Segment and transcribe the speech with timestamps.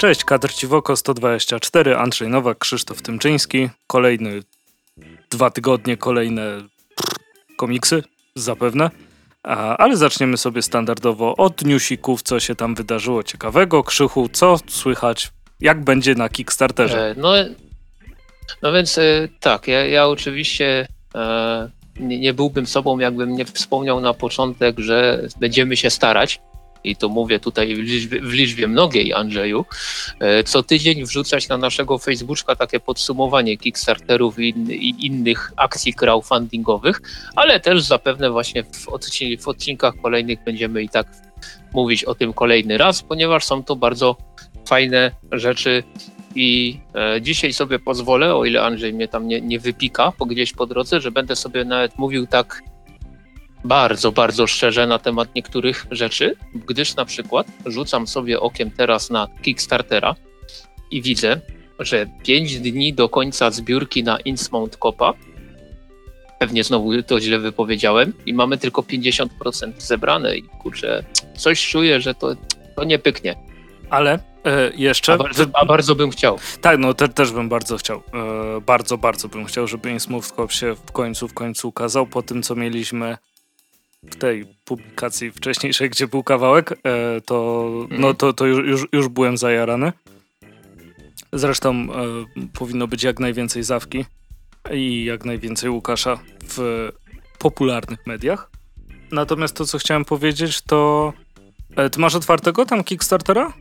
[0.00, 3.68] Cześć, kadr Ciwoko 124, Andrzej Nowak, Krzysztof Tymczyński.
[3.86, 4.40] Kolejny
[5.30, 6.42] dwa tygodnie, kolejne
[7.56, 8.02] komiksy,
[8.34, 8.90] zapewne.
[9.78, 13.84] Ale zaczniemy sobie standardowo od newsików, co się tam wydarzyło ciekawego.
[13.84, 17.10] Krzychu, co słychać, jak będzie na Kickstarterze?
[17.10, 17.32] E, no,
[18.62, 24.14] no więc e, tak, ja, ja oczywiście e, nie byłbym sobą, jakbym nie wspomniał na
[24.14, 26.40] początek, że będziemy się starać
[26.84, 29.64] i to mówię tutaj w liczbie, w liczbie mnogiej, Andrzeju,
[30.20, 37.00] e, co tydzień wrzucać na naszego Facebooka takie podsumowanie Kickstarterów i, i innych akcji crowdfundingowych,
[37.36, 38.86] ale też zapewne właśnie w,
[39.40, 41.06] w odcinkach kolejnych będziemy i tak
[41.72, 44.16] mówić o tym kolejny raz, ponieważ są to bardzo
[44.66, 45.82] fajne rzeczy
[46.34, 50.52] i e, dzisiaj sobie pozwolę, o ile Andrzej mnie tam nie, nie wypika po gdzieś
[50.52, 52.62] po drodze, że będę sobie nawet mówił tak
[53.64, 59.28] bardzo, bardzo szczerze na temat niektórych rzeczy, gdyż na przykład rzucam sobie okiem teraz na
[59.42, 60.14] Kickstartera
[60.90, 61.40] i widzę,
[61.78, 65.14] że 5 dni do końca zbiórki na Innsmouth Copa,
[66.38, 69.28] pewnie znowu to źle wypowiedziałem, i mamy tylko 50%
[69.78, 71.04] zebrane i kurczę,
[71.36, 72.36] coś czuję, że to,
[72.76, 73.36] to nie pyknie.
[73.90, 75.12] Ale e, jeszcze...
[75.12, 76.38] A bardzo, a bardzo, bym chciał.
[76.60, 78.02] Tak, no te, też bym bardzo chciał.
[78.56, 79.96] E, bardzo, bardzo bym chciał, żeby
[80.36, 83.16] Cop się w końcu, w końcu ukazał po tym, co mieliśmy
[84.02, 88.16] w tej publikacji wcześniejszej, gdzie był kawałek, e, to, no, mhm.
[88.16, 89.92] to, to już, już, już byłem zajarany.
[91.32, 91.86] Zresztą e,
[92.52, 94.04] powinno być jak najwięcej Zawki
[94.70, 96.88] i jak najwięcej Łukasza w
[97.38, 98.50] popularnych mediach.
[99.12, 101.12] Natomiast to, co chciałem powiedzieć, to
[101.76, 103.52] e, ty masz otwartego tam Kickstartera?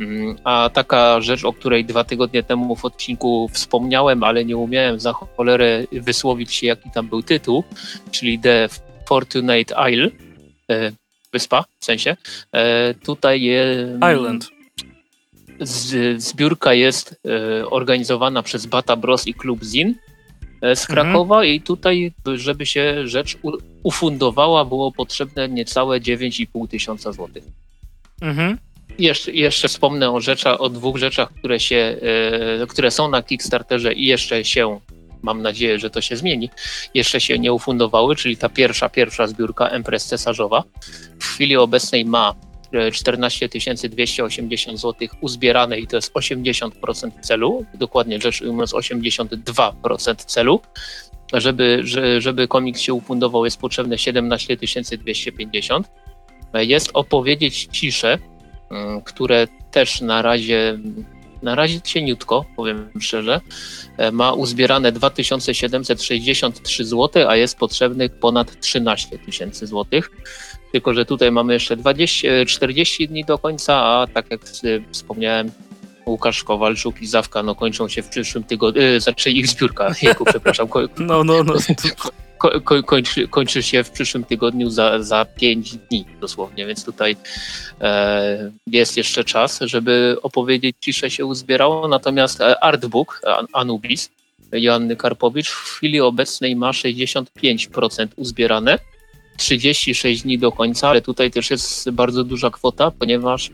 [0.00, 5.00] Mm, a taka rzecz, o której dwa tygodnie temu w odcinku wspomniałem, ale nie umiałem
[5.00, 7.64] za cholerę wysłowić się, jaki tam był tytuł,
[8.10, 8.68] czyli The
[9.08, 10.10] Fortunate Isle,
[10.70, 10.92] e,
[11.32, 12.16] wyspa w sensie.
[12.52, 13.80] E, tutaj jest.
[14.14, 14.48] Island.
[16.16, 17.20] zbiórka jest
[17.60, 19.94] e, organizowana przez Bata Bros i Klub Zin
[20.62, 20.86] z mhm.
[20.86, 21.54] Krakowa mhm.
[21.54, 23.38] i tutaj, żeby się rzecz
[23.82, 27.44] ufundowała, było potrzebne niecałe 9,5 tysiąca złotych.
[28.20, 28.58] Mhm.
[28.98, 31.96] Jeszcze, jeszcze wspomnę o, rzeczach, o dwóch rzeczach, które, się,
[32.62, 34.80] e, które są na Kickstarterze i jeszcze się,
[35.22, 36.50] mam nadzieję, że to się zmieni,
[36.94, 40.62] jeszcze się nie ufundowały, czyli ta pierwsza, pierwsza zbiórka Empress Cesarzowa
[41.20, 42.34] w chwili obecnej ma
[42.92, 43.48] 14
[43.88, 50.60] 280 zł uzbierane i to jest 80% celu, dokładnie rzecz ujmując 82% celu.
[51.32, 51.82] Żeby,
[52.18, 55.90] żeby komiks się ufundował jest potrzebne 17 250.
[56.54, 58.18] Jest opowiedzieć ciszę,
[58.70, 60.78] mm, które też na razie
[61.42, 63.40] na razie cieniutko, powiem szczerze.
[63.96, 70.10] E, ma uzbierane 2763 zł, a jest potrzebnych ponad 13 tysięcy złotych.
[70.76, 74.40] Tylko, że tutaj mamy jeszcze 20, 40 dni do końca, a tak jak
[74.90, 75.50] wspomniałem,
[76.06, 80.24] Łukasz Kowalczuk i Zawka no, kończą się w przyszłym tygodniu, yy, znaczy ich zbiórka, Jego,
[80.24, 80.68] przepraszam.
[80.68, 81.54] Ko, no, no, no.
[82.38, 87.16] Ko, ko, kończy, kończy się w przyszłym tygodniu za, za 5 dni dosłownie, więc tutaj
[87.80, 93.20] e, jest jeszcze czas, żeby opowiedzieć ciszę się uzbierało, natomiast e, Artbook
[93.52, 94.10] Anubis
[94.52, 98.78] Joanny Karpowicz w chwili obecnej ma 65% uzbierane,
[99.36, 103.50] 36 dni do końca, ale tutaj też jest bardzo duża kwota, ponieważ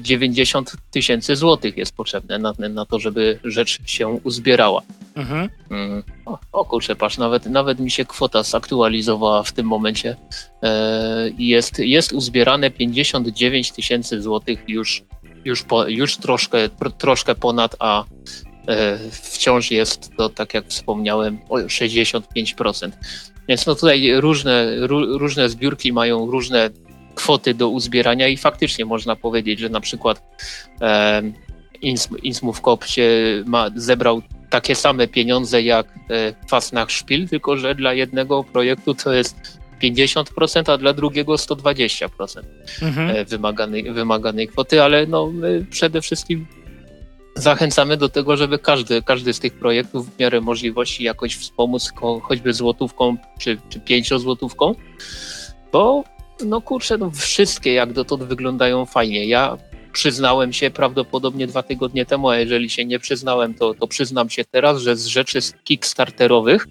[0.00, 4.82] 90 e, tysięcy złotych jest potrzebne na, na, to, żeby rzecz się uzbierała.
[5.16, 5.48] Mhm.
[5.70, 6.02] Mm.
[6.26, 10.16] O, o kurczę, patrz, nawet, nawet mi się kwota zaktualizowała w tym momencie.
[10.62, 15.02] E, jest, jest uzbierane 59 tysięcy złotych już,
[15.44, 16.68] już, po, już troszkę,
[16.98, 18.04] troszkę ponad, a
[19.10, 22.90] wciąż jest to, tak jak wspomniałem, 65%.
[23.48, 24.86] Więc no tutaj różne,
[25.18, 26.70] różne zbiórki mają różne
[27.14, 30.22] kwoty do uzbierania i faktycznie można powiedzieć, że na przykład
[30.80, 31.22] e,
[32.22, 33.08] Innsmouth się
[33.46, 39.12] ma, zebrał takie same pieniądze jak e, Fasnach Szpil, tylko że dla jednego projektu to
[39.12, 42.08] jest 50%, a dla drugiego 120%
[42.82, 43.10] mhm.
[43.10, 45.32] E, wymaganej, wymaganej kwoty, ale no,
[45.70, 46.46] przede wszystkim
[47.36, 51.92] zachęcamy do tego, żeby każdy, każdy z tych projektów w miarę możliwości jakoś wspomóc
[52.22, 54.74] choćby złotówką czy, czy pięciozłotówką,
[55.72, 56.04] bo
[56.44, 59.24] no kurczę, no wszystkie jak dotąd wyglądają fajnie.
[59.24, 59.56] Ja
[59.92, 64.44] przyznałem się prawdopodobnie dwa tygodnie temu, a jeżeli się nie przyznałem, to, to przyznam się
[64.44, 66.66] teraz, że z rzeczy kickstarterowych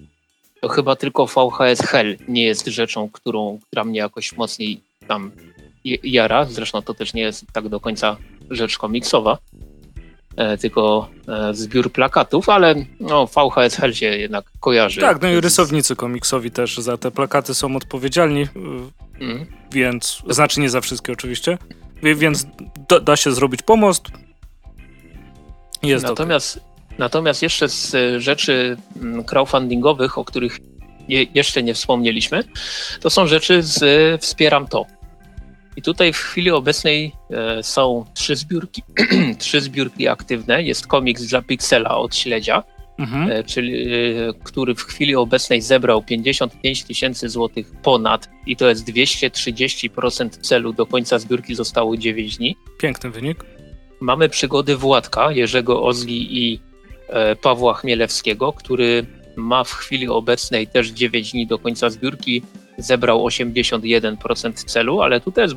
[0.60, 5.32] to chyba tylko VHS Hell nie jest rzeczą, którą, która mnie jakoś mocniej tam
[6.02, 6.44] jara.
[6.44, 8.16] Zresztą to też nie jest tak do końca
[8.50, 9.38] rzecz komiksowa,
[10.60, 15.00] tylko e, zbiór plakatów, ale no, VHS Hell się jednak kojarzy.
[15.00, 18.46] Tak, no i rysownicy komiksowi też za te plakaty są odpowiedzialni.
[19.20, 19.46] Mm.
[19.72, 21.58] Więc, znaczy nie za wszystkie oczywiście,
[22.02, 22.46] więc
[22.88, 24.04] da, da się zrobić pomost.
[25.82, 26.98] Jest natomiast, okay.
[26.98, 30.58] natomiast jeszcze z e, rzeczy mm, crowdfundingowych, o których
[31.08, 32.42] jeszcze nie wspomnieliśmy,
[33.00, 34.86] to są rzeczy z e, Wspieram To.
[35.76, 38.82] I tutaj w chwili obecnej e, są trzy zbiórki,
[39.38, 40.62] trzy zbiórki aktywne.
[40.62, 42.62] Jest komiks dla Pixela od Śledzia,
[42.98, 43.30] mhm.
[43.30, 48.88] E, czyli, e, który w chwili obecnej zebrał 55 tysięcy złotych ponad i to jest
[48.88, 50.72] 230% celu.
[50.72, 52.56] Do końca zbiórki zostało 9 dni.
[52.78, 53.44] Piękny wynik.
[54.00, 56.60] Mamy przygody Władka, Jerzego Ozgi i
[57.08, 59.06] e, Pawła Chmielewskiego, który
[59.36, 62.42] ma w chwili obecnej też 9 dni do końca zbiórki,
[62.78, 65.56] zebrał 81% celu, ale tutaj jest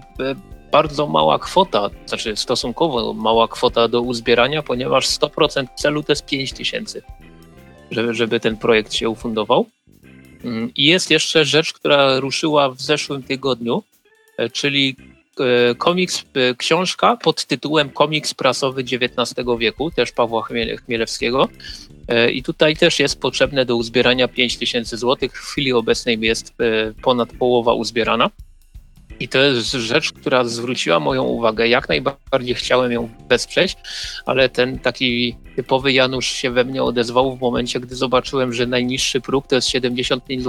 [0.71, 6.53] bardzo mała kwota, znaczy stosunkowo mała kwota do uzbierania, ponieważ 100% celu to jest 5
[6.53, 7.01] tysięcy
[7.91, 9.65] żeby, żeby ten projekt się ufundował.
[10.43, 13.83] Mm, I jest jeszcze rzecz, która ruszyła w zeszłym tygodniu,
[14.37, 14.95] e, czyli
[15.77, 20.47] komiks, e, książka pod tytułem Komiks prasowy XIX wieku, też Pawła
[20.85, 21.49] Chmielewskiego.
[22.33, 25.29] I tutaj też jest potrzebne do uzbierania 5000 zł.
[25.29, 26.53] W chwili obecnej jest
[27.01, 28.29] ponad połowa uzbierana.
[29.19, 31.67] I to jest rzecz, która zwróciła moją uwagę.
[31.67, 33.75] Jak najbardziej chciałem ją wesprzeć,
[34.25, 39.21] ale ten taki typowy Janusz się we mnie odezwał w momencie, gdy zobaczyłem, że najniższy
[39.21, 40.43] próg to jest 75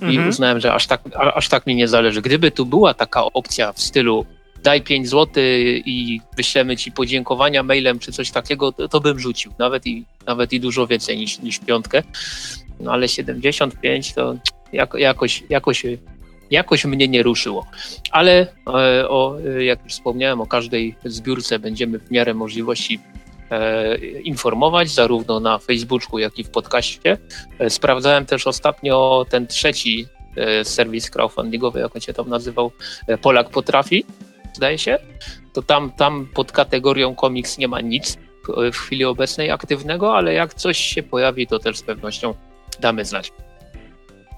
[0.00, 0.10] zł.
[0.10, 0.28] I mhm.
[0.28, 1.00] uznałem, że aż tak,
[1.34, 2.22] aż tak mi nie zależy.
[2.22, 4.26] Gdyby tu była taka opcja w stylu
[4.62, 5.42] daj 5 zł
[5.86, 9.52] i wyślemy ci podziękowania mailem czy coś takiego, to, to bym rzucił.
[9.58, 12.02] Nawet i, nawet i dużo więcej niż, niż piątkę.
[12.80, 14.36] No ale 75 to
[14.72, 15.84] jako, jakoś, jakoś
[16.50, 17.66] jakoś mnie nie ruszyło.
[18.10, 23.00] Ale e, o, jak już wspomniałem, o każdej zbiórce będziemy w miarę możliwości
[24.24, 27.18] informować, zarówno na Facebooku, jak i w podcaście.
[27.58, 30.06] E, sprawdzałem też ostatnio ten trzeci
[30.64, 32.72] serwis crowdfundingowy, jak on się tam nazywał,
[33.22, 34.04] Polak Potrafi,
[34.52, 34.98] zdaje się.
[35.52, 38.18] To tam, tam pod kategorią komiks nie ma nic
[38.72, 42.34] w chwili obecnej aktywnego, ale jak coś się pojawi, to też z pewnością
[42.80, 43.32] damy znać.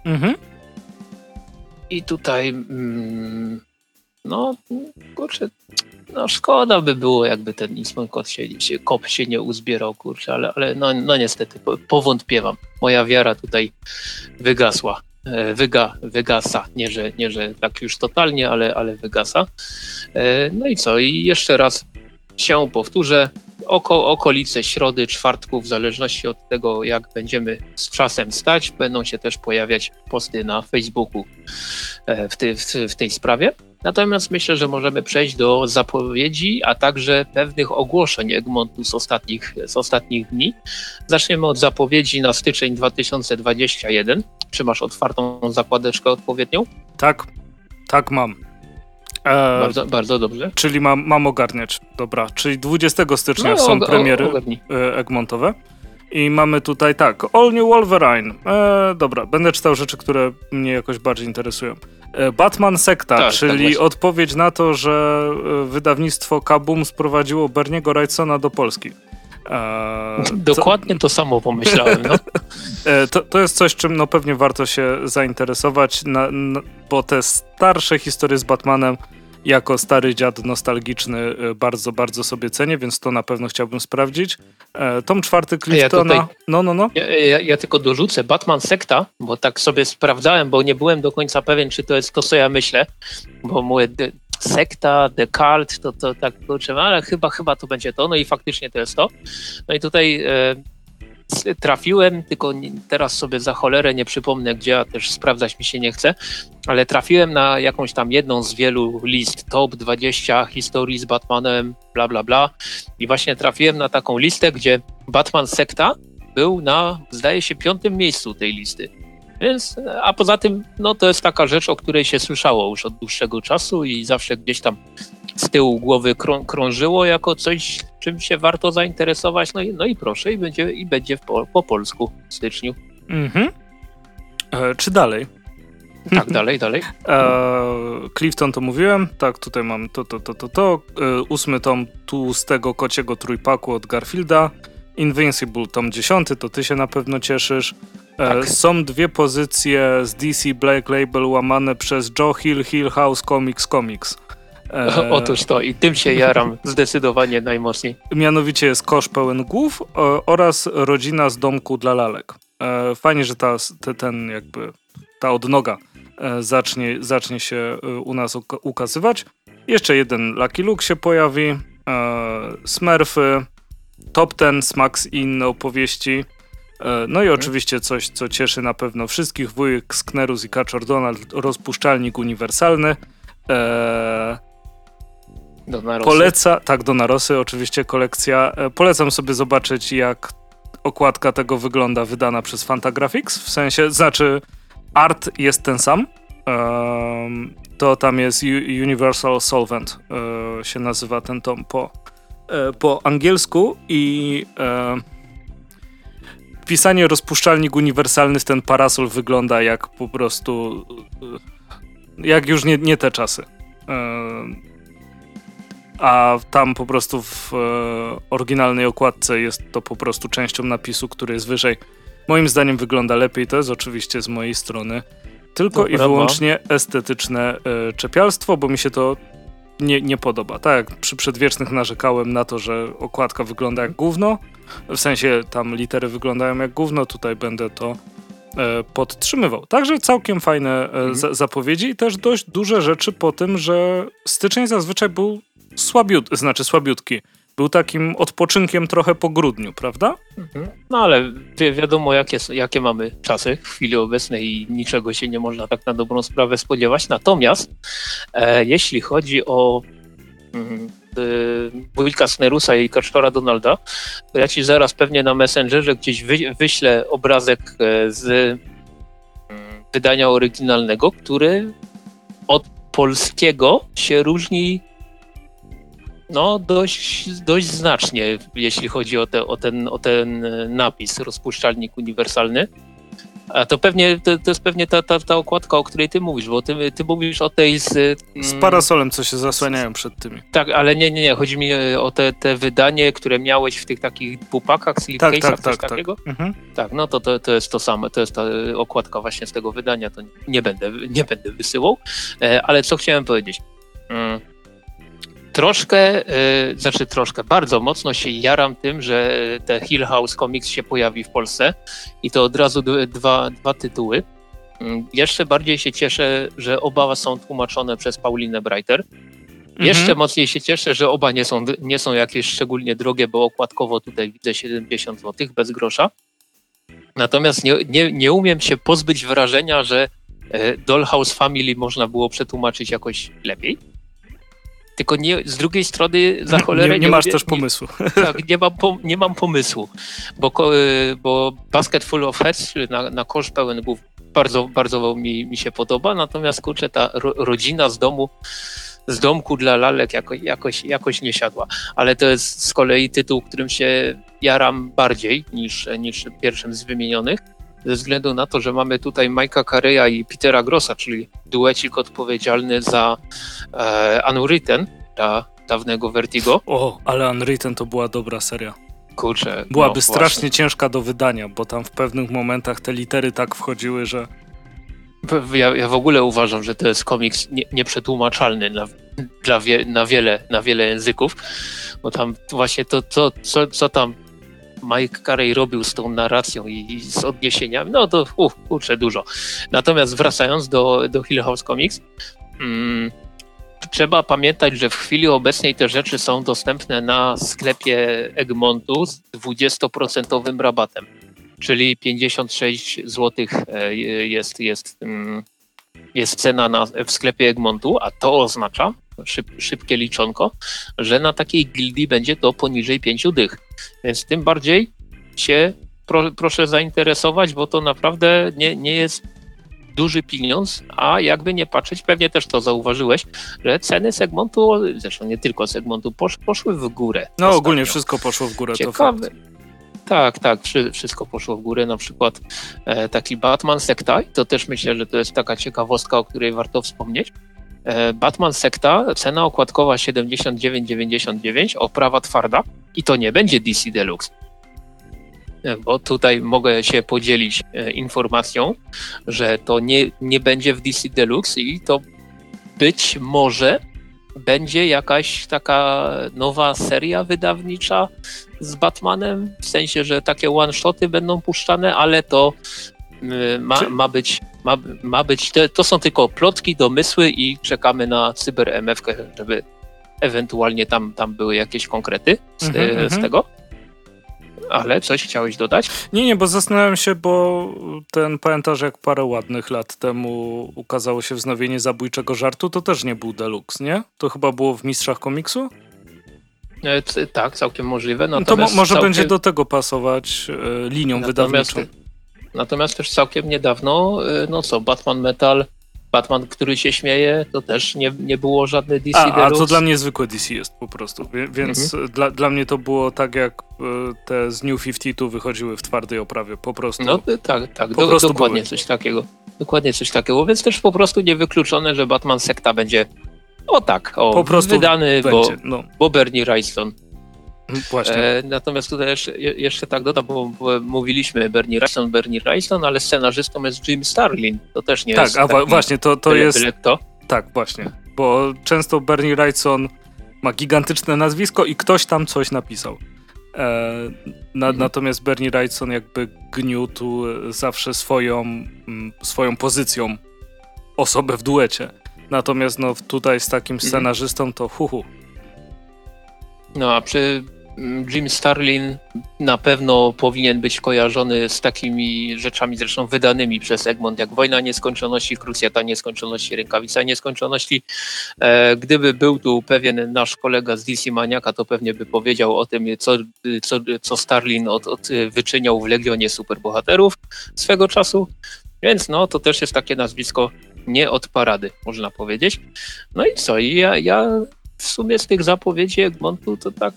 [0.04, 0.34] Mhm.
[1.90, 3.60] I tutaj, mm,
[4.24, 4.54] no,
[5.14, 5.48] kurczę,
[6.12, 10.52] no szkoda by było, jakby ten Kod się, się, kop się nie uzbierał, kurczę, ale,
[10.56, 12.56] ale no, no niestety, powątpiewam.
[12.82, 13.72] Moja wiara tutaj
[14.40, 15.00] wygasła.
[15.24, 19.46] E, wyga, wygasa, nie że, nie, że tak już totalnie, ale, ale wygasa.
[20.14, 20.98] E, no i co?
[20.98, 21.84] I jeszcze raz
[22.38, 23.28] się powtórzę.
[23.66, 29.18] oko, okolice środy, czwartku, w zależności od tego, jak będziemy z czasem stać, będą się
[29.18, 31.24] też pojawiać posty na Facebooku
[32.30, 33.52] w, ty, w, w tej sprawie.
[33.84, 39.76] Natomiast myślę, że możemy przejść do zapowiedzi, a także pewnych ogłoszeń Egmontu z ostatnich, z
[39.76, 40.54] ostatnich dni.
[41.06, 44.22] Zaczniemy od zapowiedzi na styczeń 2021.
[44.50, 46.64] Czy masz otwartą zakładeczkę odpowiednią?
[46.96, 47.26] Tak,
[47.88, 48.47] tak mam.
[49.28, 50.50] E, bardzo, bardzo dobrze.
[50.54, 51.80] Czyli mam, mam ogarniać.
[51.96, 54.30] Dobra, czyli 20 stycznia no, są premiery
[54.70, 55.54] e, Egmontowe.
[56.10, 58.34] I mamy tutaj tak, All New Wolverine.
[58.46, 61.74] E, dobra, będę czytał rzeczy, które mnie jakoś bardziej interesują.
[62.12, 65.30] E, Batman Sekta, tak, czyli tak odpowiedź na to, że
[65.62, 68.90] e, wydawnictwo Kabum sprowadziło Berniego Wrightsona do Polski.
[69.50, 71.00] E, Dokładnie to...
[71.00, 72.02] to samo pomyślałem.
[72.08, 72.14] No.
[73.10, 77.98] To, to jest coś, czym no pewnie warto się zainteresować, na, na, bo te starsze
[77.98, 78.96] historie z Batmanem
[79.48, 84.38] jako stary dziad nostalgiczny e, bardzo, bardzo sobie cenię, więc to na pewno chciałbym sprawdzić.
[85.06, 86.14] Tom czwarty Cliftona.
[86.14, 86.90] Ja tutaj, no, no, no.
[86.94, 91.12] Ja, ja, ja, tylko dorzucę Batman Sekta, bo tak sobie sprawdzałem, bo nie byłem do
[91.12, 92.86] końca pewien, czy to jest to, co ja myślę,
[93.44, 93.88] bo mówię,
[94.38, 98.24] sekta, The Cult, to, to tak kurczę, ale chyba, chyba to będzie to, no i
[98.24, 99.08] faktycznie to jest to.
[99.68, 100.54] No i tutaj e,
[101.60, 102.52] trafiłem, tylko
[102.88, 106.14] teraz sobie za cholerę nie przypomnę, gdzie, a też sprawdzać mi się nie chce,
[106.66, 112.08] ale trafiłem na jakąś tam jedną z wielu list, top 20 historii z Batmanem, bla,
[112.08, 112.50] bla, bla
[112.98, 115.94] i właśnie trafiłem na taką listę, gdzie Batman Sekta
[116.34, 118.88] był na, zdaje się, piątym miejscu tej listy.
[119.40, 122.94] Więc, a poza tym, no to jest taka rzecz, o której się słyszało już od
[122.98, 124.76] dłuższego czasu i zawsze gdzieś tam
[125.38, 129.54] z tyłu głowy krą, krążyło jako coś, czym się warto zainteresować.
[129.54, 132.34] No i, no i proszę, i będzie, i będzie po, po polsku w
[133.10, 133.48] Mhm.
[134.50, 135.26] E, czy dalej?
[136.10, 136.82] Tak, dalej, dalej.
[137.08, 137.28] E,
[138.18, 139.08] Clifton to mówiłem.
[139.18, 140.82] Tak, tutaj mam to, to, to, to, to.
[141.00, 144.50] E, ósmy tom tłustego kociego trójpaku od Garfielda.
[144.96, 147.74] Invincible tom dziesiąty, to ty się na pewno cieszysz.
[148.18, 148.48] E, tak.
[148.48, 154.16] Są dwie pozycje z DC Black Label łamane przez Joe Hill, Hill House Comics Comics.
[154.70, 155.10] E...
[155.10, 157.96] Otóż to i tym się jaram zdecydowanie najmocniej.
[158.14, 159.82] Mianowicie jest Kosz pełen głów
[160.26, 162.34] oraz Rodzina z domku dla lalek.
[162.62, 164.72] E, fajnie, że ta, te, ten jakby
[165.20, 165.76] ta odnoga
[166.18, 169.24] e, zacznie, zacznie się u nas ukazywać.
[169.66, 171.58] Jeszcze jeden Lucky Luke się pojawi.
[172.64, 173.46] Smurfy,
[174.12, 176.24] Top Ten, Smax i inne opowieści.
[176.80, 177.34] E, no i mhm.
[177.34, 182.96] oczywiście coś, co cieszy na pewno wszystkich, wujek Sknerus i Kaczor Donald, rozpuszczalnik uniwersalny.
[183.48, 184.36] Eee,
[186.04, 188.52] Poleca, tak, do narosy oczywiście kolekcja.
[188.56, 190.32] E, polecam sobie zobaczyć, jak
[190.84, 194.40] okładka tego wygląda wydana przez Fantagraphics, w sensie, znaczy
[194.94, 196.06] art jest ten sam,
[196.46, 198.42] eee, to tam jest
[198.82, 199.98] Universal Solvent,
[200.60, 201.90] e, się nazywa ten tom po,
[202.48, 204.96] e, po angielsku i e,
[206.62, 210.84] wpisanie rozpuszczalnik uniwersalny ten parasol wygląda jak po prostu
[212.18, 213.42] jak już nie, nie te czasy.
[215.98, 217.56] A tam po prostu w e,
[218.30, 221.76] oryginalnej okładce jest to po prostu częścią napisu, który jest wyżej.
[222.28, 223.46] Moim zdaniem wygląda lepiej.
[223.46, 225.02] To jest oczywiście z mojej strony
[225.58, 227.56] tylko i wyłącznie estetyczne
[227.88, 229.16] e, czepialstwo, bo mi się to
[229.80, 230.58] nie, nie podoba.
[230.58, 234.38] Tak, przy przedwiecznych narzekałem na to, że okładka wygląda jak gówno,
[234.88, 237.96] w sensie tam litery wyglądają jak gówno, tutaj będę to
[238.56, 239.66] e, podtrzymywał.
[239.66, 241.34] Także całkiem fajne e, mhm.
[241.34, 245.40] zapowiedzi i też dość duże rzeczy po tym, że styczeń zazwyczaj był
[245.80, 247.20] słabiut, znaczy słabiutki.
[247.56, 250.14] Był takim odpoczynkiem trochę po grudniu, prawda?
[250.38, 250.68] Mhm.
[250.90, 255.38] No ale wi wiadomo, jakie, jakie mamy czasy w chwili obecnej i niczego się nie
[255.38, 257.08] można tak na dobrą sprawę spodziewać.
[257.08, 257.70] Natomiast
[258.32, 259.82] e, jeśli chodzi o
[260.54, 260.88] mm,
[261.94, 263.78] wujka Snerusa i Kaczora Donalda,
[264.32, 268.26] to ja ci zaraz pewnie na Messengerze gdzieś wy, wyślę obrazek e, z
[269.48, 271.72] mm, wydania oryginalnego, który
[272.48, 274.87] od polskiego się różni
[276.30, 282.68] no dość, dość znacznie, jeśli chodzi o, te, o, ten, o ten napis, rozpuszczalnik uniwersalny.
[283.48, 286.48] A to pewnie, to, to jest pewnie ta, ta, ta okładka, o której ty mówisz,
[286.48, 287.96] bo ty, ty mówisz o tej z...
[287.96, 290.42] Mm, z parasolem, co się zasłaniają przed tymi.
[290.52, 293.84] Tak, ale nie, nie, nie, chodzi mi e, o te, te wydanie, które miałeś w
[293.86, 296.16] tych takich pupakach, slipcase'ach, tak, tak, coś tak, takiego?
[296.16, 296.26] Tak.
[296.26, 296.54] Mhm.
[296.74, 298.42] tak, no to, to, to jest to samo, to jest ta
[298.76, 301.98] okładka właśnie z tego wydania, to nie będę, nie będę wysyłał,
[302.42, 303.60] e, ale co chciałem powiedzieć...
[304.10, 304.40] Mm,
[305.58, 306.24] troszkę,
[306.68, 311.24] yy, znaczy troszkę, bardzo mocno się jaram tym, że te Hill House Comics się pojawi
[311.24, 311.74] w Polsce
[312.22, 314.22] i to od razu dwa, dwa tytuły.
[314.80, 319.04] Yy, jeszcze bardziej się cieszę, że oba są tłumaczone przez Paulinę Breiter.
[319.80, 324.00] Jeszcze mocniej się cieszę, że oba nie są, nie są jakieś szczególnie drogie, bo okładkowo
[324.00, 326.10] tutaj widzę 70 zł bez grosza.
[327.16, 330.08] Natomiast nie, nie, nie umiem się pozbyć wrażenia, że
[330.50, 333.78] e, Dollhouse Family można było przetłumaczyć jakoś lepiej.
[334.98, 337.88] Tylko nie, z drugiej strony za cholerę Nie, nie, nie masz lubię- też pomysłu.
[338.14, 339.88] tak, nie mam, pom- nie mam pomysłu,
[340.38, 343.98] bo, y, bo Basket Full of Heads na, na kosz pełen głów
[344.34, 348.28] bardzo, bardzo mi, mi się podoba, natomiast kurczę, ta ro- rodzina z domu,
[349.06, 351.66] z domku dla lalek jako, jakoś, jakoś nie siadła.
[351.96, 357.40] Ale to jest z kolei tytuł, którym się jaram bardziej niż, niż pierwszym z wymienionych,
[357.86, 362.82] ze względu na to, że mamy tutaj Mike'a Carreya i Petera Grossa, czyli duecik odpowiedzialny
[362.82, 363.16] za
[363.74, 366.60] e, Unwritten, dla dawnego Vertigo.
[366.66, 368.74] O, ale Unwritten to była dobra seria.
[369.16, 369.64] Kurczę.
[369.70, 370.50] Byłaby no, strasznie właśnie.
[370.50, 374.26] ciężka do wydania, bo tam w pewnych momentach te litery tak wchodziły, że
[375.52, 378.86] Ja, ja w ogóle uważam, że to jest komiks nie, nieprzetłumaczalny na,
[379.44, 381.36] dla wie, na, wiele, na wiele języków,
[382.02, 384.14] bo tam właśnie to, to co, co tam
[384.82, 389.24] Mike Carey robił z tą narracją i, i z odniesieniami, no to uf, kurczę, dużo.
[389.72, 392.00] Natomiast wracając do, do Hill House Comics,
[392.60, 393.10] mm,
[393.90, 400.60] trzeba pamiętać, że w chwili obecnej te rzeczy są dostępne na sklepie Egmontu z 20%
[400.60, 401.06] rabatem
[401.60, 403.46] czyli 56 zł
[404.22, 405.42] jest, jest, mm,
[406.14, 408.94] jest cena na, w sklepie Egmontu, a to oznacza,
[409.24, 410.50] szyb, szybkie liczonko,
[410.98, 413.58] że na takiej gildii będzie to poniżej 5 dych.
[414.04, 414.90] Więc tym bardziej
[415.36, 415.72] się
[416.06, 419.22] pro, proszę zainteresować, bo to naprawdę nie, nie jest
[419.96, 423.24] duży pieniądz, a jakby nie patrzeć, pewnie też to zauważyłeś,
[423.64, 427.20] że ceny segmentu, zresztą nie tylko segmentu, posz, poszły w górę.
[427.38, 427.58] no ostatnio.
[427.58, 429.20] ogólnie wszystko poszło w górę, to Ciekawe.
[429.28, 429.36] fakt.
[430.06, 431.86] Tak, tak, wszy- wszystko poszło w górę.
[431.86, 432.40] Na przykład
[432.84, 436.82] e, taki Batman Sekta, to też myślę, że to jest taka ciekawostka, o której warto
[436.82, 437.32] wspomnieć.
[437.88, 442.62] E, Batman Sekta, cena okładkowa 79,99, oprawa twarda
[442.96, 444.30] i to nie będzie DC Deluxe.
[445.64, 448.74] E, Bo tutaj mogę się podzielić e, informacją,
[449.26, 452.00] że to nie, nie będzie w DC Deluxe i to
[452.78, 453.80] być może
[454.36, 458.08] będzie jakaś taka nowa seria wydawnicza
[458.60, 462.52] z Batmanem, w sensie, że takie one-shoty będą puszczane, ale to
[463.60, 468.06] ma, Czy- ma być, ma, ma być te, to są tylko plotki, domysły i czekamy
[468.06, 469.02] na Cyber MF,
[469.38, 469.62] żeby
[470.20, 473.22] ewentualnie tam, tam były jakieś konkrety z, Mhm, e, z mhm.
[473.22, 473.44] tego.
[474.70, 475.90] Ale coś chciałeś dodać?
[476.12, 477.74] Nie, nie, bo zastanawiam się, bo
[478.10, 483.14] ten pamiętasz, jak parę ładnych lat temu ukazało się wznowienie zabójczego żartu, to też nie
[483.14, 484.02] był deluxe, nie?
[484.18, 485.68] To chyba było w Mistrzach Komiksu?
[486.84, 488.28] E, tak, całkiem możliwe.
[488.28, 492.07] No to mo- może całkiem, będzie do tego pasować e, linią Natomiast, wydawniczą.
[492.54, 495.64] Natomiast też całkiem niedawno, e, no co, Batman Metal,
[496.12, 499.80] Batman, który się śmieje, to też nie, nie było żadne DC A, a to dla
[499.80, 503.84] mnie zwykłe DC jest po prostu, więc dla, dla mnie to było tak, jak e,
[504.26, 507.04] te z New 52 wychodziły w twardej oprawie, po prostu.
[507.04, 508.66] No y, tak, tak, Po do, prostu dokładnie były.
[508.66, 509.24] coś takiego.
[509.58, 513.06] Dokładnie coś takiego, więc też po prostu niewykluczone, że Batman Sekta będzie
[513.66, 516.92] o tak, o, Po prostu wydany, bo, Będzie, no bo Bernie Wrightson.
[517.90, 518.16] Właśnie.
[518.16, 522.84] E, natomiast tutaj jeszcze, je- jeszcze tak dodam, bo, bo mówiliśmy Bernie Wrightson, Bernie Wrightson,
[522.84, 524.58] ale scenarzystą jest Jim Starlin.
[524.74, 526.98] To też nie tak, jest a wa- taki właśnie, to, to byle- jest, kto.
[527.26, 529.88] tak, właśnie, bo często Bernie Wrightson
[530.42, 532.98] ma gigantyczne nazwisko i ktoś tam coś napisał.
[533.54, 534.10] E,
[534.54, 534.76] na, Mhm.
[534.78, 540.16] Natomiast Bernie Wrightson jakby gniótł zawsze swoją, mm, swoją pozycją
[540.96, 541.90] osobę w duecie.
[542.30, 543.88] Natomiast no, tutaj z takim Mhm.
[543.90, 545.04] scenarzystą to huhu.
[546.76, 547.44] No a przy
[548.08, 548.96] Jim Starlin
[549.40, 555.36] na pewno powinien być kojarzony z takimi rzeczami zresztą wydanymi przez Egmont, jak Wojna Nieskończoności,
[555.36, 557.82] Krucjata Nieskończoności, Rękawica Nieskończoności.
[558.40, 562.66] E, gdyby był tu pewien nasz kolega z DC Maniaka, to pewnie by powiedział o
[562.66, 563.16] tym, co,
[563.62, 567.14] co, co Starlin od, od wyczyniał w Legionie Superbohaterów
[567.54, 568.28] swego czasu.
[568.82, 570.50] Więc no, to też jest takie nazwisko
[570.86, 572.60] nie od parady, można powiedzieć.
[573.14, 573.58] No i co?
[573.58, 574.40] Ja, ja
[574.78, 576.94] w sumie z tych zapowiedzi Egmontu to tak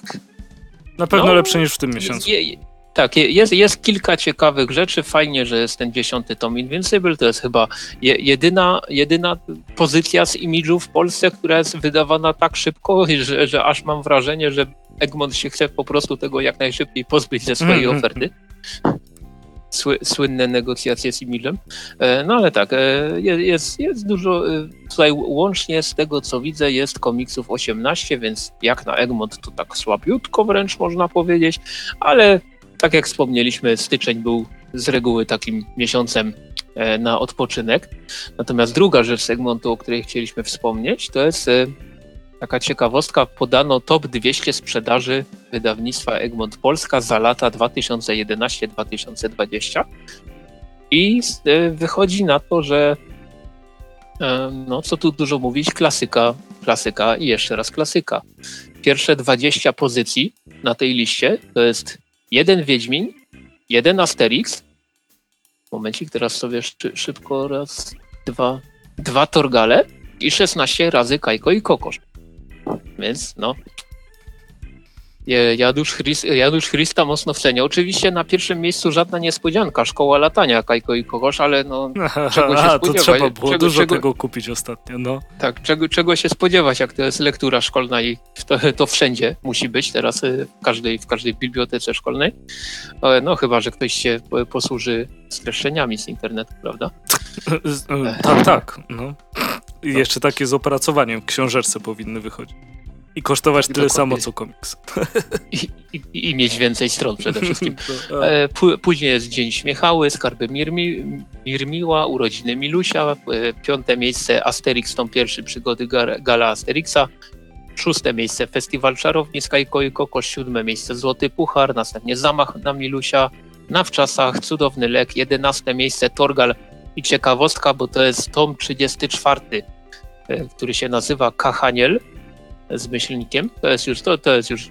[1.01, 2.29] Na pewno No, lepsze niż w tym miesiącu.
[2.29, 2.57] je,
[2.93, 5.03] tak, je- jest, jest kilka ciekawych rzeczy.
[5.03, 7.17] Fajnie, że jest ten dziesiąty tom Invincible.
[7.17, 7.67] To jest chyba
[8.01, 9.37] je, jedyna, jedyna
[9.75, 14.51] pozycja z imidżu w Polsce, która jest wydawana tak szybko, że, że aż mam wrażenie,
[14.51, 14.65] że
[14.99, 17.97] Egmont się chce po prostu tego jak najszybciej pozbyć ze swojej Mhm.
[17.97, 18.29] oferty.
[19.71, 21.57] Sły, słynne negocjacje z imidżem.
[21.99, 22.77] E, No ale tak, e,
[23.21, 24.53] je- jest, jest dużo.
[24.55, 29.51] e, Tutaj łącznie z tego, co widzę, jest komiksów 18, więc jak na Egmont to
[29.51, 31.59] tak słabiutko wręcz można powiedzieć,
[31.99, 32.39] ale
[32.77, 36.33] tak jak wspomnieliśmy, styczeń był z reguły takim miesiącem
[36.99, 37.89] na odpoczynek.
[38.37, 41.49] Natomiast druga rzecz segmentu, o której chcieliśmy wspomnieć, to jest
[42.41, 49.83] taka ciekawostka, podano top 200 sprzedaży wydawnictwa Egmont Polska za lata 2011-2020
[50.91, 52.97] i e, wychodzi na to, że
[54.21, 58.21] e, no co tu dużo mówić, klasyka, klasyka i jeszcze raz klasyka.
[58.81, 61.97] Pierwsze 20 pozycji na tej liście to jest
[62.31, 63.13] jeden Wiedźmin,
[63.69, 64.63] jeden Asterix,
[65.71, 66.61] momencik, teraz sobie
[66.93, 68.59] szybko raz, dwa,
[68.97, 69.85] dwa Torgale
[70.19, 72.10] i 16 razy Kajko i Kokosz.
[72.99, 73.55] Więc no,
[75.57, 77.63] Janusz, Christ, Janusz Christa mocno w cenie.
[77.63, 81.91] Oczywiście na pierwszym miejscu żadna niespodzianka, szkoła latania Kajko i Kokosz, ale no
[82.35, 82.81] czego się A, spodziewać?
[82.81, 85.19] to trzeba było czego, dużo czego, tego kupić ostatnio, no.
[85.39, 89.69] Tak, czego, czego się spodziewać, jak to jest lektura szkolna i to, to wszędzie musi
[89.69, 92.35] być teraz y, w każdej, w każdej bibliotece szkolnej.
[93.23, 96.89] No chyba, że ktoś się posłuży streszczeniami z internetu, prawda?
[97.89, 99.13] E, tak, tak, no.
[99.83, 102.55] I jeszcze takie z opracowaniem w książeczce powinny wychodzić.
[103.15, 103.95] I kosztować tyle Dokładnie.
[103.95, 104.77] samo co komiks.
[105.51, 107.75] I, i, I, mieć więcej stron przede wszystkim.
[108.21, 111.05] E, później jest Dzień Śmiechały, Skarby Mirmi,
[111.45, 113.15] Mirmiła, Urodziny Milusia, e,
[113.53, 115.87] piąte miejsce Asterix, tą pierwszy przygody
[116.19, 117.07] Gala Asterixa,
[117.75, 123.29] szóste miejsce Festiwal Czarownic Kajko i Kokosz, siódme miejsce Złoty Puchar, następnie Zamach na Milusia,
[123.69, 126.55] Na Wczasach, Cudowny Lek, jedenaste miejsce Torgal
[126.95, 129.41] i ciekawostka, bo to jest tom 34,
[130.27, 131.99] e, który się nazywa Kachaniel,
[132.75, 133.49] z myślnikiem.
[133.61, 134.69] To jest już, to, to jest już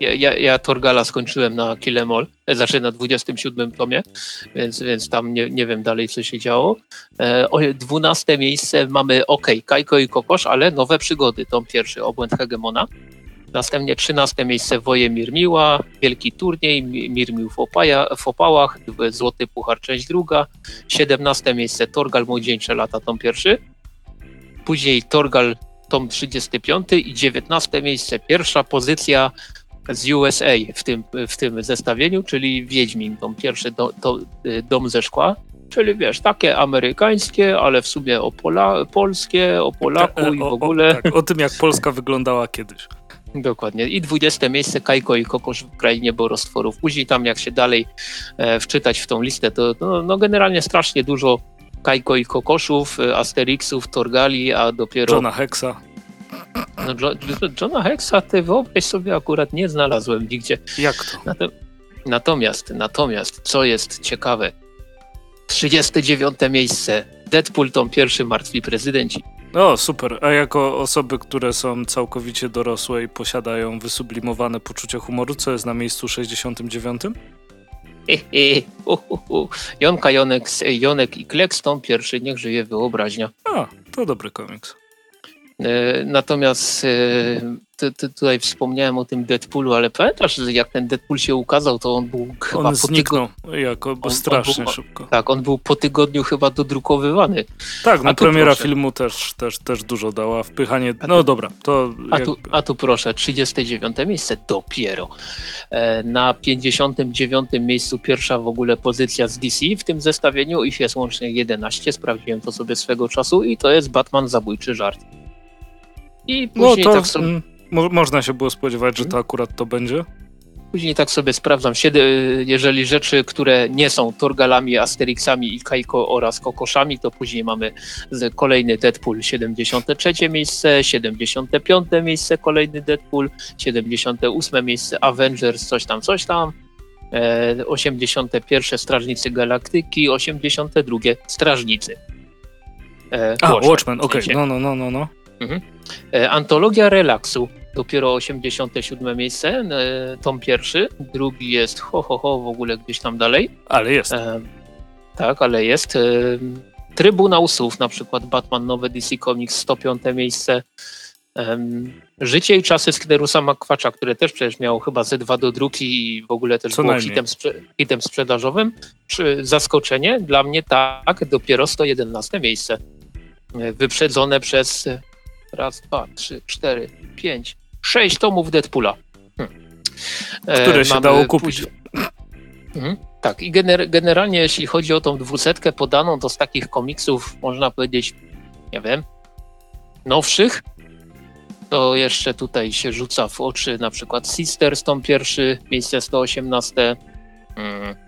[0.00, 4.02] ja, ja, ja, Torgala skończyłem na Kilemol, e, znaczy na 27 tomie,
[4.54, 6.76] więc, więc tam nie, nie wiem dalej, co się działo.
[7.20, 12.86] E, 12 miejsce mamy OK, Kajko i Kokosz, ale nowe przygody, tom pierwszy, Obłęd Hegemona.
[13.52, 20.06] Następnie 13 miejsce Woje Mirmiła, Wielki Turniej, Mirmił w, opaja, w Opałach, Złoty Puchar, część
[20.06, 20.46] druga.
[20.88, 23.58] 17 miejsce Torgal Młodzieńcze lata, tom pierwszy.
[24.64, 25.56] Później Torgal
[25.88, 28.18] tom 35 i 19 miejsce.
[28.18, 29.30] Pierwsza pozycja
[29.88, 33.92] z USA w tym, w tym zestawieniu, czyli Wiedźmin, tom pierwszy do,
[34.68, 35.36] dom ze szkła.
[35.68, 40.90] Czyli wiesz, takie amerykańskie, ale w sumie o Pola, polskie, o Polaku i w ogóle.
[40.90, 42.88] O, tak, o tym, jak Polska wyglądała kiedyś.
[43.34, 43.88] Dokładnie.
[43.88, 46.76] I 20 miejsce Kajko i Kokosz w krainie borostworów.
[46.76, 47.86] Później tam jak się dalej
[48.36, 51.38] e, wczytać w tą listę, to no, no, generalnie strasznie dużo
[51.82, 55.14] Kajko i Kokoszów, y, Asterixów, Torgali, a dopiero...
[55.14, 55.80] Johna Hexa.
[56.86, 57.10] No,
[57.60, 60.58] Johna Hexa ty wyobraź sobie akurat nie znalazłem nigdzie.
[60.78, 61.48] Jak to?
[62.06, 64.52] Natomiast, natomiast, co jest ciekawe,
[65.46, 67.04] 39 miejsce.
[67.26, 69.22] Deadpool to pierwszy martwi prezydenci.
[69.54, 70.18] O, super.
[70.22, 75.74] A jako osoby, które są całkowicie dorosłe i posiadają wysublimowane poczucie humoru, co jest na
[75.74, 77.02] miejscu 69?
[79.80, 83.30] Jonka, Jonek, Jonek i Klekston, pierwszy, niech żyje wyobraźnia.
[83.54, 84.74] A, to dobry komiks.
[85.58, 86.88] E, natomiast e,
[87.78, 91.94] ty, ty tutaj wspomniałem o tym Deadpoolu, ale pamiętasz, jak ten Deadpool się ukazał, to
[91.94, 95.06] on był chyba on zniknął jako on, strasznie on był, szybko.
[95.10, 97.44] Tak, on był po tygodniu chyba dodrukowywany.
[97.84, 98.62] Tak, no premiera proszę.
[98.62, 101.94] filmu też, też, też dużo dała, wpychanie, no tu, dobra, to...
[102.10, 105.08] A tu, a tu proszę, 39 miejsce dopiero.
[105.70, 110.96] E, na 59 miejscu pierwsza w ogóle pozycja z DC w tym zestawieniu, ich jest
[110.96, 115.00] łącznie 11, sprawdziłem to sobie swego czasu i to jest Batman Zabójczy Żart.
[116.26, 117.57] I no później no to, tak sobie...
[117.70, 119.20] Mo można się było spodziewać, że to mhm.
[119.20, 120.04] akurat to będzie.
[120.72, 121.72] Później tak sobie sprawdzam,
[122.46, 127.72] jeżeli rzeczy, które nie są Torgalami, Asterixami i Kajko oraz Kokoszami, to później mamy
[128.34, 136.52] kolejny Deadpool 73 miejsce, 75 miejsce kolejny Deadpool, 78 miejsce Avengers, coś tam, coś tam,
[137.66, 141.96] 81 e, Strażnicy Galaktyki, 82 Strażnicy.
[143.12, 144.34] E, A, Watchmen, Watchmen okej, okay.
[144.34, 144.90] no, no, no, no.
[144.90, 145.08] no.
[145.40, 145.60] Mhm.
[146.12, 152.46] E, antologia relaksu, dopiero 87 miejsce, e, tom pierwszy, drugi jest ho, ho, ho, w
[152.46, 153.50] ogóle gdzieś tam dalej.
[153.66, 154.12] Ale jest.
[154.12, 154.40] E,
[155.16, 155.96] tak, ale jest.
[155.96, 156.00] E,
[156.94, 160.62] Trybunał Słów, na przykład Batman Nowe DC Comics, 105 miejsce.
[161.38, 161.58] E,
[162.20, 166.22] Życie i czasy Sknerusa McQuacza, które też przecież miało chyba ze dwa do druki i
[166.22, 168.72] w ogóle też Co było hitem, sprze hitem sprzedażowym.
[169.06, 170.20] Czy zaskoczenie?
[170.20, 172.78] Dla mnie tak, dopiero 111 miejsce.
[173.54, 174.88] E, wyprzedzone przez
[175.52, 178.94] raz, dwa, trzy, cztery, pięć, sześć tomów Deadpoola.
[179.36, 179.82] Hmm.
[180.62, 181.62] Które się dało kupić.
[182.76, 182.96] Mhm.
[183.20, 187.70] Tak, i gener generalnie jeśli chodzi o tą dwusetkę podaną, to z takich komiksów można
[187.70, 188.14] powiedzieć,
[188.72, 189.02] nie wiem,
[190.04, 190.62] nowszych,
[191.70, 196.96] to jeszcze tutaj się rzuca w oczy na przykład Sisters, tom pierwszy, miejsce 118,
[197.54, 198.07] hmm.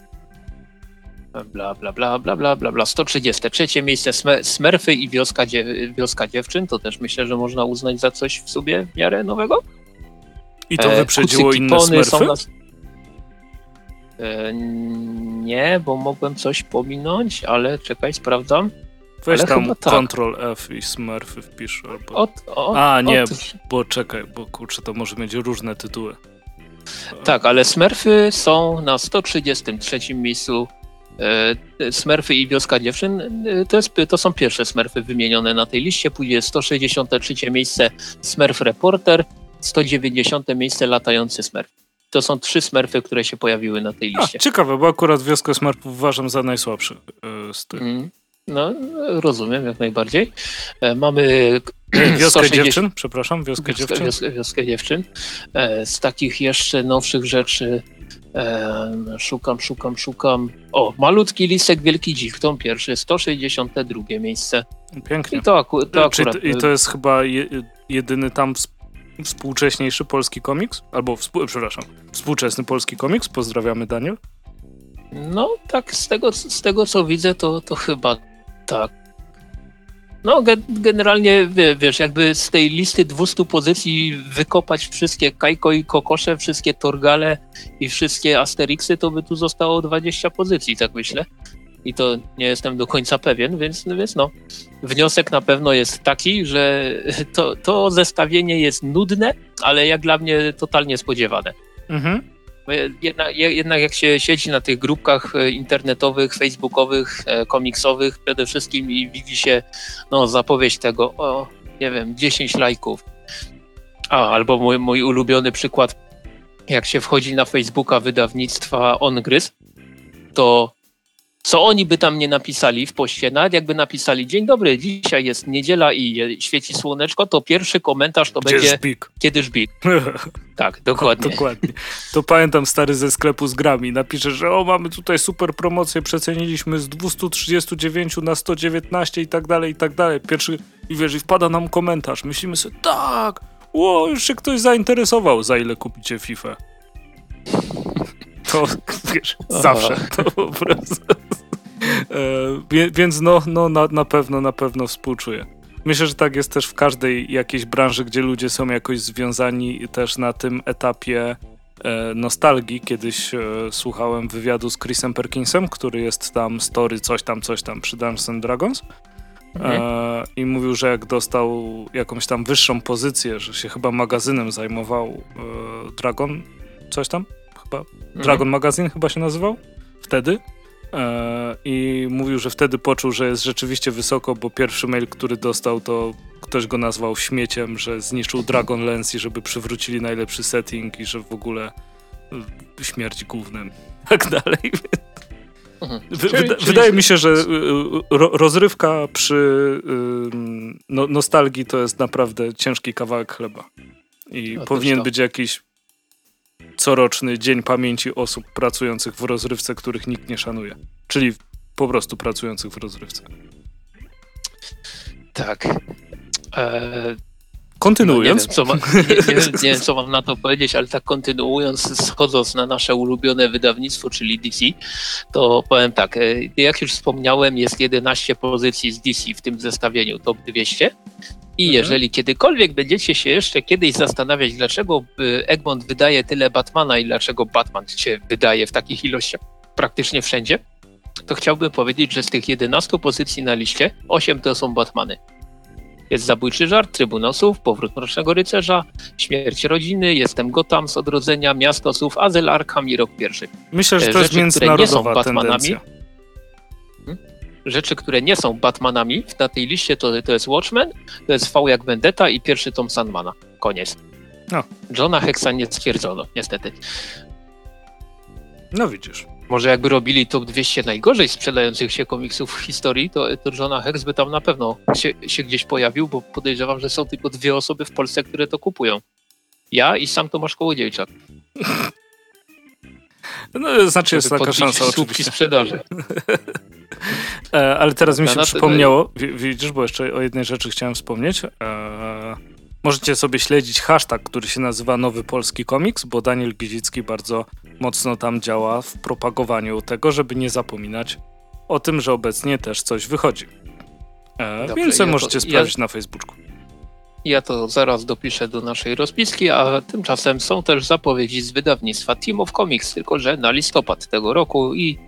[1.32, 2.86] Bla, bla, bla, bla, bla, bla, bla.
[2.86, 8.00] 133 miejsce Sme- Smurfy i wioska, dziew- wioska dziewczyn, to też myślę, że można uznać
[8.00, 9.58] za coś w sobie w miarę nowego.
[10.70, 12.24] I to E, wyprzedziło Kucy inne smurfy?
[12.26, 12.34] na-
[14.18, 14.52] E,
[15.42, 18.70] nie, bo mogłem coś pominąć, ale czekaj, sprawdzam.
[19.26, 20.04] Weź ale tam tak.
[20.04, 21.82] Ctrl F i smurfy wpisz.
[21.90, 22.14] Albo...
[22.14, 23.30] Od, od, A, nie, od,
[23.70, 26.16] bo czekaj, bo kurczę, to może mieć różne tytuły.
[27.24, 30.68] Tak, ale Smurfy są na 133 miejscu.
[31.18, 35.82] E, Smurfy i Wioska Dziewczyn e, to, jest, to są pierwsze Smurfy wymienione na tej
[35.82, 36.10] liście.
[36.10, 39.24] Później 163 miejsce Smurf Reporter,
[39.60, 41.68] 190 miejsce Latający Smurf.
[42.10, 44.38] To są trzy Smurfy, które się pojawiły na tej A, liście.
[44.38, 46.94] ciekawe, bo akurat wioskę smurfów uważam za najsłabszy
[47.50, 47.82] e, z tych.
[47.82, 48.10] Mm,
[48.48, 50.32] No, rozumiem, jak najbardziej.
[50.96, 51.22] Mamy
[52.18, 54.04] Wioskę 160 dziewczyn, przepraszam, wioskę dziewczyn.
[54.06, 55.04] wioskę, wioskę dziewczyn.
[55.84, 57.82] Z takich jeszcze nowszych rzeczy
[58.34, 60.50] e, szukam, szukam, szukam.
[60.72, 64.64] O, malutki lisek Wielki Dzik, tą pierwszy, 162 miejsce.
[65.08, 65.38] Pięknie.
[65.38, 66.44] I to, aku, to akurat.
[66.44, 67.46] I to jest chyba je,
[67.88, 68.68] jedyny tam ws-
[69.24, 70.82] współcześniejszy polski komiks?
[70.92, 73.28] Albo, współ, przepraszam, współczesny polski komiks.
[73.28, 74.16] Pozdrawiamy, Daniel.
[75.12, 78.16] No, tak, z tego, z tego co widzę, to, to chyba
[78.66, 78.99] tak.
[80.24, 85.84] No, ge, generalnie wie- wiesz, jakby z tej listy 200 pozycji wykopać wszystkie Kajko i
[85.84, 87.38] Kokosze, wszystkie Torgale
[87.80, 91.24] i wszystkie Asterixy, to by tu zostało 20 pozycji, tak myślę.
[91.84, 94.30] I to nie jestem do końca pewien, więc, więc no.
[94.82, 96.94] Wniosek na pewno jest taki, że
[97.34, 101.52] to, to zestawienie jest nudne, ale jak dla mnie totalnie spodziewane.
[101.88, 102.22] Mhm.
[102.70, 108.46] Bo Jednak, jednak jak się siedzi na tych grupkach e, internetowych, facebookowych, e, komiksowych przede
[108.46, 109.62] wszystkim i widzi się
[110.10, 111.48] no, zapowiedź tego, o,
[111.80, 113.04] nie wiem, 10 lajków.
[114.08, 115.96] A, albo mój, mój ulubiony przykład,
[116.68, 119.52] jak się wchodzi na Facebooka wydawnictwa Ongryz,
[120.34, 120.72] to
[121.42, 125.46] co oni by tam nie napisali w poście, nawet jakby napisali dzień dobry, dzisiaj jest
[125.46, 129.10] niedziela i świeci słoneczko, to pierwszy komentarz to Gdzie będzie Big?
[129.18, 129.70] kiedy żbik.
[130.56, 131.30] Tak, dokładnie.
[131.30, 131.68] Dokładnie.
[132.12, 133.92] To pamiętam stary ze sklepu z grami.
[133.92, 139.72] Napisze, że o, mamy tutaj super promocję, przeceniliśmy z 239 na 119 i tak dalej,
[139.72, 140.20] i tak dalej.
[140.20, 142.24] Pierwszy, i wiesz, i wpada nam komentarz.
[142.24, 143.40] Myślimy sobie, tak,
[143.72, 146.56] o, już się ktoś zainteresował, za ile kupicie FIFA.
[148.52, 148.64] To,
[149.14, 149.96] wiesz, zawsze.
[150.16, 151.04] To po prostu.
[152.72, 155.46] E, więc no, no na, na pewno, na pewno współczuję.
[155.84, 160.18] Myślę, że tak jest też w każdej jakiejś branży, gdzie ludzie są jakoś związani też
[160.18, 161.36] na tym etapie
[161.84, 162.80] e, nostalgii.
[162.80, 167.80] Kiedyś e, słuchałem wywiadu z Chrisem Perkinsem, który jest tam story coś tam, coś tam
[167.80, 168.82] przy Dungeons Dragons.
[169.54, 169.82] Mhm.
[169.82, 175.06] E, I mówił, że jak dostał jakąś tam wyższą pozycję, że się chyba magazynem zajmował
[175.06, 176.42] e, Dragon,
[176.90, 177.24] coś tam,
[177.70, 178.22] chyba Mhm.
[178.22, 179.56] Dragon Magazine chyba się nazywał
[180.02, 180.38] wtedy.
[180.92, 185.80] E, I mówił, że wtedy poczuł, że jest rzeczywiście wysoko, bo pierwszy mail, który dostał,
[185.80, 191.06] to ktoś go nazwał śmieciem, że zniszczył Dragon Lens i żeby przywrócili najlepszy setting i
[191.06, 191.72] że w ogóle
[192.80, 193.70] y, śmierć głównym.
[194.08, 194.72] Tak dalej.
[195.80, 196.00] Mhm.
[196.10, 199.80] Wy, Czyli- wyda, czyli- wydaje mi się, że y, y, ro, rozrywka przy
[200.88, 203.64] no, nostalgii to jest naprawdę ciężki kawałek chleba.
[204.30, 205.62] I No, powinien być jakiś
[206.76, 210.74] coroczny dzień pamięci osób pracujących w rozrywce, których nikt nie szanuje.
[211.06, 211.32] Czyli
[211.76, 213.22] po prostu pracujących w rozrywce.
[215.32, 215.66] Tak.
[216.56, 217.16] E,
[217.78, 220.36] Kontynuując, No nie, wiem, co ma, nie, nie, wiem- nie wiem, co mam na to
[220.36, 224.64] powiedzieć, ale tak kontynuując, schodząc na nasze ulubione wydawnictwo, czyli DC,
[225.32, 226.20] to powiem tak, e,
[226.56, 230.90] jak już wspomniałem, jest 11 pozycji z DC w tym zestawieniu top 200
[231.60, 231.74] i Mhm.
[231.84, 237.46] jeżeli kiedykolwiek będziecie się jeszcze kiedyś zastanawiać, dlaczego y, Egmont wydaje tyle Batmana i dlaczego
[237.46, 239.40] Batman się wydaje w takich ilościach
[239.76, 240.58] praktycznie wszędzie,
[241.26, 245.16] to chciałbym powiedzieć, że z tych 11 pozycji na liście 8 to są Batmany.
[246.10, 248.84] Jest Zabójczy Żart, Trybunał Słów, Powrót Mrocznego Rycerza,
[249.18, 253.48] Śmierć Rodziny, Jestem Gotham z Odrodzenia, Miasto Słów, Azyl Arkham i Rok Pierwszy.
[253.72, 255.99] myślę, że to rzeczy, jest które nie są międzynarodowa Batmanami, tendencja.
[257.66, 260.90] Rzeczy, które nie są Batmanami na tej liście to, to jest Watchmen,
[261.26, 263.32] to jest V jak Vendetta i pierwszy tom Sandmana.
[263.60, 263.96] Koniec.
[264.52, 264.64] No.
[264.98, 266.72] Johna Hexa nie stwierdzono, niestety.
[268.72, 269.26] No widzisz.
[269.48, 274.04] Może jakby robili top 200 najgorzej sprzedających się komiksów w historii, to, to Johna Hex
[274.04, 277.84] by tam na pewno się, się gdzieś pojawił, bo podejrzewam, że są tylko dwie osoby
[277.84, 279.00] w Polsce, które to kupują.
[279.72, 281.08] Ja i sam Tomasz Kołodziejczak.
[283.54, 285.24] No, znaczy jest taka szansa oczywiście.
[285.24, 285.80] sprzedaży.
[287.52, 291.42] E, ale teraz mi się przypomniało, wi- widzisz, bo jeszcze o jednej rzeczy chciałem wspomnieć.
[291.44, 292.36] E,
[292.84, 297.44] Możecie sobie śledzić hashtag, który się nazywa Nowy Polski Komiks, bo Daniel Gizicki bardzo
[297.80, 301.18] mocno tam działa w propagowaniu tego, żeby nie zapominać
[301.68, 303.46] o tym, że obecnie też coś wychodzi.
[304.38, 306.36] E, Dobrze, więc ja możecie to- sprawdzić na Facebooku.
[307.24, 312.40] Ja to zaraz dopiszę do naszej rozpiski, a tymczasem są też zapowiedzi z wydawnictwa Team
[312.40, 314.98] of Comics, tylko że na listopad tego roku i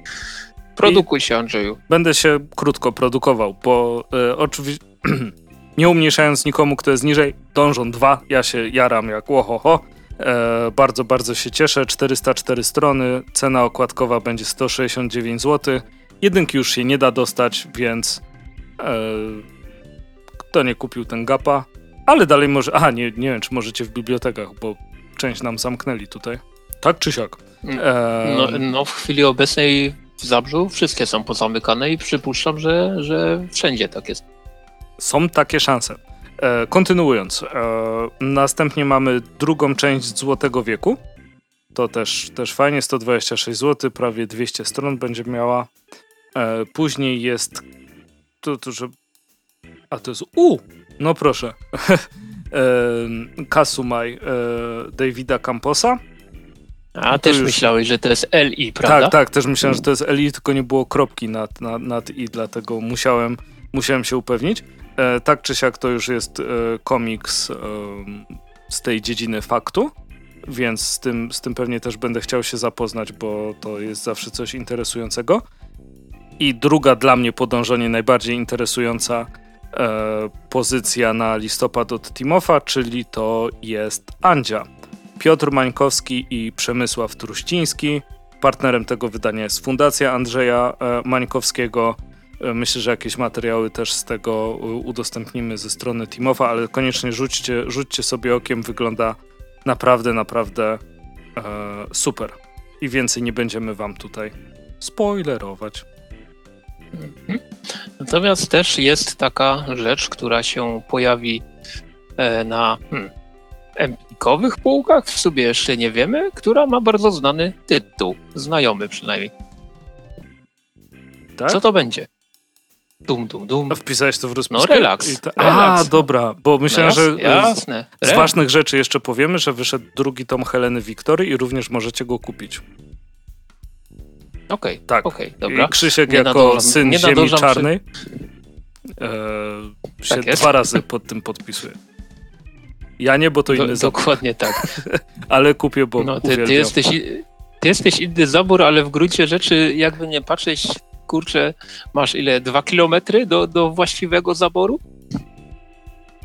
[0.76, 1.78] produkuj się Andrzeju.
[1.88, 4.84] Będę się krótko produkował, bo e, oczywiście
[5.78, 9.80] nie umniejszając nikomu, kto jest niżej, dążą dwa, ja się jaram jak łohoho.
[10.20, 11.86] E, bardzo, bardzo się cieszę.
[11.86, 15.80] 404 strony, cena okładkowa będzie 169 zł.
[16.22, 18.22] Jedynki już się nie da dostać, więc
[18.80, 18.94] e,
[20.38, 21.64] kto nie kupił ten gapa,
[22.06, 22.74] ale dalej może.
[22.74, 24.76] Aha, nie, nie wiem, czy możecie w bibliotekach, bo
[25.16, 26.38] część nam zamknęli tutaj.
[26.80, 27.36] Tak czy siak?
[27.64, 33.46] E, No, no w chwili obecnej w Zabrzu wszystkie są pozamykane i przypuszczam, że, że
[33.52, 34.24] wszędzie tak jest.
[34.98, 35.94] są takie szanse.
[36.38, 37.46] E, kontynuując, e,
[38.20, 40.96] następnie mamy drugą część Złotego Wieku.
[41.74, 45.66] To też, też fajnie, 126 zł, prawie 200 stron będzie miała.
[46.36, 47.62] E, później jest.
[48.40, 48.88] To, to, że.
[49.90, 50.22] A to jest.
[50.36, 50.58] U!
[51.02, 51.54] No proszę.
[53.48, 54.18] Kasumaj e,
[54.92, 55.98] Davida Camposa.
[56.94, 59.00] A to też już- myślałeś, że to jest LI, prawda?
[59.00, 62.10] Tak, tak, też myślałem, że to jest Eli, tylko nie było kropki nad, nad, nad
[62.10, 63.36] i, dlatego musiałem,
[63.72, 64.64] musiałem się upewnić.
[64.96, 66.44] E, tak czy siak to już jest e,
[66.84, 67.54] komiks e,
[68.68, 69.90] z tej dziedziny faktu,
[70.48, 74.30] więc z tym, z tym pewnie też będę chciał się zapoznać, bo to jest zawsze
[74.30, 75.42] coś interesującego.
[76.40, 79.26] I druga dla mnie podążenie najbardziej interesująca
[80.50, 84.64] pozycja na listopad od Timofa, czyli to jest Andzia.
[85.18, 88.02] Piotr Mańkowski i Przemysław Truściński.
[88.40, 91.96] Partnerem tego wydania jest Fundacja Andrzeja e, Mańkowskiego.
[92.40, 97.12] E, Myślę, że jakieś materiały też z tego e, udostępnimy ze strony Timofa, ale koniecznie
[97.12, 98.62] rzućcie, rzućcie sobie okiem.
[98.62, 99.14] Wygląda
[99.66, 100.78] naprawdę, naprawdę e,
[101.92, 102.32] super.
[102.80, 104.30] I więcej nie będziemy wam tutaj
[104.78, 105.84] spoilerować.
[106.92, 107.51] Mhm.
[108.00, 111.42] Natomiast też jest taka rzecz, która się pojawi
[112.16, 113.10] e, na hmm,
[113.76, 119.30] empikowych półkach, w sumie jeszcze nie wiemy, która ma bardzo znany tytuł, znajomy przynajmniej.
[121.36, 121.52] Tak?
[121.52, 122.06] Co to będzie?
[123.00, 123.72] Dum, dum, dum.
[123.72, 124.66] A wpisałeś to w rozpiskę?
[124.68, 125.12] No, relaks.
[125.12, 125.86] I ta- Relaks.
[125.86, 127.84] A, dobra, bo myślałem, No że e, Jasne.
[128.02, 132.18] z ważnych rzeczy jeszcze powiemy, że wyszedł drugi tom Heleny Wiktory i również możecie go
[132.18, 132.60] kupić.
[134.52, 135.06] Okej, Tak.
[135.06, 135.64] okej, dobra.
[135.66, 137.80] I Krzysiek Nie jako syn nie Ziemi nadążam przy- Czarnej
[139.00, 141.72] e, się Tak dwa razy pod tym podpisuje.
[142.98, 144.66] Ja nie, bo to Do, inny zabór, dokładnie tak.
[145.28, 146.86] ale kupię, bo No, ty, ty, jesteś,
[147.60, 150.68] ty jesteś inny zabór, ale w gruncie rzeczy, jakby nie patrzeć,
[151.06, 151.54] kurczę,
[151.94, 152.40] masz ile?
[152.40, 154.78] Dwa kilometry do, do właściwego zaboru?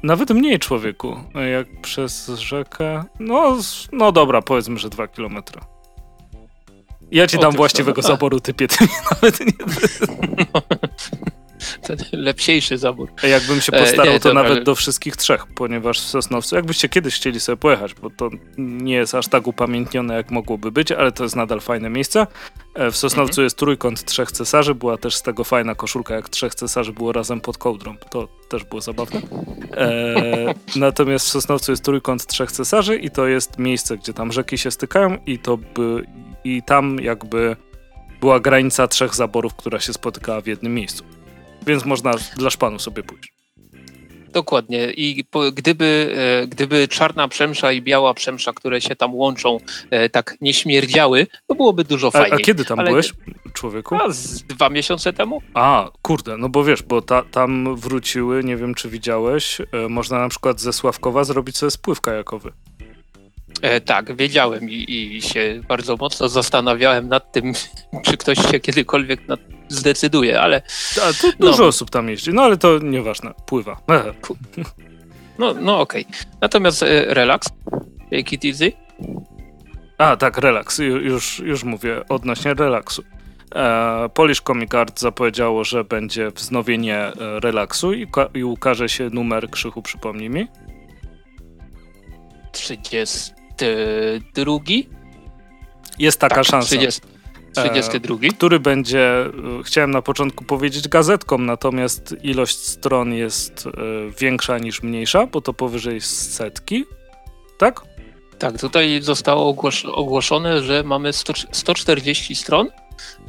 [0.04, 1.16] Nawet mniej człowieku,
[1.52, 3.04] jak przez rzekę.
[3.20, 3.58] No,
[3.92, 5.62] no dobra, powiedzmy, że dwa kilometry.
[7.12, 8.08] Ja ci dam właściwego no.
[8.08, 9.54] zaboru, typie, ty nawet nie...
[11.82, 13.10] Ten lepsiejszy zabór.
[13.24, 16.90] Jakbym się E, postarał, nie, to nawet ale- do wszystkich trzech, ponieważ w Sosnowcu, jakbyście
[16.90, 21.12] kiedyś chcieli sobie pojechać, bo to nie jest aż tak upamiętnione, jak mogłoby być, ale
[21.12, 22.28] to jest nadal fajne miejsce.
[22.76, 23.44] E, W Sosnowcu Mhm.
[23.44, 27.42] jest trójkąt trzech cesarzy, była też z tego fajna koszulka, jak trzech cesarzy było razem
[27.42, 27.96] pod kołdrą.
[28.10, 29.22] To też było zabawne.
[29.78, 34.58] E, natomiast w Sosnowcu jest trójkąt trzech cesarzy i to jest miejsce, gdzie tam rzeki
[34.58, 36.04] się stykają i to by,
[36.48, 37.56] i tam jakby
[38.22, 41.04] była granica trzech zaborów, która się spotykała w jednym miejscu.
[41.68, 43.34] Więc można dla szpanu sobie pójść.
[44.32, 44.92] Dokładnie.
[44.92, 49.58] I po, gdyby, e, gdyby czarna przemsza i biała przemsza, które się tam łączą,
[49.90, 52.42] e, tak nie śmierdziały, to byłoby dużo A, fajniej.
[52.42, 53.14] a kiedy tam Ale- byłeś,
[53.54, 53.96] człowieku?
[53.96, 55.42] A z dwa miesiące temu?
[55.54, 60.20] A, kurde, no bo wiesz, bo ta, tam wróciły, nie wiem czy widziałeś, e, można
[60.20, 62.52] na przykład ze Sławkowa zrobić sobie spływ kajakowy.
[63.62, 67.54] E, tak, wiedziałem i, i się bardzo mocno zastanawiałem nad tym,
[68.06, 70.62] czy ktoś się kiedykolwiek nad, zdecyduje, ale
[71.02, 71.06] A
[71.40, 71.48] No.
[71.52, 73.82] dużo osób tam jeździ, no ale to nieważne, pływa.
[75.40, 76.06] No, no okej.
[76.42, 77.50] Natomiast e, relaks,
[78.04, 78.72] take it easy.
[79.98, 83.04] A, tak, relaks, Ju- już, już mówię odnośnie relaksu.
[83.56, 89.50] E, Polish Comic Art zapowiedziało, że będzie wznowienie e, relaksu i, i ukaże się numer
[89.50, 90.48] Krzychu, przypomnij mi.
[93.58, 94.60] 32.
[96.00, 96.68] Jest taka tak, szansa.
[96.68, 97.02] 30,
[97.54, 98.18] 32.
[98.38, 99.32] który będzie, e,
[99.64, 103.72] chciałem na początku powiedzieć gazetką, natomiast ilość stron jest e,
[104.20, 106.86] większa niż mniejsza, bo to powyżej setki,
[107.58, 107.82] tak?
[108.40, 112.68] Tak, tutaj zostało ogłos ogłoszone, że mamy 100, 140 stron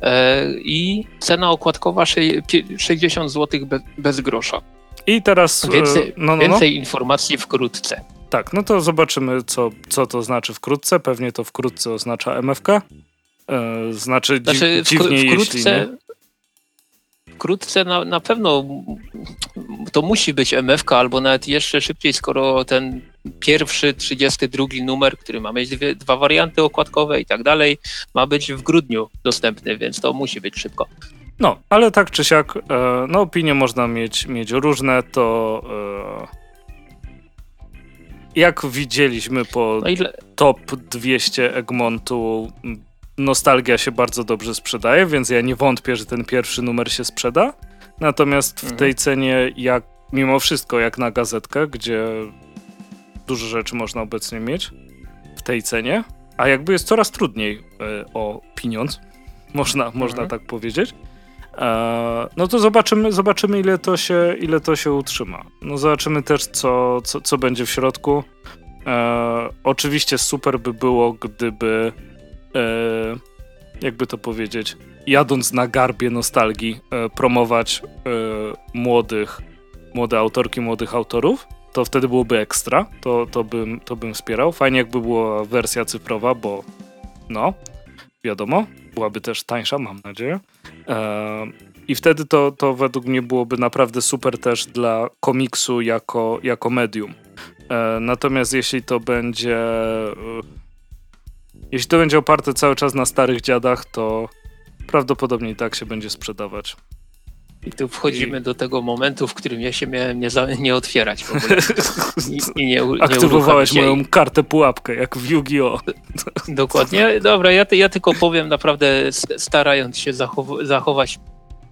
[0.03, 4.61] e, i cena okładkowa sze- pie- 60 zł be, bez grosza.
[5.07, 5.65] I teraz...
[5.65, 6.43] e, Więcej, no, no, no.
[6.43, 8.05] więcej informacji wkrótce.
[8.31, 11.01] Tak, no to zobaczymy, co, co to znaczy wkrótce.
[11.01, 12.69] Pewnie to wkrótce oznacza MFK.
[12.69, 12.83] E,
[13.93, 15.35] znaczy, dzi- Znaczy, wk- dziwnie, jeśli nie.
[15.35, 15.89] wkrótce,
[17.35, 18.65] wkrótce na, na pewno
[19.93, 23.01] to musi być MFK, albo nawet jeszcze szybciej, skoro ten
[23.41, 27.79] pierwszy, 32 numer, który ma mieć dwie, dwa warianty okładkowe i tak dalej,
[28.15, 30.87] ma być w grudniu dostępny, więc to musi być szybko.
[31.39, 32.61] No, ale tak czy siak, e,
[33.09, 35.63] no opinie można mieć, mieć różne, to
[36.33, 36.38] e,
[38.39, 42.53] jak widzieliśmy po No i dla- top 200 Egmontu,
[43.19, 47.53] nostalgia się bardzo dobrze sprzedaje, więc ja nie wątpię, że ten pierwszy numer się sprzeda.
[48.01, 48.79] Natomiast w Mhm.
[48.79, 52.05] tej cenie, jak mimo wszystko, jak na gazetkę, gdzie
[53.27, 54.71] dużo rzeczy można obecnie mieć
[55.37, 56.05] w tej cenie,
[56.37, 59.01] a jakby jest coraz trudniej e, o pieniądz,
[59.55, 60.95] można, można tak powiedzieć.
[61.59, 65.45] E, no to zobaczymy, zobaczymy ile, to się, ile to się utrzyma.
[65.63, 68.25] No zobaczymy też, co, co, co będzie w środku.
[68.87, 71.93] E, oczywiście super by było, gdyby
[72.55, 73.17] e,
[73.81, 78.11] jakby to powiedzieć, jadąc na garbie nostalgii, e, promować e,
[78.75, 79.41] młodych,
[79.95, 81.47] młode autorki, młodych autorów.
[81.73, 84.53] To wtedy byłoby ekstra, to, to, bym, to bym wspierał.
[84.53, 86.65] Fajnie jakby była wersja cyfrowa, bo
[87.29, 87.55] no,
[88.25, 90.41] wiadomo, byłaby też tańsza, mam nadzieję.
[90.89, 91.47] E,
[91.89, 97.15] I wtedy to, to według mnie byłoby naprawdę super też dla komiksu jako, jako medium.
[97.71, 99.57] E, natomiast jeśli to będzie.
[99.59, 100.15] e,
[101.73, 104.29] Jeśli to będzie oparte cały czas na starych dziadach, to
[104.87, 106.77] prawdopodobnie i tak się będzie sprzedawać.
[107.67, 111.25] I tu wchodzimy do tego momentu, w którym ja się miałem nie, za, nie otwierać
[111.25, 111.57] w ogóle.
[112.57, 115.81] I, i nie, nie Aktywowałeś moją kartę pułapkę, jak w Yu-Gi-Oh!
[116.49, 117.21] Dokładnie.
[117.21, 118.87] Dobra, ja, ja tylko powiem naprawdę
[119.37, 121.19] starając się zachow- zachować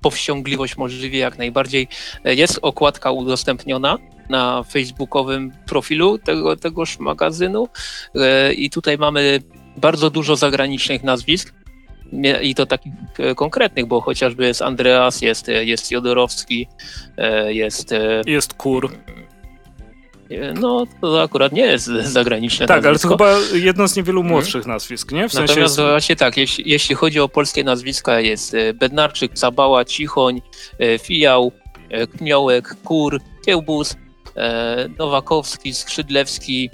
[0.00, 1.88] powściągliwość możliwie jak najbardziej.
[2.24, 7.68] Jest okładka udostępniona na facebookowym profilu tego, tegoż magazynu
[8.14, 9.42] E, i tutaj mamy
[9.76, 11.54] bardzo dużo zagranicznych nazwisk
[12.42, 16.68] i to takich e, konkretnych, bo chociażby jest Andreas, jest, e, jest Jodorowski,
[17.16, 17.94] e, jest
[18.26, 18.92] Jest kur.
[20.60, 23.08] no to akurat nie jest zagraniczne Tak, ale to nazwisko.
[23.48, 24.32] chyba jedno z niewielu Mhm.
[24.32, 25.28] młodszych nazwisk, nie?
[25.28, 25.90] W sensie Natomiast jest...
[25.90, 30.42] właśnie tak, jeśli, jeśli chodzi o polskie nazwiska, jest Bednarczyk, Cabała, Cichoń,
[30.98, 31.52] Fijał,
[32.18, 33.96] Kmiołek, Kur, Kiełbus,
[34.98, 36.70] Nowakowski, Skrzydlewski.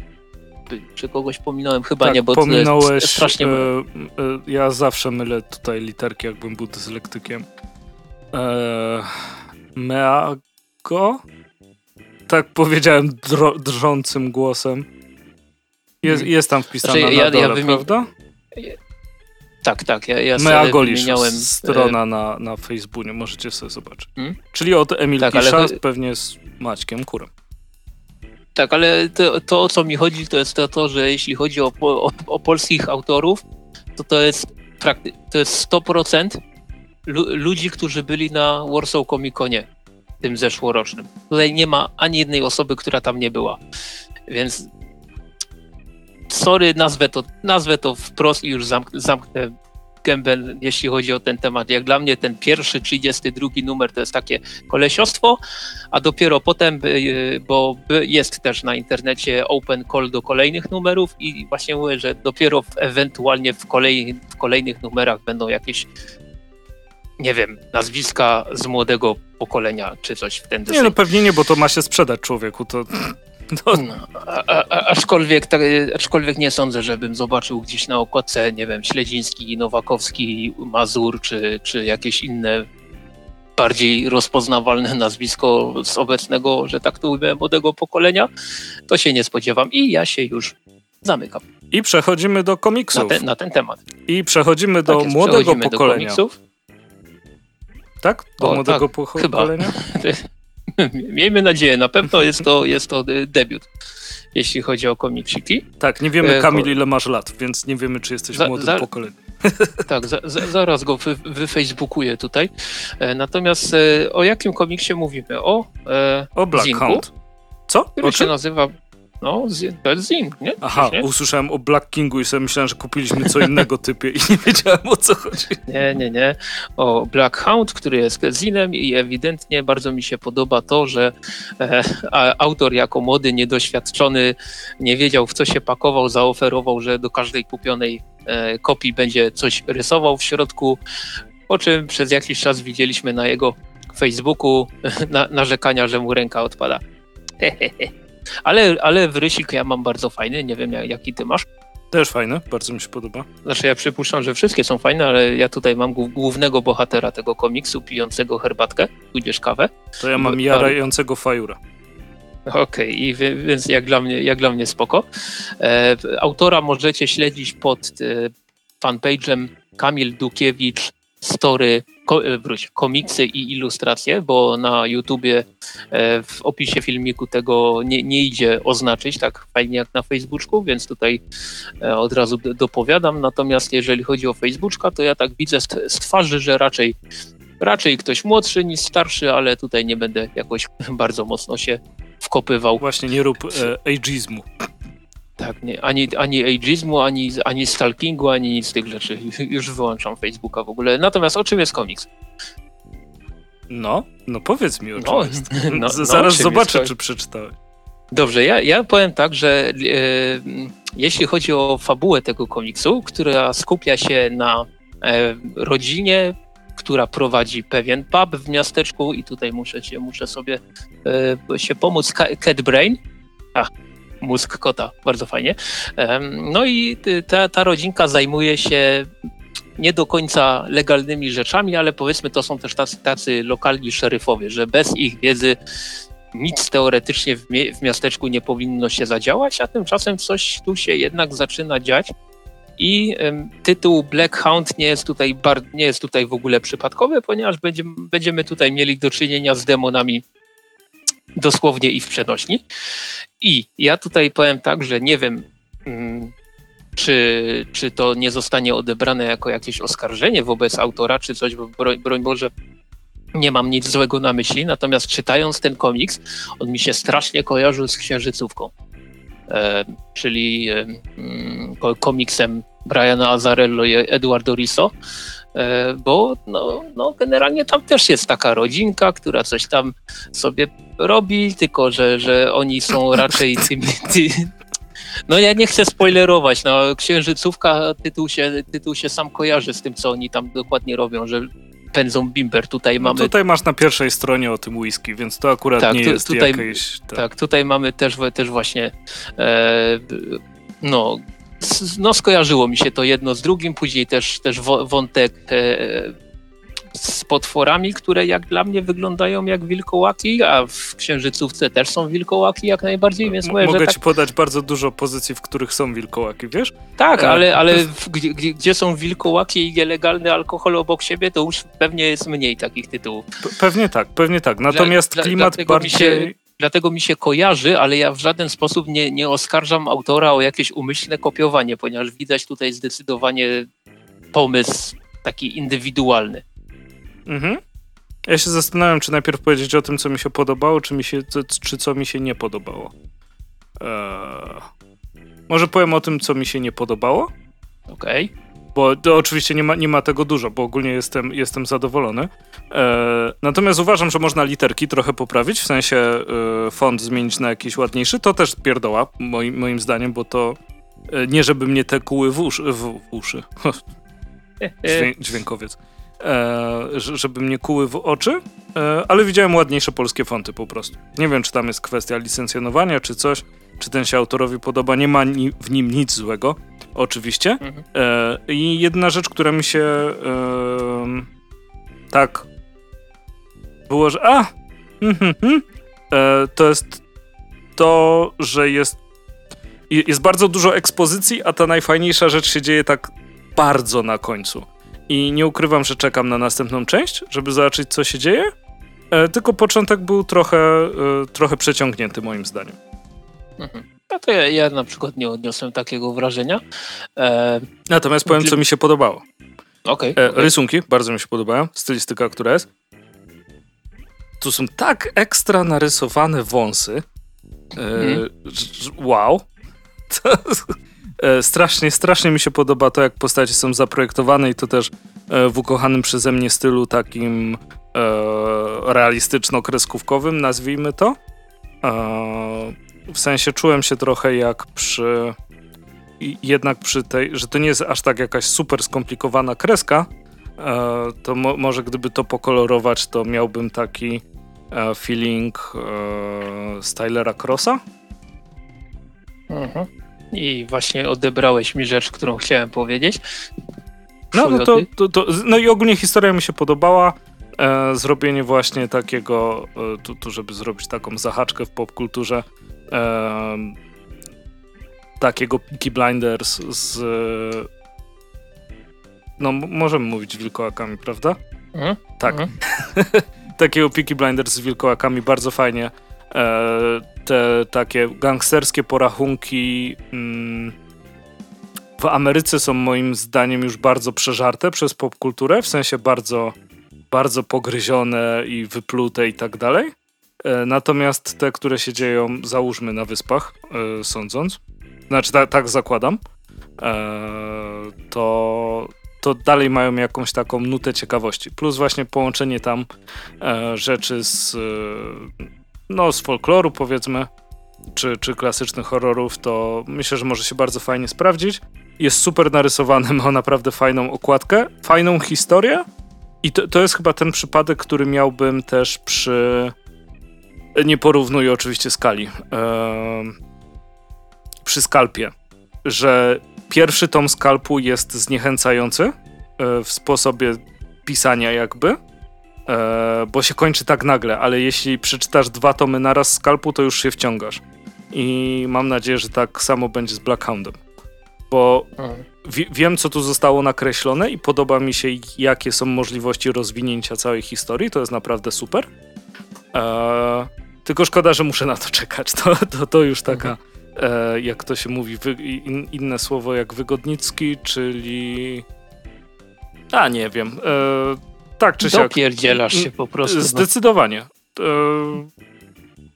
[0.95, 1.83] Czy kogoś pominąłem?
[1.83, 3.47] Chyba tak, nie, bo pominąłeś, strasznie...
[3.47, 3.83] e, e,
[4.47, 7.45] ja zawsze mylę tutaj literki, jakbym był dyslektykiem.
[8.35, 9.03] E,
[9.77, 11.19] meago?
[12.29, 14.85] Tak powiedziałem dro, drżącym głosem.
[16.03, 16.33] Jest, Mhm.
[16.33, 18.07] jest tam wpisana Znaczy, na ja- ja dole, wymi- prawda?
[19.65, 20.39] Tak, tak, ja, ja
[20.73, 21.29] wymieniałem...
[21.35, 24.09] e, strona na, na Facebooku, możecie sobie zobaczyć.
[24.17, 24.37] Hmm?
[24.53, 27.29] Czyli od Emil Tak, ale pewnie z Maćkiem Kurem.
[28.55, 31.61] Tak, ale to, to o co mi chodzi, to jest to, to że jeśli chodzi
[31.61, 33.45] o, o, o polskich autorów,
[33.97, 34.47] to to jest,
[34.81, 36.29] prakty- to jest 100%
[37.07, 39.67] lu- ludzi, którzy byli na Warsaw Comic Conie
[40.21, 41.07] tym zeszłorocznym.
[41.31, 43.59] Tutaj nie ma ani jednej osoby, która tam nie była.
[44.29, 44.65] Więc
[46.29, 49.51] sorry, nazwę to, nazwę to wprost i już zamk- zamknę
[50.05, 51.71] gębę, jeśli chodzi o ten temat.
[51.71, 55.39] Jak dla mnie ten pierwszy, 32 numer to jest takie kolesiostwo,
[55.91, 61.47] a dopiero potem, y, bo jest też na internecie open call do kolejnych numerów i
[61.49, 65.87] właśnie mówię, że dopiero ewentualnie w, kolej, w kolejnych numerach będą jakieś
[67.19, 71.45] nie wiem, nazwiska z młodego pokolenia, czy coś w ten Nie, no pewnie nie, bo
[71.45, 72.85] to ma się sprzedać człowieku, to...
[73.65, 73.95] to No,
[74.27, 75.61] a, a, aczkolwiek, tak,
[75.95, 81.85] aczkolwiek nie sądzę, żebym zobaczył gdzieś na okładce, nie wiem, Śledziński, Nowakowski, Mazur, czy, czy
[81.85, 82.65] jakieś inne
[83.57, 88.29] bardziej rozpoznawalne nazwisko z obecnego, że tak to ujmę, młodego pokolenia,
[88.89, 90.55] to się nie spodziewam i ja się już
[91.03, 91.41] zamykam
[91.73, 93.09] I przechodzimy do na komiksów.
[93.09, 93.81] ten, na ten temat.
[94.09, 96.09] I przechodzimy do Tak jest, młodego przechodzimy pokolenia.
[96.11, 96.41] Do komiksów.
[98.03, 98.25] tak?
[98.41, 99.47] Do O, młodego tak, po- chyba.
[101.19, 103.69] Miejmy nadzieję, na pewno jest to, jest to debiut,
[104.35, 105.65] jeśli chodzi o komiksiki.
[105.79, 108.67] Tak, nie wiemy, E, Kamil, ile masz lat, więc nie wiemy, czy jesteś Za- młodym
[108.67, 109.15] za- pokoleniem.
[109.89, 112.49] Tak, za, za, zaraz go wy, wyfacebookuję tutaj.
[112.99, 115.43] E, natomiast e, o jakim komiksie mówimy?
[115.43, 117.01] O e, O Black Zinku?
[117.69, 117.85] Co?
[117.85, 118.69] który O się nazywa.
[119.23, 120.53] No, z- to jest Zing, nie?
[120.61, 121.03] Aha, Nie?
[121.03, 124.89] usłyszałem o Black Kingu i sobie myślałem, że kupiliśmy co innego typie i nie wiedziałem
[124.89, 125.47] o co chodzi.
[125.69, 126.35] nie, nie, nie.
[126.77, 131.13] O Black Hound, który jest zinem i ewidentnie bardzo mi się podoba to, że
[131.61, 131.83] e,
[132.39, 134.35] autor jako młody, niedoświadczony,
[134.81, 139.65] nie wiedział w co się pakował, zaoferował, że do każdej kupionej e, kopii będzie coś
[139.67, 140.79] rysował w środku,
[141.49, 143.55] po czym przez jakiś czas widzieliśmy na jego
[143.99, 144.67] Facebooku
[145.11, 146.79] na, narzekania, że mu ręka odpada.
[148.45, 151.45] Ale, ale wrysik ja mam bardzo fajny, nie wiem jak, jaki ty masz.
[151.91, 153.25] Też fajne, bardzo mi się podoba.
[153.43, 157.83] Znaczy ja przypuszczam, że wszystkie są fajne, ale ja tutaj mam głównego bohatera tego komiksu,
[157.83, 159.69] pijącego herbatkę, tudzież kawę.
[160.01, 161.59] To ja mam jarającego fajura.
[162.47, 165.05] Okej, okay, i więc jak dla mnie, jak dla mnie spoko.
[165.61, 168.31] E, autora możecie śledzić pod e,
[168.85, 175.45] fanpage'em Kamil Dukiewicz Story, ko, e, wróć, komiksy i ilustracje, bo na YouTubie
[175.91, 180.87] e, w opisie filmiku tego nie, nie idzie oznaczyć tak fajnie jak na Facebooku, więc
[180.87, 181.21] tutaj
[181.83, 183.21] e, od razu dopowiadam.
[183.21, 186.95] Natomiast jeżeli chodzi o Facebooka, to ja tak widzę z twarzy, że raczej
[187.61, 190.67] raczej ktoś młodszy niż starszy, ale tutaj nie będę jakoś
[191.03, 191.79] bardzo mocno się
[192.21, 192.79] wkopywał.
[192.79, 194.43] Właśnie nie rób e, ageizmu.
[195.37, 199.19] Tak, nie, ani, ani ageizmu, ani, ani stalkingu, ani nic z tych rzeczy.
[199.51, 200.99] Już wyłączam Facebooka w ogóle.
[200.99, 202.09] Natomiast o czym jest komiks?
[203.71, 205.51] No, no powiedz mi o czym no, jest.
[205.73, 207.55] No, Zaraz no, zobaczę, czy przeczytałeś.
[208.13, 209.73] Dobrze, ja, ja powiem tak, że e,
[210.97, 214.65] jeśli chodzi o fabułę tego komiksu, która skupia się na
[215.05, 216.35] e, rodzinie
[216.77, 220.59] która prowadzi pewien pub w miasteczku i tutaj muszę, muszę sobie
[221.53, 222.13] e, się pomóc.
[222.41, 222.97] Cat Brain.
[223.55, 223.69] Ach,
[224.23, 225.55] mózg kota, bardzo fajnie.
[226.53, 226.97] no i
[227.27, 229.07] ta, ta rodzinka zajmuje się
[229.79, 234.67] nie do końca legalnymi rzeczami, ale powiedzmy to są też tacy, tacy lokalni szeryfowie, że
[234.67, 235.57] bez ich wiedzy
[236.35, 240.97] nic teoretycznie w, mie w miasteczku nie powinno się zadziałać, a tymczasem coś tu się
[240.97, 242.13] jednak zaczyna dziać.
[242.79, 243.17] I
[243.63, 245.37] tytuł Black Hound nie jest tutaj,
[245.75, 250.23] nie jest tutaj w ogóle przypadkowy, ponieważ będziemy, będziemy tutaj mieli do czynienia z demonami
[251.37, 252.65] dosłownie i w przenośni.
[253.41, 255.43] I ja tutaj powiem tak, że nie wiem,
[255.87, 256.33] mm,
[256.95, 261.99] czy, czy to nie zostanie odebrane jako jakieś oskarżenie wobec autora, czy coś, bo broń,
[261.99, 262.51] broń Boże,
[263.35, 266.21] nie mam nic złego na myśli, natomiast czytając ten komiks,
[266.59, 268.71] on mi się strasznie kojarzył z księżycówką.
[269.49, 270.87] E, czyli e,
[271.19, 274.91] mm, komiksem Briana Azarello i Eduardo Riso,
[276.05, 279.95] bo no, no, generalnie tam też jest taka rodzinka, która coś tam
[280.33, 280.67] sobie
[280.99, 283.87] robi, tylko że, że oni są raczej tymi...
[284.13, 284.29] Ty,
[285.29, 289.95] no ja nie chcę spoilerować, no Księżycówka, tytuł się, tytuł się sam kojarzy z tym,
[289.95, 291.41] co oni tam dokładnie robią, że
[291.93, 292.69] pędzą bimber.
[292.69, 293.21] Tutaj no mamy...
[293.21, 296.27] tutaj masz na pierwszej stronie o tym whisky, więc to akurat tak, nie tu, jest
[296.27, 297.01] tutaj, jakieś...
[297.01, 297.17] Tak.
[297.17, 297.37] tak.
[297.37, 298.91] tutaj mamy też, też właśnie
[299.39, 299.99] e,
[300.83, 301.19] no,
[301.99, 306.33] no skojarzyło mi się to jedno z drugim, później też, też wątek e,
[306.95, 312.67] z potworami, które jak dla mnie wyglądają jak wilkołaki, a w Księżycówce też są wilkołaki
[312.67, 313.95] jak najbardziej, więc M- Mogę tak...
[313.95, 316.73] ci podać bardzo dużo pozycji, w których są wilkołaki, wiesz?
[316.97, 321.41] Tak, e, ale, ale w, gdzie, gdzie, są wilkołaki i nielegalny alkohol obok siebie, to
[321.41, 323.25] już pewnie jest mniej takich tytułów.
[323.27, 324.61] Pe- pewnie tak, pewnie tak.
[324.61, 325.91] Natomiast dla, klimat dla, bardziej...
[325.91, 330.41] Się, dlatego mi się kojarzy, ale ja w żaden sposób nie, nie oskarżam autora o
[330.41, 333.67] jakieś umyślne kopiowanie, ponieważ widać tutaj zdecydowanie
[334.33, 336.43] pomysł taki indywidualny.
[337.27, 337.59] Mhm.
[338.27, 341.23] Ja się zastanawiam, czy najpierw powiedzieć o tym, co mi się podobało, czy, mi się,
[341.63, 342.93] czy co mi się nie podobało.
[343.81, 344.83] Eee...
[345.49, 347.33] Może powiem o tym, co mi się nie podobało.
[347.89, 348.25] Okej.
[348.25, 348.52] Okay.
[348.75, 352.29] Bo to oczywiście nie ma, nie ma tego dużo, bo ogólnie jestem, jestem zadowolony.
[352.71, 357.77] Eee, natomiast uważam, że można literki trochę poprawić, w sensie e, font zmienić na jakiś
[357.77, 358.21] ładniejszy.
[358.21, 360.55] To też pierdoła, moim, moim zdaniem, bo to
[361.13, 363.43] e, nie żeby mnie te kuły w, uszy, w, w uszy.
[365.21, 365.79] dźwiękowiec
[366.25, 368.41] e, żeby mnie kuły w oczy,
[368.77, 370.99] e, ale widziałem ładniejsze polskie fonty po prostu.
[371.19, 373.45] Nie wiem, czy tam jest kwestia licencjonowania, czy coś,
[373.79, 374.97] czy ten się autorowi podoba.
[374.97, 376.55] Nie ma ni w nim nic złego,
[376.95, 377.51] oczywiście.
[377.51, 377.85] Mhm.
[377.95, 380.13] E, I jedna rzecz, która mi się e,
[382.11, 382.47] tak
[383.89, 384.45] było, że a,
[385.01, 385.63] hm, hm, hm,
[386.13, 387.03] e, to jest
[387.77, 388.97] to, że jest
[389.91, 393.11] jest bardzo dużo ekspozycji, a ta najfajniejsza rzecz się dzieje tak
[393.57, 394.67] bardzo na końcu.
[395.09, 398.45] I nie ukrywam, że czekam na następną część, żeby zobaczyć, co się dzieje.
[399.11, 402.77] E, tylko początek był trochę, e, trochę przeciągnięty, moim zdaniem.
[403.59, 403.85] Mhm.
[404.11, 406.61] No to ja, ja, na przykład nie odniosłem takiego wrażenia.
[407.19, 407.61] E...
[407.91, 409.23] Natomiast powiem, co mi się podobało.
[409.85, 410.43] Okay, e, okay.
[410.43, 412.69] Rysunki bardzo mi się podobają, stylistyka, która jest.
[414.41, 417.03] Tu są tak ekstra narysowane wąsy.
[417.77, 418.29] E, mhm.
[418.97, 419.41] Wow.
[420.23, 420.31] To,
[421.23, 424.91] E, strasznie, strasznie mi się podoba to, jak postacie są zaprojektowane i to też
[425.31, 427.99] e, w ukochanym przeze mnie stylu takim e,
[428.93, 431.17] realistyczno-kreskówkowym, nazwijmy to.
[433.15, 435.35] W sensie czułem się trochę jak przy
[436.43, 440.07] jednak przy tej, że to nie jest aż tak jakaś super skomplikowana kreska,
[441.23, 444.21] to mo może gdyby to pokolorować, to miałbym taki
[444.97, 445.73] feeling
[446.81, 447.81] Stylera Crossa.
[449.51, 449.87] Mhm.
[450.33, 453.21] I właśnie odebrałeś mi rzecz, którą chciałem powiedzieć.
[454.35, 457.13] No, no, to, to, to, no i ogólnie historia mi się podobała.
[457.59, 462.43] E, zrobienie właśnie takiego, e, tu, tu, żeby zrobić taką zahaczkę w popkulturze,
[465.21, 466.99] takiego Peaky Blinders z
[469.43, 471.37] no możemy mówić wilkołakami, prawda?
[471.75, 471.97] Mhm.
[472.19, 472.35] Tak.
[472.41, 472.59] Mhm.
[473.59, 475.91] takiego Peaky Blinders z wilkołakami, bardzo fajnie.
[476.35, 480.73] E, te takie gangsterskie porachunki mm,
[482.01, 486.53] w Ameryce są moim zdaniem już bardzo przeżarte przez popkulturę, w sensie bardzo,
[487.11, 489.93] bardzo pogryzione i wyplute i tak dalej.
[490.45, 493.55] E, natomiast te, które się dzieją, załóżmy na wyspach,
[494.01, 494.61] e, sądząc,
[495.09, 496.19] znaczy ta, tak zakładam,
[498.11, 498.89] to,
[499.21, 501.51] to dalej mają jakąś taką nutę ciekawości.
[501.51, 502.87] Plus właśnie połączenie tam
[503.75, 504.57] rzeczy z
[505.91, 507.27] no, z folkloru powiedzmy,
[507.95, 511.61] czy, czy klasycznych horrorów, to myślę, że może się bardzo fajnie sprawdzić.
[511.99, 515.85] Jest super narysowany, ma naprawdę fajną okładkę, fajną historię
[516.43, 519.73] i to, to jest chyba ten przypadek, który miałbym też przy...
[520.85, 522.29] Nie porównuję oczywiście skali.
[522.53, 523.53] Eee...
[524.65, 525.31] Przy skalpie,
[525.85, 529.13] że pierwszy tom skalpu jest zniechęcający e,
[529.85, 530.55] w sposobie
[531.05, 531.97] pisania jakby,
[532.69, 537.03] e, bo się kończy tak nagle, ale jeśli przeczytasz dwa tomy naraz skalpu, to już
[537.03, 537.61] się wciągasz.
[538.13, 540.73] I mam nadzieję, że tak samo będzie z Blackhoundem.
[541.51, 541.87] Bo
[542.49, 545.09] wi wiem, co tu zostało nakreślone i podoba mi się,
[545.39, 547.91] jakie są możliwości rozwinięcia całej historii.
[547.91, 548.87] To jest naprawdę super.
[549.75, 552.33] E, tylko szkoda, że muszę na to czekać.
[552.33, 553.57] To, to, to już taka,
[553.97, 558.63] e, jak to się mówi, in, inne słowo jak wygodnicki, czyli.
[559.93, 560.61] A nie wiem.
[560.65, 562.03] E, tak czy siak.
[562.03, 563.39] Dopierdzielasz się po prostu.
[563.39, 563.45] No.
[563.45, 564.27] Zdecydowanie.
[564.59, 564.65] No.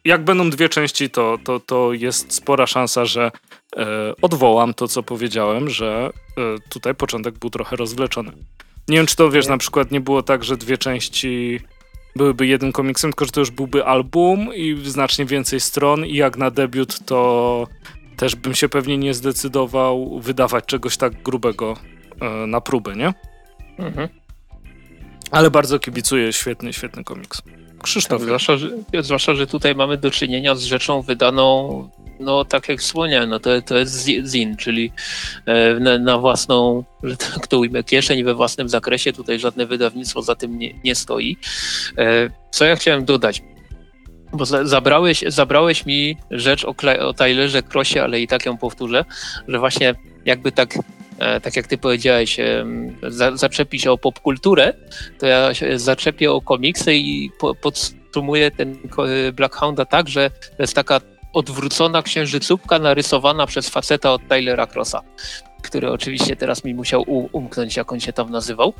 [0.05, 3.31] Jak będą dwie części, to, to, to jest spora szansa, że
[3.77, 3.87] e,
[4.23, 8.33] odwołam to, co powiedziałem, że e, tutaj początek był trochę rozwleczony.
[8.89, 11.61] Nie wiem, czy to wiesz, na przykład nie było tak, że dwie części
[12.17, 16.37] byłyby jednym komiksem, tylko że to już byłby album i znacznie więcej stron i jak
[16.37, 17.67] na debiut to
[18.17, 21.77] też bym się pewnie nie zdecydował wydawać czegoś tak grubego
[22.21, 23.15] e, na próbę, nie?
[23.79, 24.09] Mhm.
[25.31, 27.43] Ale bardzo kibicuję, świetny, świetny komiks.
[27.83, 28.19] Krzysztof.
[28.19, 31.89] Tak, zwłaszcza, że, zwłaszcza, że tutaj mamy do czynienia z rzeczą wydaną,
[32.21, 34.93] no tak jak wspomniałem, no to, to jest zin, czyli
[35.47, 39.13] e, na, na, własną, że tak to ujmę, kieszeń we własnym zakresie.
[39.13, 41.37] Tutaj żadne wydawnictwo za tym nie, nie stoi.
[41.99, 43.43] E, co ja chciałem dodać?
[44.33, 49.05] Bo zabrałeś, zabrałeś mi rzecz o, o Tylerze Crossie, ale i tak ją powtórzę,
[49.49, 49.95] że właśnie
[50.25, 50.79] jakby tak
[51.19, 52.37] E, tak jak ty powiedziałeś,
[53.35, 54.73] zaczepi się o popkulturę,
[55.19, 57.31] to ja się zaczepię o komiksy i
[57.63, 58.79] podsumuję ten
[59.33, 61.01] Black Hounda tak, że to jest taka
[61.37, 65.03] odwrócona księżycówka narysowana przez faceta od Tylera Crossa,
[65.63, 68.75] który oczywiście teraz mi musiał umknąć, jak on się tam nazywał.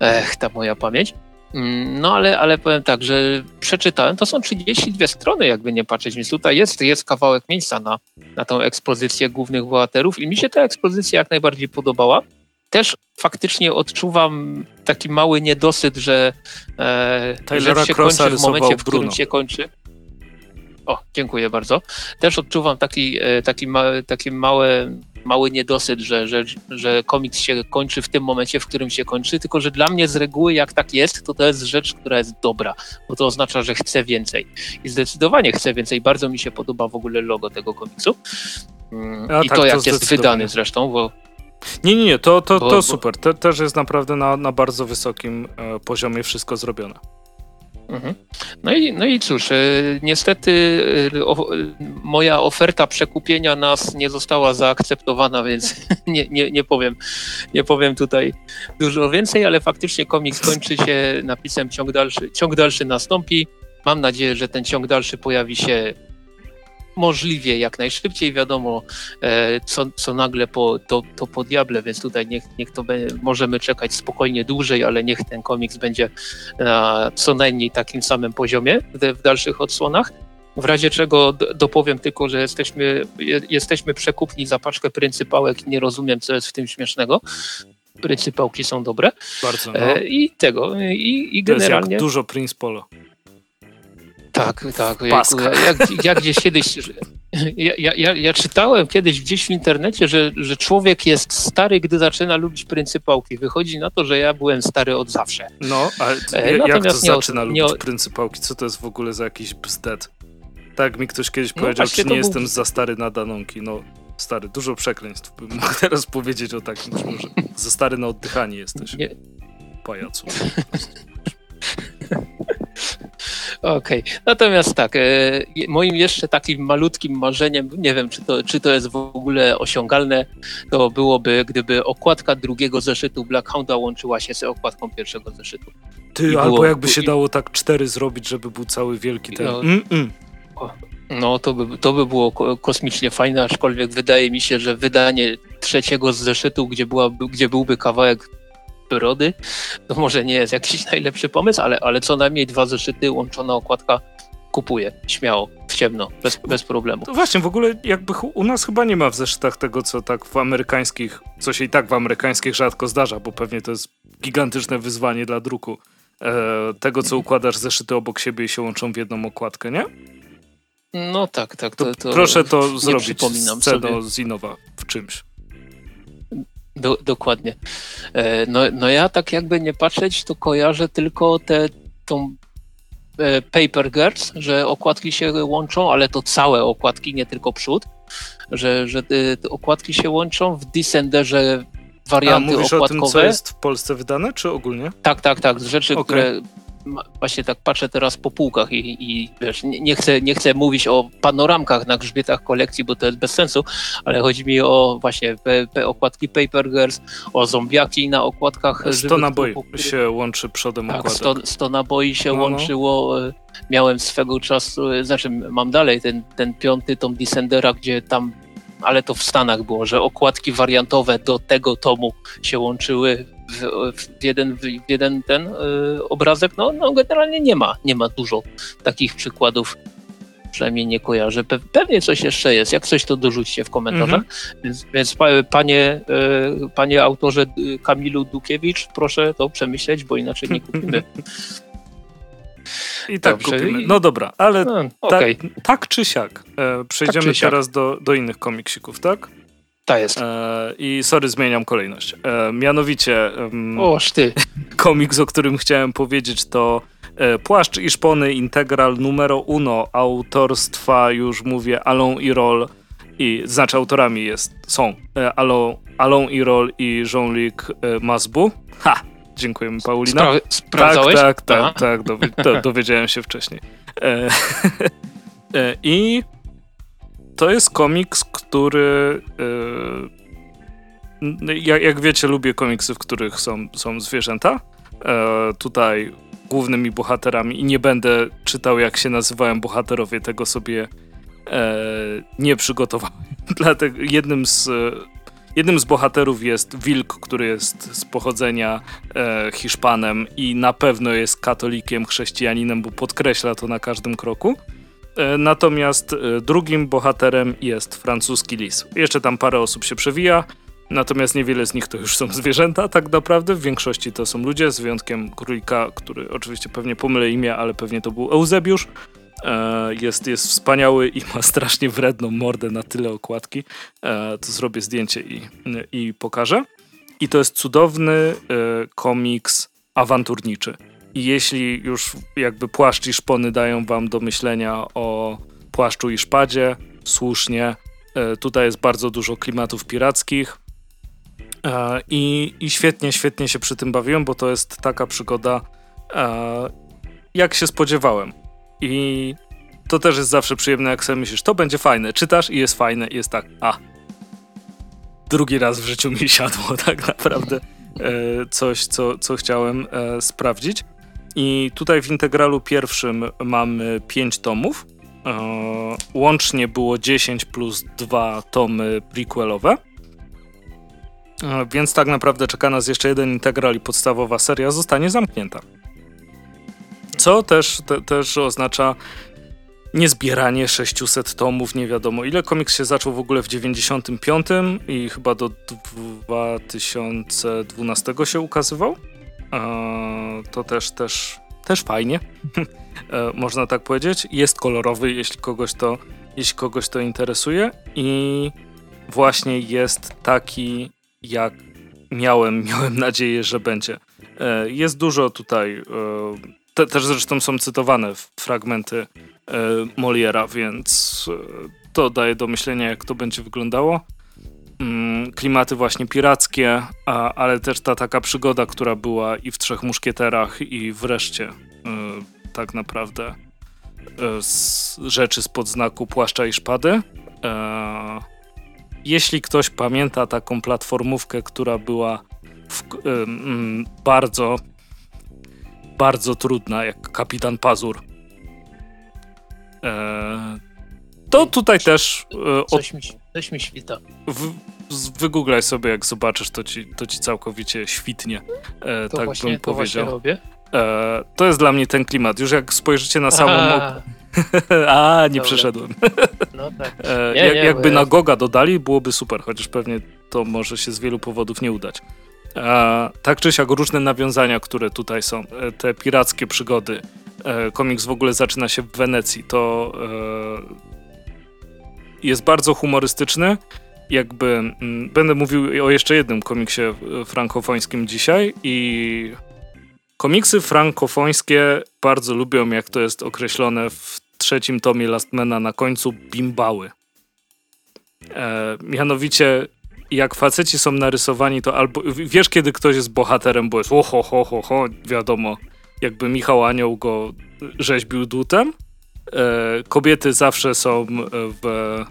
[0.00, 1.14] Ech, ta moja pamięć.
[1.54, 6.14] Mm, no ale, ale powiem tak, że przeczytałem, to są 32 strony, jakby nie patrzeć,
[6.14, 7.98] więc tutaj jest, jest kawałek miejsca na,
[8.36, 12.22] na tą ekspozycję głównych bohaterów i mi się ta ekspozycja jak najbardziej podobała.
[12.70, 16.32] Też faktycznie odczuwam taki mały niedosyt, że,
[16.78, 17.36] e,
[17.86, 19.68] się kończy w momencie, w którym się kończy.
[20.88, 21.82] O, dziękuję bardzo.
[22.20, 24.92] Też odczuwam taki, e, taki, ma, taki małe
[25.24, 29.38] mały niedosyt, że, że, że komiks się kończy w tym momencie, w którym się kończy,
[29.38, 32.34] tylko że dla mnie z reguły jak tak jest, to to jest rzecz, która jest
[32.42, 32.74] dobra,
[33.08, 34.46] bo to oznacza, że chcę więcej.
[34.84, 36.00] I zdecydowanie chcę więcej.
[36.00, 38.16] Bardzo mi się podoba w ogóle logo tego komiksu.
[38.92, 41.12] Mm, I tak, to jak to jest wydany zresztą, bo
[41.84, 43.16] nie, nie, nie, to, to, to super.
[43.16, 46.94] Te, też jest naprawdę na, na bardzo wysokim e, poziomie wszystko zrobione.
[47.88, 48.14] Mhm.
[48.62, 49.56] No i, no i cóż, e,
[50.02, 50.52] niestety
[51.14, 51.34] e,
[52.02, 55.76] moja oferta przekupienia nas nie została zaakceptowana, więc
[56.06, 56.96] nie, nie, nie, powiem,
[57.54, 58.34] nie powiem tutaj
[58.80, 63.46] dużo więcej, ale faktycznie komiks kończy się napisem ciąg dalszy, ciąg dalszy nastąpi.
[63.84, 65.94] Mam nadzieję, że ten ciąg dalszy pojawi się
[66.98, 68.32] możliwie jak najszybciej.
[68.32, 68.82] Wiadomo,
[69.22, 72.98] e, co, co nagle po, to, to po diable, więc tutaj niech, niech to be,
[73.22, 76.10] możemy czekać spokojnie dłużej, ale niech ten komiks będzie
[76.58, 80.12] na co najmniej takim samym poziomie w, w dalszych odsłonach.
[80.56, 83.02] W razie czego dopowiem tylko, że jesteśmy,
[83.50, 87.20] jesteśmy przekupni za paczkę pryncypałek i nie rozumiem, co jest w tym śmiesznego.
[88.02, 89.10] Pryncypałki są dobre.
[89.42, 89.72] Bardzo.
[89.72, 89.96] No.
[89.96, 91.96] I tego, i, i generalnie.
[91.96, 92.88] dużo Prince Polo.
[94.32, 95.00] Tak, tak.
[95.00, 95.22] Ja,
[95.66, 96.78] jak, jak gdzieś kiedyś.
[97.56, 102.36] Ja, ja, ja, czytałem kiedyś gdzieś w internecie, że, że człowiek jest stary, gdy zaczyna
[102.36, 103.38] lubić pryncypałki.
[103.38, 105.46] Wychodzi na to, że ja byłem stary od zawsze.
[105.60, 107.78] No, ale e, jak to zaczyna nie, lubić nie...
[107.78, 108.40] pryncypałki?
[108.40, 110.10] Co to jest w ogóle za jakiś bzdet?
[110.76, 112.16] Tak mi ktoś kiedyś no, powiedział, czy nie był...
[112.16, 113.62] jestem za stary na danonki.
[113.62, 113.82] No,
[114.16, 118.94] stary, dużo przekleństw bym mógł teraz powiedzieć o takim, że za stary na oddychanie jesteś.
[118.94, 119.10] Nie.
[119.84, 120.26] Pajacu.
[123.62, 124.12] Okej, okay.
[124.26, 125.00] natomiast tak, e,
[125.68, 130.26] moim jeszcze takim malutkim marzeniem, nie wiem czy to, czy to jest w ogóle osiągalne,
[130.70, 135.70] to byłoby, gdyby okładka drugiego zeszytu Blackhounda łączyła się z okładką pierwszego zeszytu.
[136.14, 139.46] Ty, I albo było, jakby się dało tak cztery zrobić, żeby był cały wielki ten...
[139.46, 140.08] No, mm -mm.
[141.10, 146.12] no to, by, to by było kosmicznie fajne, aczkolwiek wydaje mi się, że wydanie trzeciego
[146.12, 148.37] zeszytu, gdzie, była, gdzie byłby kawałek
[148.90, 149.34] brody,
[149.88, 154.00] to może nie jest jakiś najlepszy pomysł, ale, ale co najmniej dwa zeszyty, łączona okładka
[154.52, 157.04] kupuję, śmiało, w ciemno, bez, bez problemu.
[157.04, 160.24] To właśnie, w ogóle jakby u nas chyba nie ma w zeszytach tego, co tak
[160.24, 163.88] w amerykańskich, co się i tak w amerykańskich rzadko zdarza, bo pewnie to jest
[164.22, 165.78] gigantyczne wyzwanie dla druku.
[166.22, 166.32] E,
[166.80, 169.84] tego, co układasz zeszyty obok siebie i się łączą w jedną okładkę, nie?
[170.94, 171.76] No tak, tak.
[171.76, 175.27] To, to proszę to zrobić z z Inowa w czymś.
[176.78, 177.54] Do, dokładnie.
[178.12, 181.68] E, no, no ja tak jakby nie patrzeć, to kojarzę tylko tę
[182.04, 182.34] tą
[183.18, 187.84] e, Paper Girls, że okładki się łączą, ale to całe okładki, nie tylko przód,
[188.50, 191.64] że, że e, te okładki się łączą w Descenderze
[192.08, 193.00] warianty A, mówisz okładkowe.
[193.00, 194.90] o tym, co jest w Polsce wydane, czy ogólnie?
[195.02, 195.60] Tak, tak, tak.
[195.60, 196.04] Z rzeczy, okay.
[196.04, 196.40] które
[197.18, 200.88] właśnie tak patrzę teraz po półkach i, i wiesz, nie, nie, chcę, nie chcę mówić
[200.88, 203.64] o panoramkach na grzbietach kolekcji, bo to jest bez sensu,
[204.04, 207.00] ale chodzi mi o właśnie pe, pe, okładki Paper Girls,
[207.32, 208.84] o zombiaki na okładkach.
[208.92, 211.18] 100 naboi się łączy przodem tak, okładek.
[211.18, 212.42] 100, 100 naboi się no, no.
[212.42, 213.16] łączyło.
[213.70, 218.32] Miałem swego czasu, znaczy mam dalej ten, ten piąty tom Descendera, gdzie tam
[218.82, 222.12] ale to w Stanach było, że okładki wariantowe do tego tomu
[222.42, 226.52] się łączyły w, w jeden, w jeden ten y, obrazek.
[226.56, 228.42] No, no generalnie nie ma, nie ma dużo
[228.82, 229.76] takich przykładów
[230.50, 231.44] przynajmniej nie kojarzę.
[231.44, 232.72] Pe pewnie coś jeszcze jest.
[232.72, 234.20] Jak coś, to dorzućcie w komentarzach.
[234.20, 234.62] Mhm.
[234.64, 235.16] Więc, więc,
[235.50, 236.00] panie,
[236.64, 237.46] y, panie autorze
[237.82, 241.02] Kamilu Dukiewicz, proszę to przemyśleć, bo inaczej nie kupimy.
[243.08, 243.58] I tak Dobrze.
[243.58, 243.86] kupimy.
[243.86, 245.34] No dobra, ale no, okay.
[245.34, 246.44] tak, tak czy siak.
[246.58, 247.74] E, przejdziemy tak czy teraz siak.
[247.74, 249.28] Do, do innych komiksików, tak?
[249.88, 250.20] Ta jest.
[250.20, 252.14] E, I sorry, zmieniam kolejność.
[252.22, 253.30] E, mianowicie.
[253.38, 254.32] Um, Oż ty.
[254.76, 256.82] Komiks, o którym chciałem powiedzieć, to
[257.16, 262.68] e, Płaszcz i Szpony Integral numero uno autorstwa, już mówię, Alon i Roll.
[263.18, 268.50] I znaczy autorami jest, są e, Alon, Alon i Roll i Jean-Luc e, Masbu.
[268.78, 269.00] Ha!
[269.36, 270.22] Dziękujemy, Paulina.
[270.32, 271.14] Spra sprawdzałeś?
[271.14, 272.28] Tak, tak, tak, tak dowi
[272.62, 273.60] dowiedziałem się wcześniej.
[275.54, 276.22] E, I
[277.36, 279.22] to jest komiks, który
[281.22, 284.60] e, jak, jak, wiecie, lubię komiksy, w których są, są zwierzęta.
[285.04, 286.12] E, tutaj
[286.48, 290.88] głównymi bohaterami i nie będę czytał, jak się nazywają bohaterowie, tego sobie
[291.50, 291.74] e,
[292.38, 293.16] nie przygotowałem.
[293.60, 294.70] Dlatego jednym z
[295.56, 298.80] Jednym z bohaterów jest wilk, który jest z pochodzenia
[299.14, 304.56] e, Hiszpanem i na pewno jest katolikiem, chrześcijaninem, bo podkreśla to na każdym kroku.
[305.18, 308.86] E, natomiast e, drugim bohaterem jest francuski lis.
[308.96, 310.44] Jeszcze tam parę osób się przewija,
[310.90, 313.54] natomiast niewiele z nich to już są zwierzęta, tak naprawdę.
[313.54, 318.00] W większości to są ludzie, z wyjątkiem królika, który oczywiście pewnie pomylę imię, ale pewnie
[318.00, 318.88] to był Eusebiusz.
[319.44, 323.64] E, jest, jest wspaniały i ma strasznie wredną mordę na tyle okładki.
[324.40, 325.40] To zrobię zdjęcie i,
[325.92, 326.64] i pokażę.
[327.20, 328.34] I to jest cudowny
[328.94, 330.76] komiks awanturniczy.
[331.14, 335.38] I jeśli już jakby płaszcz i szpony dają wam do myślenia o
[335.72, 337.76] płaszczu i szpadzie, słusznie.
[338.40, 340.58] Tutaj jest bardzo dużo klimatów pirackich.
[342.08, 345.60] I, I świetnie, świetnie się przy tym bawiłem, bo to jest taka przygoda,
[347.34, 348.32] jak się spodziewałem.
[348.80, 349.34] I
[349.88, 352.12] to też jest zawsze przyjemne, jak sobie myślisz, to będzie fajne.
[352.12, 353.78] Czytasz i jest fajne i jest tak, a.
[355.28, 357.60] Drugi raz w życiu mi siadło tak naprawdę e,
[358.50, 360.84] coś, co, co chciałem e, sprawdzić.
[361.40, 364.86] I tutaj w integralu pierwszym mamy 5 tomów.
[365.26, 369.76] E, łącznie było 10 plus 2 tomy prequelowe.
[371.42, 375.60] E, więc tak naprawdę czeka nas jeszcze jeden integral i podstawowa seria zostanie zamknięta.
[377.16, 378.94] Co też, te, też oznacza
[379.94, 382.42] niezbieranie 600 tomów, nie wiadomo ile.
[382.42, 384.46] Komiks się zaczął w ogóle w 95
[384.88, 385.50] i chyba do
[386.28, 388.96] 2012 się ukazywał.
[390.50, 392.20] To też, też też fajnie,
[393.10, 394.26] e, można tak powiedzieć.
[394.32, 395.98] Jest kolorowy, jeśli kogoś to,
[396.36, 398.50] jeśli kogoś to interesuje i
[399.08, 400.90] właśnie jest taki,
[401.22, 401.54] jak
[402.10, 403.98] miałem, miałem nadzieję, że będzie.
[404.40, 405.82] E, jest dużo tutaj, e,
[406.74, 409.06] te, też zresztą są cytowane fragmenty
[409.96, 411.24] Moliera, więc
[411.92, 414.00] to daje do myślenia, jak to będzie wyglądało.
[414.80, 419.82] Mm, klimaty właśnie pirackie, a, ale też ta taka przygoda, która była i w Trzech
[419.82, 421.52] Muszkieterach i wreszcie y,
[422.52, 423.34] tak naprawdę
[424.38, 426.88] y, z rzeczy spod znaku płaszcza i szpady.
[426.88, 427.00] Y,
[429.04, 432.22] jeśli ktoś pamięta taką platformówkę, która była
[432.68, 434.56] w, mm, bardzo
[435.98, 438.02] bardzo trudna, jak Kapitan Pazur,
[441.30, 442.26] to tutaj też...
[442.70, 443.00] Coś mi,
[443.38, 443.98] coś mi świta.
[444.26, 444.52] W,
[445.20, 448.40] wygooglaj sobie, jak zobaczysz, to ci, to ci całkowicie świtnie.
[448.80, 450.10] E, to tak właśnie, bym to powiedział.
[450.10, 450.38] robię.
[450.74, 452.38] E, to jest dla mnie ten klimat.
[452.40, 453.52] Już jak spojrzycie na samą.
[453.52, 454.02] A,
[454.88, 455.42] A nie Dobra.
[455.44, 455.94] przeszedłem.
[456.54, 456.94] no tak.
[457.04, 460.92] E, Nie, jak, nie, jakby na Goga dodali, byłoby super, chociaż pewnie to może się
[460.92, 462.00] z wielu powodów nie udać.
[462.56, 467.00] E, tak czy siak, różne nawiązania, które tutaj są, e, te pirackie przygody.
[467.44, 469.44] E, komiks w ogóle zaczyna się w Wenecji.
[469.44, 470.87] To e,
[472.22, 473.56] jest bardzo humorystyczny.
[474.10, 476.94] Jakby mm, będę mówił o jeszcze jednym komiksie e,
[477.24, 479.32] frankofońskim dzisiaj i
[480.16, 486.90] komiksy frankofońskie bardzo lubią, jak to jest określone w trzecim tomie Lastmana na końcu, bimbały.
[488.30, 489.66] E, mianowicie,
[490.10, 494.44] jak faceci są narysowani, to albo wiesz, kiedy ktoś jest bohaterem, bo jest oho, ho,
[494.44, 495.56] ho, ho, wiadomo,
[496.02, 497.32] jakby Michał Anioł go
[497.78, 498.72] rzeźbił dłutem.
[499.32, 501.06] E, kobiety zawsze są
[501.62, 502.04] w,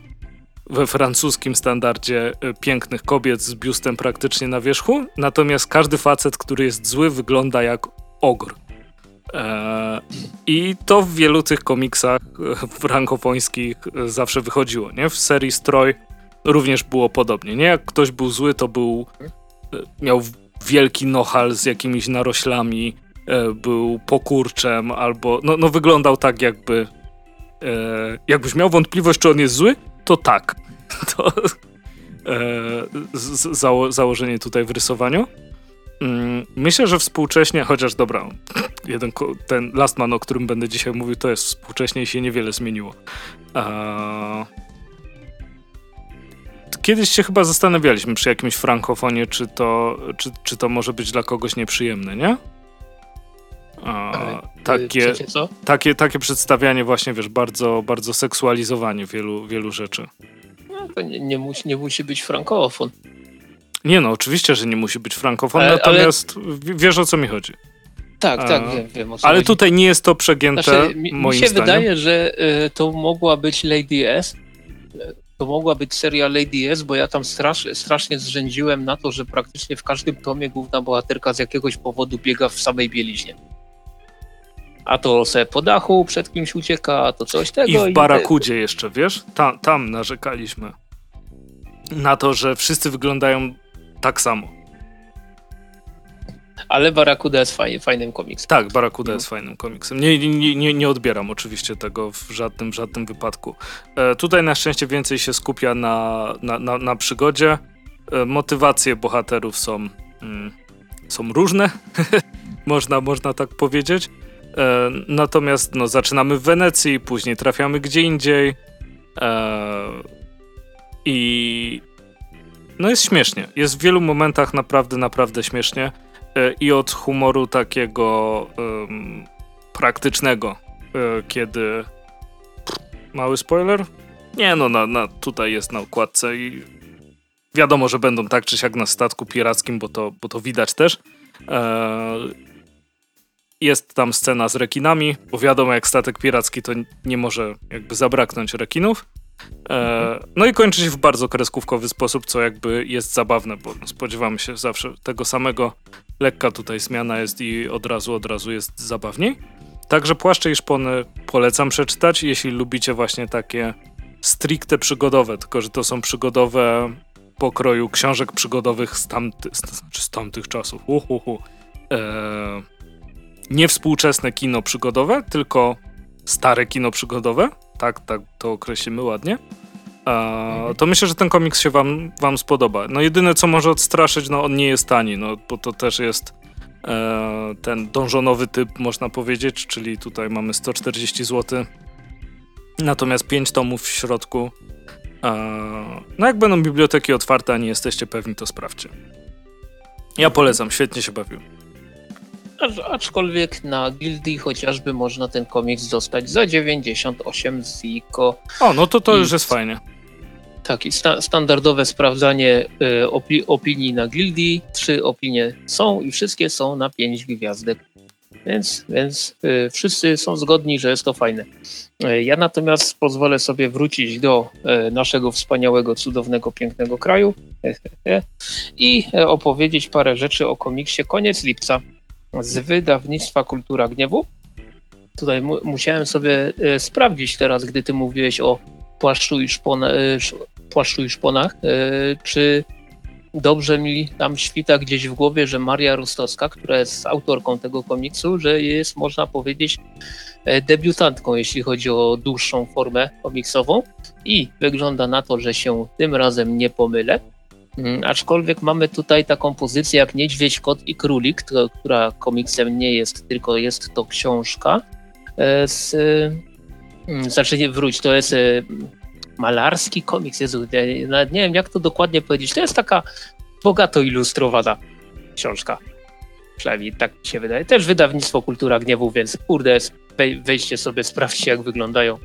[0.70, 6.65] we francuskim standardzie e, pięknych kobiet z biustem praktycznie na wierzchu, natomiast każdy facet, który
[6.65, 7.88] jest zły, wygląda jak
[8.22, 8.55] ogr.
[9.34, 10.01] E,
[10.47, 12.22] I to w wielu tych komiksach
[12.63, 15.09] e, frankofońskich e, zawsze wychodziło, nie?
[15.09, 15.95] W serii Stroj
[16.45, 17.65] również było podobnie, nie?
[17.65, 19.05] Jak ktoś był zły, to był
[19.74, 20.22] e, miał
[20.65, 22.95] wielki nohal z jakimiś naroślami,
[23.28, 26.88] e, był pokurczem albo, no, no wyglądał tak jakby
[27.62, 30.55] e, jakbyś miał wątpliwość, czy on jest zły, to tak.
[31.16, 31.32] To e,
[33.14, 35.28] z, zało, założenie tutaj w rysowaniu.
[36.01, 38.30] Mm, Myślę, że współcześnie, chociaż dobra,
[38.88, 39.12] jeden,
[39.47, 42.93] ten Last Man, o którym będę dzisiaj mówił, to jest współcześnie i się niewiele zmieniło.
[43.53, 44.45] A...
[46.82, 51.24] Kiedyś się chyba zastanawialiśmy przy jakimś frankofonie, czy to, czy, czy to może być dla
[51.24, 52.38] kogoś nieprzyjemne, nie?
[53.84, 55.13] A, Ale, takie,
[55.65, 60.07] takie, takie przedstawianie właśnie, wiesz, bardzo, bardzo seksualizowanie wielu, wielu rzeczy.
[60.69, 62.89] No, to nie, nie, musi, nie musi być frankofon.
[63.86, 67.28] Nie no, oczywiście, że nie musi być frankofon, Ale- natomiast w- wiesz o co mi
[67.28, 67.53] chodzi.
[68.19, 69.47] Tak, A, tak, wiem, wiem Ale chodzi.
[69.47, 71.65] tutaj nie jest to przegięte, Znaczy, mi, mi moim się zdaniem.
[71.65, 74.36] wydaje, że y, to mogła być Lady S.
[75.38, 79.25] To mogła być seria Lady S, bo ja tam strasz, strasznie zrzędziłem na to, że
[79.25, 83.36] praktycznie w każdym tomie główna bohaterka z jakiegoś powodu biega w samej bieliźnie.
[84.88, 87.88] A to se po dachu przed kimś ucieka, a to coś tego.
[87.88, 89.23] I w Barakudzie jeszcze, wiesz?
[89.33, 90.71] Tam, tam narzekaliśmy
[91.91, 93.53] na to, że wszyscy wyglądają
[94.01, 94.47] tak samo.
[96.69, 98.47] Ale Barakuda jest fajny, fajnym komiksem.
[98.47, 99.13] Tak, Barakuda No.
[99.13, 99.99] jest fajnym komiksem.
[99.99, 103.55] Nie, nie, nie, nie odbieram oczywiście tego w żadnym, żadnym wypadku.
[103.95, 107.57] E, tutaj na szczęście więcej się skupia na, na, na, na przygodzie.
[108.11, 109.75] E, motywacje bohaterów są,
[110.21, 110.51] mm,
[111.07, 111.69] są różne,
[112.65, 114.09] można, można tak powiedzieć.
[114.58, 118.55] E, natomiast no, zaczynamy w Wenecji, później trafiamy gdzie indziej.
[119.22, 119.89] E,
[121.05, 121.82] I
[122.80, 123.47] no jest śmiesznie.
[123.55, 125.91] Jest w wielu momentach naprawdę, naprawdę śmiesznie.
[126.36, 129.26] E, I od humoru takiego em,
[129.74, 130.55] praktycznego,
[131.28, 131.84] kiedy.
[133.14, 133.86] Mały spoiler?
[134.38, 136.64] Nie, no, na, na, tutaj jest na układce i
[137.55, 140.97] wiadomo, że będą tak czy siak na statku pirackim, bo to, bo to widać też.
[143.62, 146.72] Jest tam scena z rekinami, bo wiadomo, jak statek piracki, to
[147.05, 149.05] nie może jakby zabraknąć rekinów.
[149.70, 154.39] E, no i kończy się w bardzo kreskówkowy sposób, co jakby jest zabawne, bo spodziewamy
[154.39, 155.74] się zawsze tego samego.
[156.20, 159.39] Lekka tutaj zmiana jest i od razu, od razu jest zabawniej.
[159.88, 163.74] Także Płaszcze i Szpony polecam przeczytać, jeśli lubicie właśnie takie
[164.22, 166.93] stricte przygodowe, tylko że to są przygodowe
[167.38, 170.82] pokroju książek przygodowych z, tamty, z, znaczy z tamtych czasów.
[170.88, 171.41] Uhuhu.
[171.91, 172.76] E,
[173.50, 175.76] nie współczesne kino przygodowe, tylko
[176.26, 177.50] stare kino przygodowe.
[177.78, 179.38] Tak, tak to określimy ładnie.
[180.08, 182.88] E, to myślę, że ten komiks się wam, wam spodoba.
[182.89, 186.34] No jedyne, co może odstraszyć, no on nie jest tani, no bo to też jest
[186.88, 191.66] e, ten dążonowy typ, można powiedzieć, czyli tutaj mamy 140 zł.
[192.80, 194.52] Natomiast 5 tomów w środku.
[195.24, 195.32] E,
[196.18, 198.89] no jak będą biblioteki otwarte, a nie jesteście pewni, to sprawdźcie.
[200.18, 201.39] Ja polecam, świetnie się bawił.
[202.89, 208.36] Aczkolwiek na Gildii chociażby można ten komiks dostać za 98 ziko.
[208.60, 209.20] O, no to to I...
[209.20, 209.80] już jest fajnie.
[210.64, 214.62] Tak, i sta standardowe sprawdzanie y, opi opinii na Gildii.
[214.74, 217.80] Trzy opinie są i wszystkie są na pięć gwiazdek.
[218.45, 221.45] Więc, więc y, wszyscy są zgodni, że jest to fajne.
[222.03, 224.49] Y, ja natomiast pozwolę sobie wrócić do
[224.91, 227.34] naszego wspaniałego, cudownego, pięknego kraju
[228.78, 231.82] i opowiedzieć parę rzeczy o komiksie Koniec lipca
[232.39, 234.25] z wydawnictwa Kultura Gniewu.
[235.17, 238.59] Tutaj mu musiałem sobie sprawdzić teraz, gdy ty mówiłeś o
[238.99, 239.91] płaszczu i, szpona,
[240.69, 241.55] płaszczu i szponach,
[242.23, 242.63] czy
[243.34, 248.39] dobrze mi tam świta gdzieś w głowie, że Maria Rostowska, która jest autorką tego komiksu,
[248.39, 249.78] że jest, można powiedzieć,
[250.45, 253.84] e, debiutantką, jeśli chodzi o dłuższą formę komiksową
[254.25, 257.19] i wygląda na to, że się tym razem nie pomylę.
[257.78, 261.43] Mm, aczkolwiek mamy tutaj taką pozycję jak Niedźwiedź, Kot i Królik,
[261.80, 264.82] która komiksem nie jest, tylko jest to książka.
[265.38, 265.95] E, z,
[267.07, 268.38] mm, znaczy nie wróć, to jest e,
[269.38, 272.53] malarski komiks, Jezu, ja nie wiem jak to dokładnie powiedzieć.
[272.53, 273.03] To jest taka
[273.63, 274.78] bogato ilustrowana
[275.36, 275.78] książka.
[276.57, 277.65] Przynajmniej tak mi się wydaje.
[277.65, 279.78] Też wydawnictwo Kultura Gniewu, więc kurde,
[280.43, 282.18] wejście sobie, sprawdźcie jak wyglądają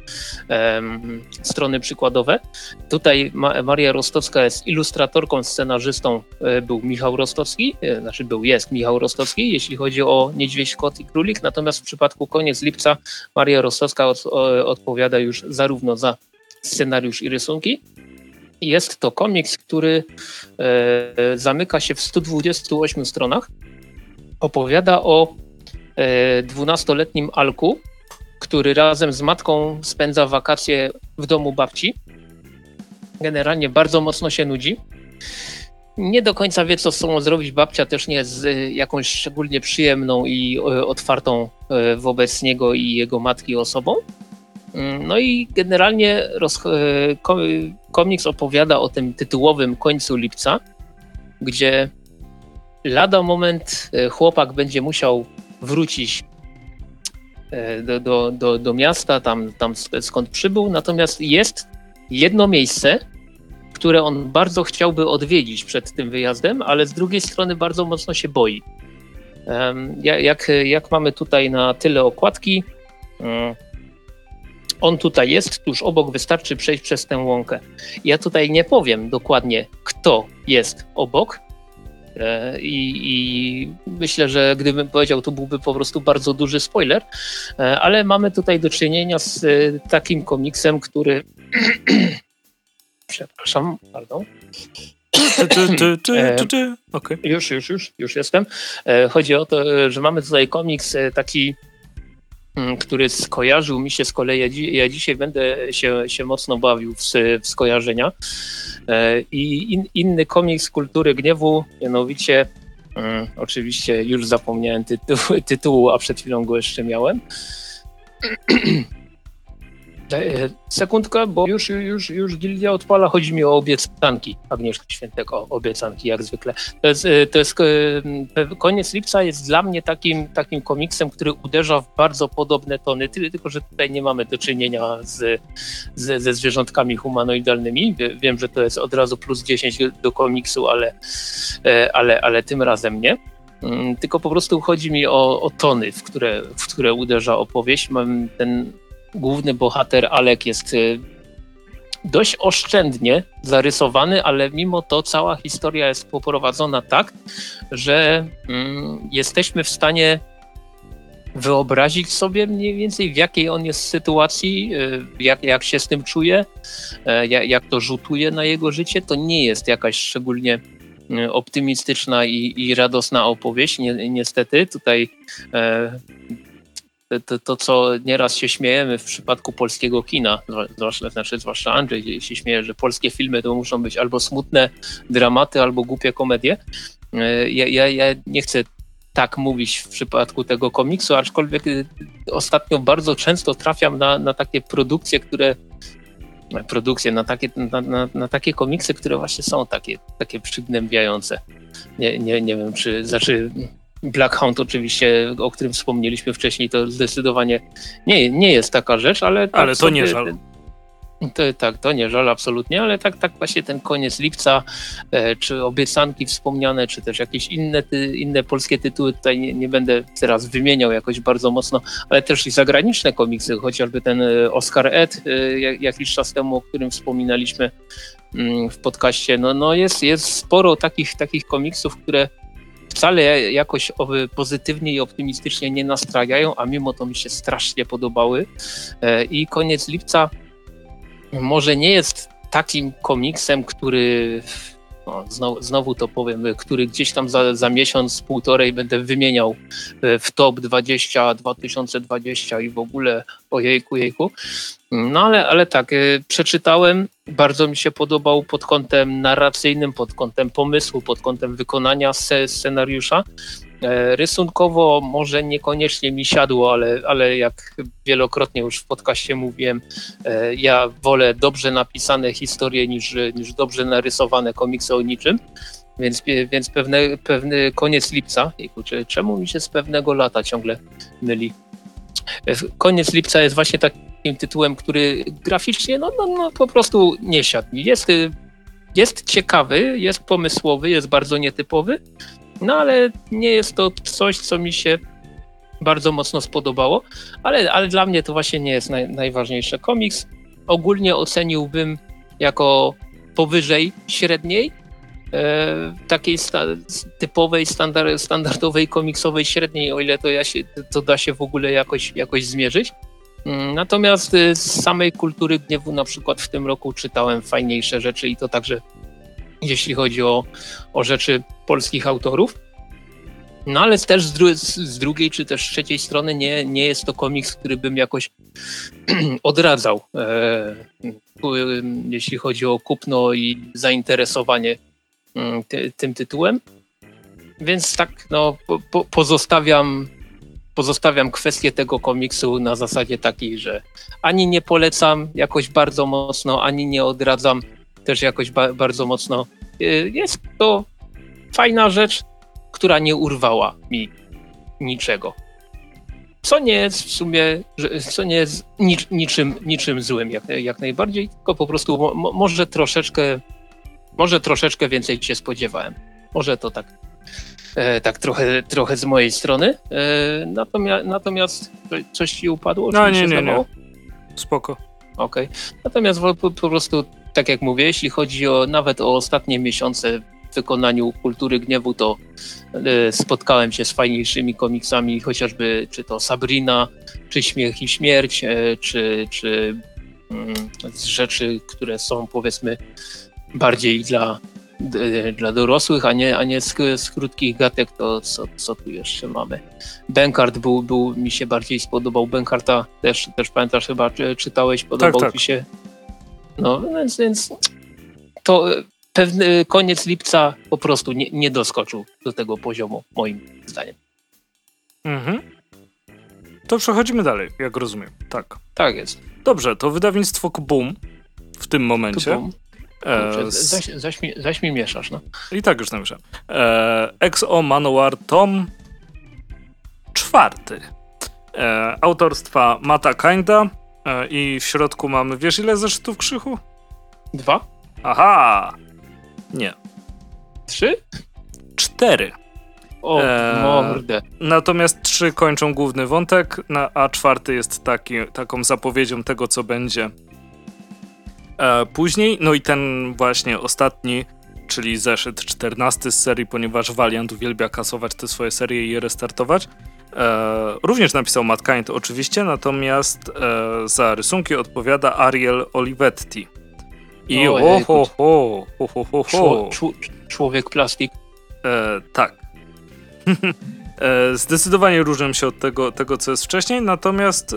[0.49, 2.39] um, strony przykładowe.
[2.89, 8.73] Tutaj Ma Maria Rostocka jest ilustratorką, scenarzystą e, był Michał Rostocki, e, znaczy był, jest
[8.73, 12.97] Michał Rostocki, jeśli chodzi o Niedźwiedź, Kot i Królik, natomiast w przypadku koniec lipca
[13.37, 14.27] Maria Rostocka od,
[14.65, 16.17] odpowiada już zarówno za
[16.63, 17.81] scenariusz i rysunki.
[18.61, 20.05] Jest to komiks, który
[20.59, 23.49] e, zamyka się w 128 stronach.
[24.41, 25.35] Opowiada o
[25.97, 27.79] e, 12-letnim Alku,
[28.41, 31.95] który razem z matką spędza wakacje w domu babci.
[33.21, 34.77] Generalnie bardzo mocno się nudzi.
[35.97, 37.53] Nie do końca wie, co z sobą zrobić.
[37.53, 41.49] Babcia też nie jest e, jakąś szczególnie przyjemną i e, otwartą
[41.97, 43.95] wobec niego i jego matki osobą.
[44.75, 46.63] Mm, no i generalnie roz,
[47.93, 50.61] komiks opowiada o tym tytułowym końcu lipca,
[51.41, 51.89] gdzie
[52.85, 55.27] lada moment chłopak będzie musiał
[55.63, 56.25] wrócić
[57.51, 61.69] e, do, do, do, do miasta, tam, tam skąd przybył, natomiast jest
[62.11, 62.99] jedno miejsce,
[63.73, 68.29] które on bardzo chciałby odwiedzić przed tym wyjazdem, ale z drugiej strony bardzo mocno się
[68.29, 68.63] boi.
[70.03, 72.65] Jak, jak mamy tutaj na tyle okładki,
[73.21, 73.55] mm,
[74.81, 77.61] on tutaj jest, tuż obok, wystarczy przejść przez tę łąkę.
[78.05, 81.41] Ja tutaj nie powiem dokładnie, kto jest obok,
[82.61, 87.03] i, I, myślę, że gdybym powiedział, to byłby po prostu bardzo duży spoiler,
[87.59, 89.49] e, ale mamy tutaj do czynienia z e,
[89.89, 91.25] takim komiksem, który.
[93.07, 94.25] Przepraszam, pardon.
[96.93, 97.19] Okay.
[97.23, 98.47] Już, już, już, już jestem.
[99.11, 101.55] Chodzi o to, że mamy tutaj komiks taki
[102.81, 104.41] który skojarzył mi się z kolei.
[104.77, 107.01] Ja, dzisiaj będę się, się mocno bawił w,
[107.43, 108.13] w skojarzenia.
[108.89, 112.47] E, I in, inny komiks kultury gniewu, mianowicie,
[112.97, 117.21] um, oczywiście już zapomniałem tytułu, tytułu, a przed chwilą go jeszcze miałem.
[120.19, 123.09] E, sekundka, bo już, już, już gildia odpala.
[123.09, 126.55] Chodzi mi o obiecanki Agnieszka Świętego, obiecanki jak zwykle.
[126.83, 131.33] To jest, e, to jest e, koniec lipca jest dla mnie takim, takim komiksem, który
[131.33, 135.41] uderza w bardzo podobne tony, tylko że tutaj nie mamy do czynienia z,
[135.95, 137.97] z, ze zwierzątkami humanoidalnymi.
[138.23, 140.95] Wiem, że to jest od razu plus 10 do komiksu, ale,
[141.93, 143.19] ale, ale tym razem nie.
[143.63, 147.91] Mm, tylko po prostu chodzi mi o, o tony, w które, w które uderza opowieść.
[147.91, 148.73] Mam ten
[149.15, 151.01] główny bohater Alek jest y,
[152.05, 157.13] dość oszczędnie zarysowany, ale mimo to cała historia jest poprowadzona tak,
[157.71, 160.21] że mm, jesteśmy w stanie
[161.35, 166.03] wyobrazić sobie mniej więcej w jakiej on jest sytuacji, y, jak, jak się z tym
[166.05, 166.45] czuje,
[167.23, 169.03] y, jak, jak to rzutuje na jego życie.
[169.03, 170.61] To nie jest jakaś szczególnie
[171.31, 173.79] optymistyczna i, i radosna opowieść.
[173.79, 175.09] Ni niestety tutaj
[175.55, 175.99] e,
[177.21, 180.43] to, to, co nieraz się śmiejemy w przypadku polskiego kina,
[180.77, 184.71] zwłaszcza, znaczy, zwłaszcza Andrzej się śmieje, że polskie filmy to muszą być albo smutne
[185.11, 186.57] dramaty, albo głupie komedie.
[187.13, 188.65] E, ja, ja, ja nie chcę
[189.13, 191.87] tak mówić w przypadku tego komiksu, aczkolwiek y,
[192.31, 195.57] ostatnio bardzo często trafiam na, na takie produkcje, które
[196.69, 201.39] produkcje, na takie, na, na, na, takie komiksy, które właśnie są takie, takie przygnębiające.
[201.99, 203.51] Nie, nie, nie wiem, czy znaczy
[204.03, 207.61] Black Hound oczywiście, o którym wspomnieliśmy wcześniej, to zdecydowanie
[208.07, 209.49] nie, nie jest taka rzecz, ale...
[209.49, 210.35] Tak ale to sobie, nie żal.
[211.35, 214.63] To, tak, to nie żal absolutnie, ale tak, tak właśnie ten koniec lipca,
[215.11, 219.69] e, czy obiecanki wspomniane, czy też jakieś inne, ty, inne polskie tytuły, tutaj nie, nie,
[219.69, 221.81] będę teraz wymieniał jakoś bardzo mocno,
[222.11, 226.61] ale też i zagraniczne komiksy, chociażby ten e, Oscar Ed e, jakiś czas temu, o
[226.61, 227.71] którym wspominaliśmy
[228.35, 232.29] mm, w podcaście, no, no jest, jest sporo takich, takich komiksów, które
[232.93, 233.93] wcale jakoś
[234.37, 238.47] pozytywnie i optymistycznie nie nastrajają, a mimo to mi się strasznie podobały.
[239.01, 240.31] E, I koniec lipca
[241.33, 244.43] może nie jest takim komiksem, który
[245.07, 249.57] no, znowu, znowu, to powiem, który gdzieś tam za, za miesiąc, półtorej będę wymieniał
[250.03, 254.31] e, w top 20 2020 i w ogóle ojejku, jejku.
[254.91, 255.97] No ale, ale tak, e,
[256.29, 262.13] przeczytałem, bardzo mi się podobał pod kątem narracyjnym, pod kątem pomysłu, pod kątem wykonania
[262.47, 263.25] scenariusza.
[263.83, 267.75] E, rysunkowo może niekoniecznie mi siadło, ale, ale jak
[268.07, 269.81] wielokrotnie już w podcaście mówiłem,
[270.25, 275.39] e, ja wolę dobrze napisane historie niż, niż dobrze narysowane komiksy o niczym.
[275.99, 276.23] Więc,
[276.53, 278.53] więc pewne, pewny koniec lipca,
[279.09, 280.79] czemu mi się z pewnego lata ciągle
[281.23, 281.53] myli?
[282.47, 287.45] E, koniec lipca jest właśnie takim tytułem, który graficznie no, no, no po prostu nie
[287.45, 287.69] siadł.
[287.73, 288.07] Jest,
[288.97, 292.01] jest ciekawy, jest pomysłowy, jest bardzo nietypowy,
[292.63, 294.99] no ale nie jest to coś, co mi się
[295.81, 297.03] bardzo mocno spodobało,
[297.43, 299.79] ale, ale dla mnie to właśnie nie jest naj, najważniejsze.
[299.79, 300.27] Komiks
[300.67, 301.99] ogólnie oceniłbym
[302.39, 302.95] jako
[303.35, 304.73] powyżej średniej,
[305.33, 306.65] e, takiej sta,
[307.19, 310.61] typowej, standard, standardowej komiksowej średniej, o ile to, ja się,
[310.93, 312.93] to da się w ogóle jakoś, jakoś zmierzyć.
[313.47, 318.29] Mm, natomiast e, z samej kultury gniewu na przykład w tym roku czytałem fajniejsze rzeczy
[318.29, 318.81] i to także
[319.63, 320.45] jeśli chodzi o,
[320.93, 322.59] o rzeczy polskich autorów.
[323.67, 327.15] No ale też z, dru z, drugiej czy też trzeciej strony nie, nie jest to
[327.15, 328.31] komiks, który bym jakoś
[329.43, 330.75] odradzał, e,
[332.09, 334.79] jeśli chodzi o kupno i zainteresowanie
[335.35, 336.61] mm, ty, tym tytułem.
[337.61, 338.57] Więc tak, no,
[338.91, 340.09] po, pozostawiam,
[340.75, 343.83] pozostawiam kwestię tego komiksu na zasadzie takiej, że
[344.23, 347.63] ani nie polecam jakoś bardzo mocno, ani nie odradzam
[348.05, 349.47] też jakoś ba bardzo mocno.
[349.81, 350.85] Y, jest to
[351.55, 352.23] fajna rzecz,
[352.73, 354.09] która nie urwała mi
[354.81, 355.35] niczego.
[356.43, 357.63] Co nie jest w sumie,
[358.11, 362.67] co nie jest nic, niczym, niczym złym jak, jak najbardziej, tylko po prostu mo, może
[362.67, 363.41] troszeczkę,
[364.19, 365.95] może troszeczkę więcej się spodziewałem.
[366.35, 366.87] Może to tak,
[367.77, 369.79] e, tak trochę, trochę z mojej strony.
[369.91, 371.73] E, natomiast, natomiast
[372.13, 372.91] coś ci upadło?
[372.93, 373.65] No nie, nie, nie.
[374.35, 374.77] Spoko.
[375.17, 375.45] Okej.
[375.45, 375.49] Okay.
[375.85, 380.21] Natomiast po, po prostu tak jak mówię, jeśli chodzi o nawet o ostatnie miesiące
[380.51, 382.17] w wykonaniu kultury gniewu, to
[382.75, 386.89] e, spotkałem się z fajniejszymi komiksami, chociażby czy to Sabrina,
[387.29, 389.81] czy Śmiech i Śmierć, e, czy, czy
[390.31, 390.55] mm,
[390.95, 392.77] z rzeczy, które są powiedzmy
[393.55, 394.41] bardziej dla,
[395.37, 399.29] dla dorosłych, a nie, a nie z, z krótkich gatek, to co, co tu jeszcze
[399.29, 399.61] mamy?
[400.09, 402.27] Benkart był, był, mi się bardziej spodobał.
[402.27, 405.41] Benkarta też, też pamiętasz chyba, czytałeś, podobał tak, tak.
[405.41, 405.65] ci się
[406.63, 407.53] no więc, więc
[408.43, 408.83] to e,
[409.13, 413.95] pewny koniec lipca po prostu nie, nie doskoczył do tego poziomu, moim zdaniem.
[415.05, 415.43] Mhm.
[416.69, 418.11] To przechodzimy dalej, jak rozumiem.
[418.29, 418.57] Tak.
[418.75, 419.21] Tak jest.
[419.45, 420.95] Dobrze, to wydawnictwo Boom
[421.59, 422.41] w tym momencie.
[423.07, 425.21] E, zaś, zaś, mi, zaś, mi, mieszasz, no.
[425.53, 426.19] I tak już namieszam.
[426.49, 428.67] E, XO Manowar Tom
[430.13, 430.81] czwarty.
[431.55, 433.82] E, autorstwa Mata Kinda, E,
[434.31, 436.59] I w środku mamy, wiesz ile zeszytów krzychu?
[437.35, 437.61] Dwa?
[438.03, 438.73] Aha!
[439.55, 439.75] Nie.
[440.67, 440.97] Trzy?
[441.77, 442.33] Cztery.
[443.03, 444.23] O, e, mordę.
[444.41, 446.57] Natomiast trzy kończą główny wątek,
[446.95, 450.11] a czwarty jest taki, taką zapowiedzią tego, co będzie
[451.59, 452.39] e, później.
[452.41, 454.25] No i ten właśnie ostatni,
[454.69, 459.69] czyli zeszyt czternasty z serii, ponieważ Valiant uwielbia kasować te swoje serie i je restartować.
[460.17, 466.49] E, również napisał Matt Kind oczywiście, natomiast e, za rysunki odpowiada Ariel Olivetti.
[467.29, 469.71] I o, ho, ho, ho, ho, ho.
[470.29, 471.13] Człowiek plastik.
[471.65, 472.35] E, tak.
[474.35, 477.57] zdecydowanie różnią się od tego, tego, co jest wcześniej, natomiast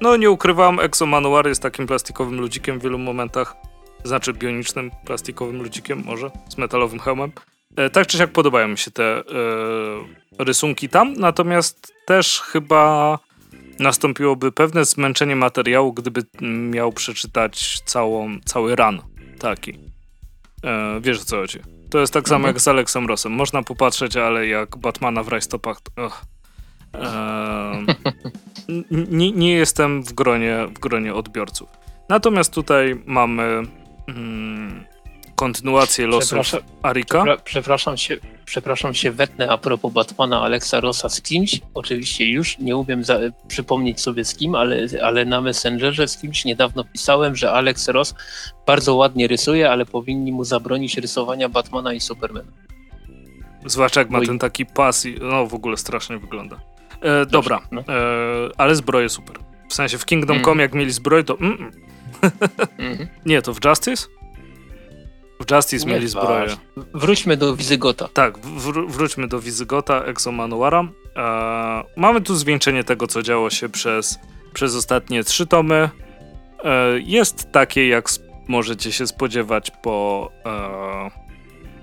[0.00, 3.56] no nie ukrywam, Exo Manuar jest takim plastikowym ludzikiem w wielu momentach,
[4.04, 7.32] znaczy bionicznym plastikowym ludzikiem może, z metalowym hełmem.
[7.76, 9.22] E, tak czy siak podobają mi się te e,
[10.38, 13.18] rysunki tam, natomiast też chyba
[13.78, 16.22] nastąpiłoby pewne zmęczenie materiału, gdyby
[16.70, 19.02] miał przeczytać całą, cały ran
[19.38, 19.78] taki.
[20.64, 21.58] E, wiesz o co chodzi.
[21.90, 22.54] To jest tak samo Mhm.
[22.54, 23.32] jak z Alexem Rossem.
[23.32, 25.78] Można popatrzeć, ale jak Batmana w rajstopach...
[26.94, 27.84] E,
[29.10, 31.68] nie, nie jestem w gronie, w gronie odbiorców.
[32.08, 33.62] Natomiast tutaj mamy
[34.08, 34.84] mm,
[35.42, 37.18] kontynuację losów Przepraszam, Arika.
[37.24, 41.60] przepra- przepraszam, się, przepraszam się, wetnę a propos Batmana Alexa Rossa z kimś.
[41.74, 43.02] Oczywiście już nie umiem
[43.48, 48.14] przypomnieć sobie z kim, ale, ale na Messengerze z kimś niedawno pisałem, że Alex Ross
[48.66, 52.50] bardzo ładnie rysuje, ale powinni mu zabronić rysowania Batmana i Supermana.
[53.66, 54.26] Zwłaszcza jak ma Oj.
[54.26, 56.60] ten taki pas i no w ogóle strasznie wygląda.
[57.00, 57.80] E, dobra, No.
[57.80, 57.84] e,
[58.58, 59.36] ale zbroje super.
[59.68, 60.44] W sensie w Kingdom Mm.
[60.44, 61.38] Come jak mieli zbroję to...
[61.38, 61.72] Mm, mm.
[62.78, 63.08] Mhm.
[63.26, 64.06] Nie, to w Justice?
[65.46, 66.56] W Justice mieli zbroję.
[66.94, 68.08] Wróćmy do Wizygota.
[68.14, 70.84] Tak, wr- wróćmy do Wizygota, Exo Manuara.
[71.16, 74.18] E, mamy tu zwieńczenie tego, co działo się przez,
[74.54, 75.90] przez ostatnie trzy tomy.
[76.64, 78.08] E, jest takie, jak
[78.48, 81.10] możecie się spodziewać po, e,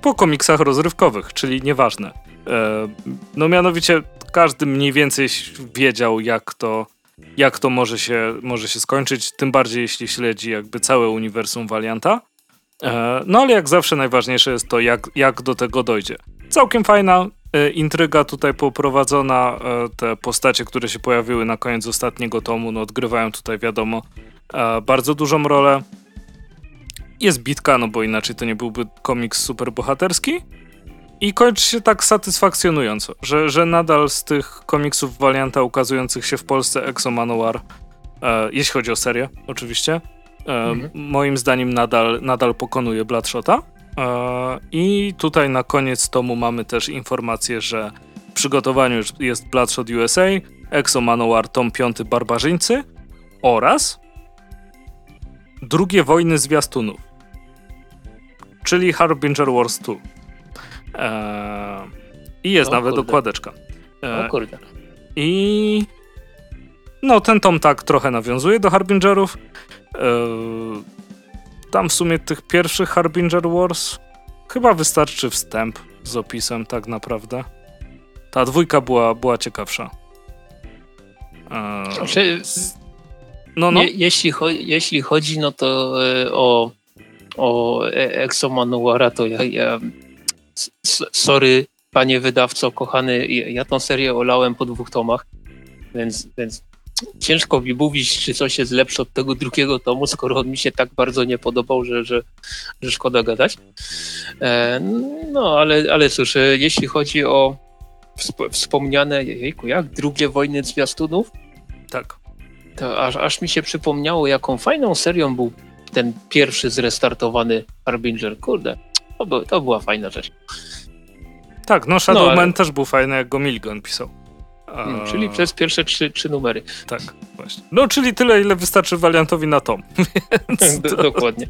[0.02, 2.14] po komiksach rozrywkowych, czyli nieważne.
[2.48, 2.88] E,
[3.36, 4.02] no mianowicie
[4.34, 5.28] każdy mniej więcej
[5.76, 6.88] wiedział, jak to,
[7.38, 12.22] jak to może, się, może się skończyć, tym bardziej jeśli śledzi jakby całe uniwersum Valianta.
[12.84, 16.16] E, No ale jak zawsze najważniejsze jest to, jak, jak do tego dojdzie.
[16.50, 19.60] Całkiem fajna e, intryga tutaj poprowadzona.
[19.64, 24.02] E, te postacie, które się pojawiły na koniec ostatniego tomu, no odgrywają tutaj wiadomo
[24.86, 25.82] bardzo dużą rolę.
[27.20, 30.42] Jest bitka, no bo inaczej to nie byłby komiks superbohaterski.
[31.22, 36.44] I kończy się tak satysfakcjonująco, że, że nadal z tych komiksów Valianta ukazujących się w
[36.44, 37.62] Polsce Exo Manowar,
[38.22, 40.02] e, jeśli chodzi o serię oczywiście,
[40.46, 40.90] Mhm.
[40.94, 43.62] moim zdaniem nadal, nadal pokonuje Bloodshota.
[43.98, 47.92] E, I tutaj na koniec tomu mamy też informację, że
[48.30, 50.26] w przygotowaniu jest Bloodshot USA,
[50.72, 52.84] Exo Manowar tom 5 Barbarzyńcy
[53.42, 54.00] oraz
[55.62, 57.00] drugie wojny zwiastunów,
[58.64, 59.94] czyli Harbinger Wars 2.
[60.96, 61.82] E,
[62.44, 63.10] I jest O nawet kurde.
[63.10, 63.52] okładeczka.
[64.04, 64.58] E, O kurde.
[65.16, 65.84] i
[67.02, 69.38] no, ten tom tak trochę nawiązuje do Harbingerów.
[69.96, 70.84] Eee,
[71.72, 74.00] tam w sumie tych pierwszych Harbinger Wars
[74.52, 77.44] chyba wystarczy wstęp z opisem, tak naprawdę.
[78.32, 79.90] Ta dwójka była, była ciekawsza.
[81.96, 82.42] Znaczy,
[83.56, 83.82] no, no.
[83.82, 86.72] Je, jeśli, cho- jeśli chodzi no to e, o,
[87.38, 89.80] o e- Exo Manuara, to ja, ja
[91.12, 95.26] sorry panie wydawco kochany, ja, ja tą serię olałem po dwóch tomach,
[95.96, 96.64] więc, więc
[97.20, 100.72] ciężko mi mówić, czy coś jest lepsze od tego drugiego tomu, skoro on mi się
[100.72, 102.22] tak bardzo nie podobał, że, że,
[102.82, 103.58] że szkoda gadać.
[104.42, 104.80] E,
[105.32, 107.58] no, ale, ale cóż, e, jeśli chodzi o
[108.18, 111.32] wsp- wspomniane, jejku, jak drugie wojny zwiastunów,
[111.92, 112.16] Tak.
[112.76, 115.52] to aż, aż mi się przypomniało, jaką fajną serią był
[115.94, 118.40] ten pierwszy zrestartowany Harbinger.
[118.40, 118.78] Kurde,
[119.18, 120.32] to, był, to była fajna rzecz.
[121.66, 124.10] Tak, no Shadowman No, ale- też był fajny, jak go Milgon pisał.
[124.76, 126.64] Hmm, czyli przez pierwsze trzy, trzy numery.
[126.88, 127.02] Tak,
[127.36, 127.64] właśnie.
[127.72, 129.84] No, czyli tyle, ile wystarczy Valiantowi na tom.
[130.90, 131.48] To- dokładnie.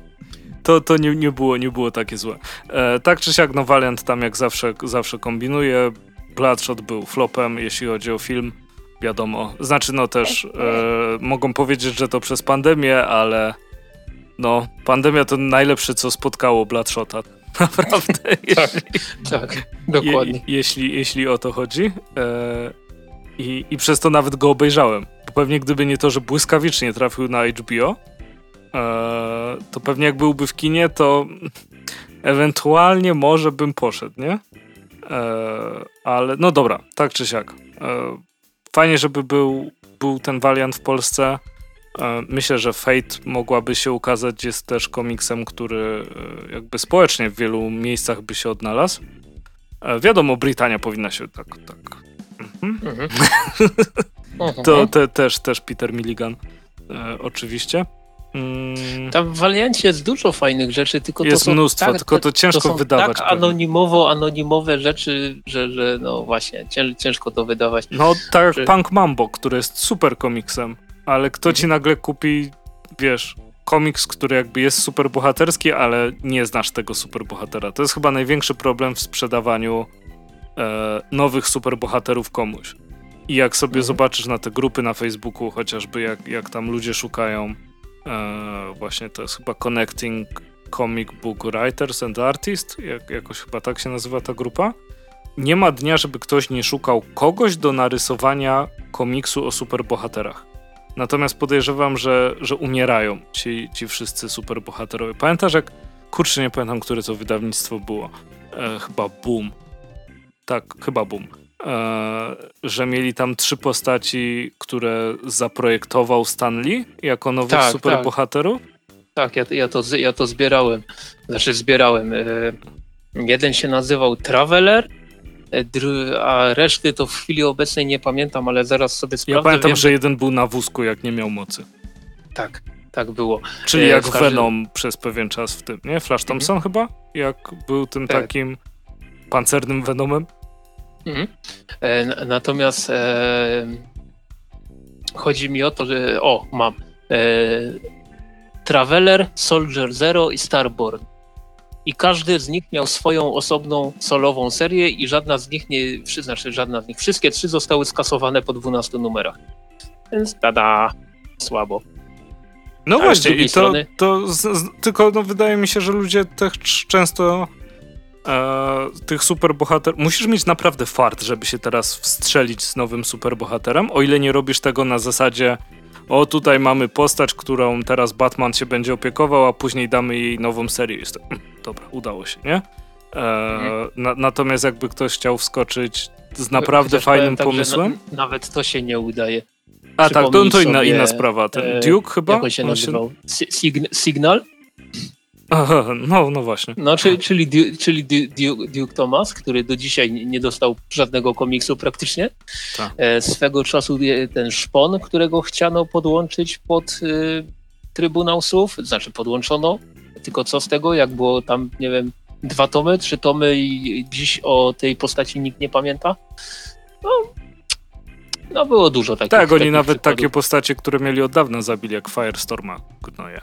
[0.63, 2.37] to, to nie, nie, było, nie było takie złe.
[2.69, 5.91] E, tak czy siak, no Valiant tam jak zawsze, zawsze kombinuje.
[6.35, 8.51] Bloodshot był flopem, jeśli chodzi o film.
[9.01, 9.53] Wiadomo.
[9.59, 10.49] Znaczy, no też e,
[11.21, 13.53] mogą powiedzieć, że to przez pandemię, ale
[14.37, 17.23] no, pandemia to najlepsze, co spotkało Bloodshota.
[17.59, 18.81] Naprawdę, Tak, jeśli,
[19.29, 20.33] tak, dokładnie.
[20.33, 21.85] je, jeśli, jeśli o to chodzi.
[22.17, 22.71] E,
[23.40, 25.06] i, I przez to nawet go obejrzałem.
[25.28, 27.95] Bo pewnie gdyby nie to, że błyskawicznie trafił na HBO,
[28.74, 31.26] e, to pewnie jak byłby w kinie, to
[32.24, 34.40] ewentualnie może bym poszedł, nie?
[35.10, 37.53] E, ale no dobra, tak czy siak.
[37.82, 38.18] E,
[38.76, 41.40] fajnie, żeby był, był ten Valiant w Polsce.
[42.30, 44.44] Myślę, że Fate mogłaby się ukazać.
[44.44, 46.06] Jest też komiksem, który
[46.52, 49.02] jakby społecznie w wielu miejscach by się odnalazł.
[50.02, 51.48] Wiadomo, Brytania powinna się tak.
[51.68, 52.09] tak.
[52.61, 52.91] Mhm.
[52.91, 53.10] Mhm.
[54.40, 54.64] Mhm.
[54.64, 56.36] To te, też, też Peter Milligan,
[56.90, 57.86] e, oczywiście.
[58.34, 62.19] Mm, Tam w Valiancie jest dużo fajnych rzeczy, tylko Jest to są mnóstwo, tak, tylko
[62.19, 67.45] to ciężko są wydawać tak anonimowo, anonimowe rzeczy, że, że no właśnie, cię, ciężko to
[67.45, 67.88] wydawać.
[67.91, 70.76] No, tak jak Punk Mambo, który jest super komiksem,
[71.06, 72.52] ale kto ci nagle kupi,
[72.99, 77.72] wiesz, komiks, który jakby jest super bohaterski, ale nie znasz tego super bohatera.
[77.72, 79.86] To jest chyba największy problem w sprzedawaniu
[80.60, 82.76] e, nowych superbohaterów komuś.
[83.27, 83.84] I jak sobie Mhm.
[83.84, 87.53] zobaczysz na te grupy na Facebooku, chociażby jak, jak tam ludzie szukają,
[88.06, 90.27] e, właśnie to jest chyba Connecting
[90.77, 94.73] Comic Book Writers and Artists, jak, jakoś chyba tak się nazywa ta grupa.
[95.38, 100.45] Nie ma dnia, żeby ktoś nie szukał kogoś do narysowania komiksu o superbohaterach.
[100.95, 105.14] Natomiast podejrzewam, że, że umierają ci, ci wszyscy superbohaterowie.
[105.14, 105.72] Pamiętasz, jak
[106.11, 108.10] kurczę, nie pamiętam, które to wydawnictwo było.
[108.57, 109.52] E, chyba Boom.
[110.49, 111.27] Tak, chyba Boom.
[111.65, 118.61] E, że mieli tam trzy postaci, które zaprojektował Stanley jako nowych Tak, superbohaterów.
[119.13, 120.84] Tak, ja, ja, to, ja to zbierałem.
[121.30, 122.13] Znaczy zbierałem.
[122.13, 122.26] E,
[123.15, 124.88] jeden się nazywał Traveler,
[125.53, 129.39] e, a reszty to w chwili obecnej nie pamiętam, ale zaraz sobie sprawdzę.
[129.39, 131.65] Ja pamiętam, Wiem, że jeden był na wózku, jak nie miał mocy.
[132.34, 132.61] Tak,
[132.91, 133.41] tak było.
[133.65, 135.99] Czyli E, jak każdym- Venom przez pewien czas w tym, nie?
[135.99, 136.88] Flash Thompson chyba?
[137.13, 138.21] Jak był tym Tak.
[138.21, 138.57] takim
[139.30, 140.26] pancernym Venomem?
[141.05, 141.27] Mhm.
[141.81, 143.67] E, natomiast e,
[145.15, 146.21] chodzi mi o to, że.
[146.21, 146.73] O, mam.
[147.11, 147.19] E,
[148.63, 151.03] Traveler, Soldier Zero i Starborn.
[151.85, 155.81] I każdy z nich miał swoją osobną solową serię i żadna z nich nie,
[156.21, 159.39] znaczy żadna z nich, wszystkie trzy zostały skasowane po 12 numerach.
[160.11, 160.93] Więc tada,
[161.38, 161.81] słabo.
[162.85, 165.91] No Ale właśnie, i to, strony- to z, z, tylko no, wydaje mi się, że
[165.91, 167.47] ludzie też często
[168.27, 169.93] e, tych superbohater...
[169.97, 174.59] Musisz mieć naprawdę fart, żeby się teraz wstrzelić z nowym superbohaterem, o ile nie robisz
[174.59, 175.57] tego na zasadzie
[176.09, 180.69] o, tutaj mamy postać, którą teraz Batman się będzie opiekował, a później damy jej nową
[180.69, 180.97] serię.
[180.97, 181.19] Jest to,
[181.65, 182.55] dobra, udało się, nie?
[182.55, 182.61] E,
[183.55, 183.89] Mhm.
[183.95, 187.97] na, natomiast jakby ktoś chciał wskoczyć z naprawdę Chociaż fajnym tak, pomysłem...
[188.11, 189.41] Na, nawet to się nie udaje.
[189.97, 191.49] A tak, to, to inna, inna sprawa.
[191.49, 192.33] Ten e, Duke chyba?
[192.33, 193.11] Jak on się nazywał?
[193.27, 194.43] Si- Sign- Signal?
[195.49, 196.73] Aha, no, no właśnie.
[196.77, 201.77] No, czyli, czyli, czyli Du- Duke, Duke Thomas, który do dzisiaj nie- dostał żadnego komiksu
[201.77, 202.30] praktycznie.
[202.77, 202.93] Tak.
[202.97, 203.99] E, swego czasu
[204.34, 207.07] ten szpon, którego chciano podłączyć pod e,
[207.93, 209.80] Trybunał Słów, znaczy podłączono,
[210.23, 212.11] tylko co z tego, jak było tam, nie wiem,
[212.43, 216.15] dwa tomy, trzy tomy i dziś o tej postaci nikt nie pamięta.
[217.03, 217.09] No,
[218.51, 220.17] no było dużo takich Tak, oni takich nawet przykładów.
[220.17, 222.80] takie postacie, które mieli od dawna zabili, jak Firestorma.
[223.17, 223.41] No ja.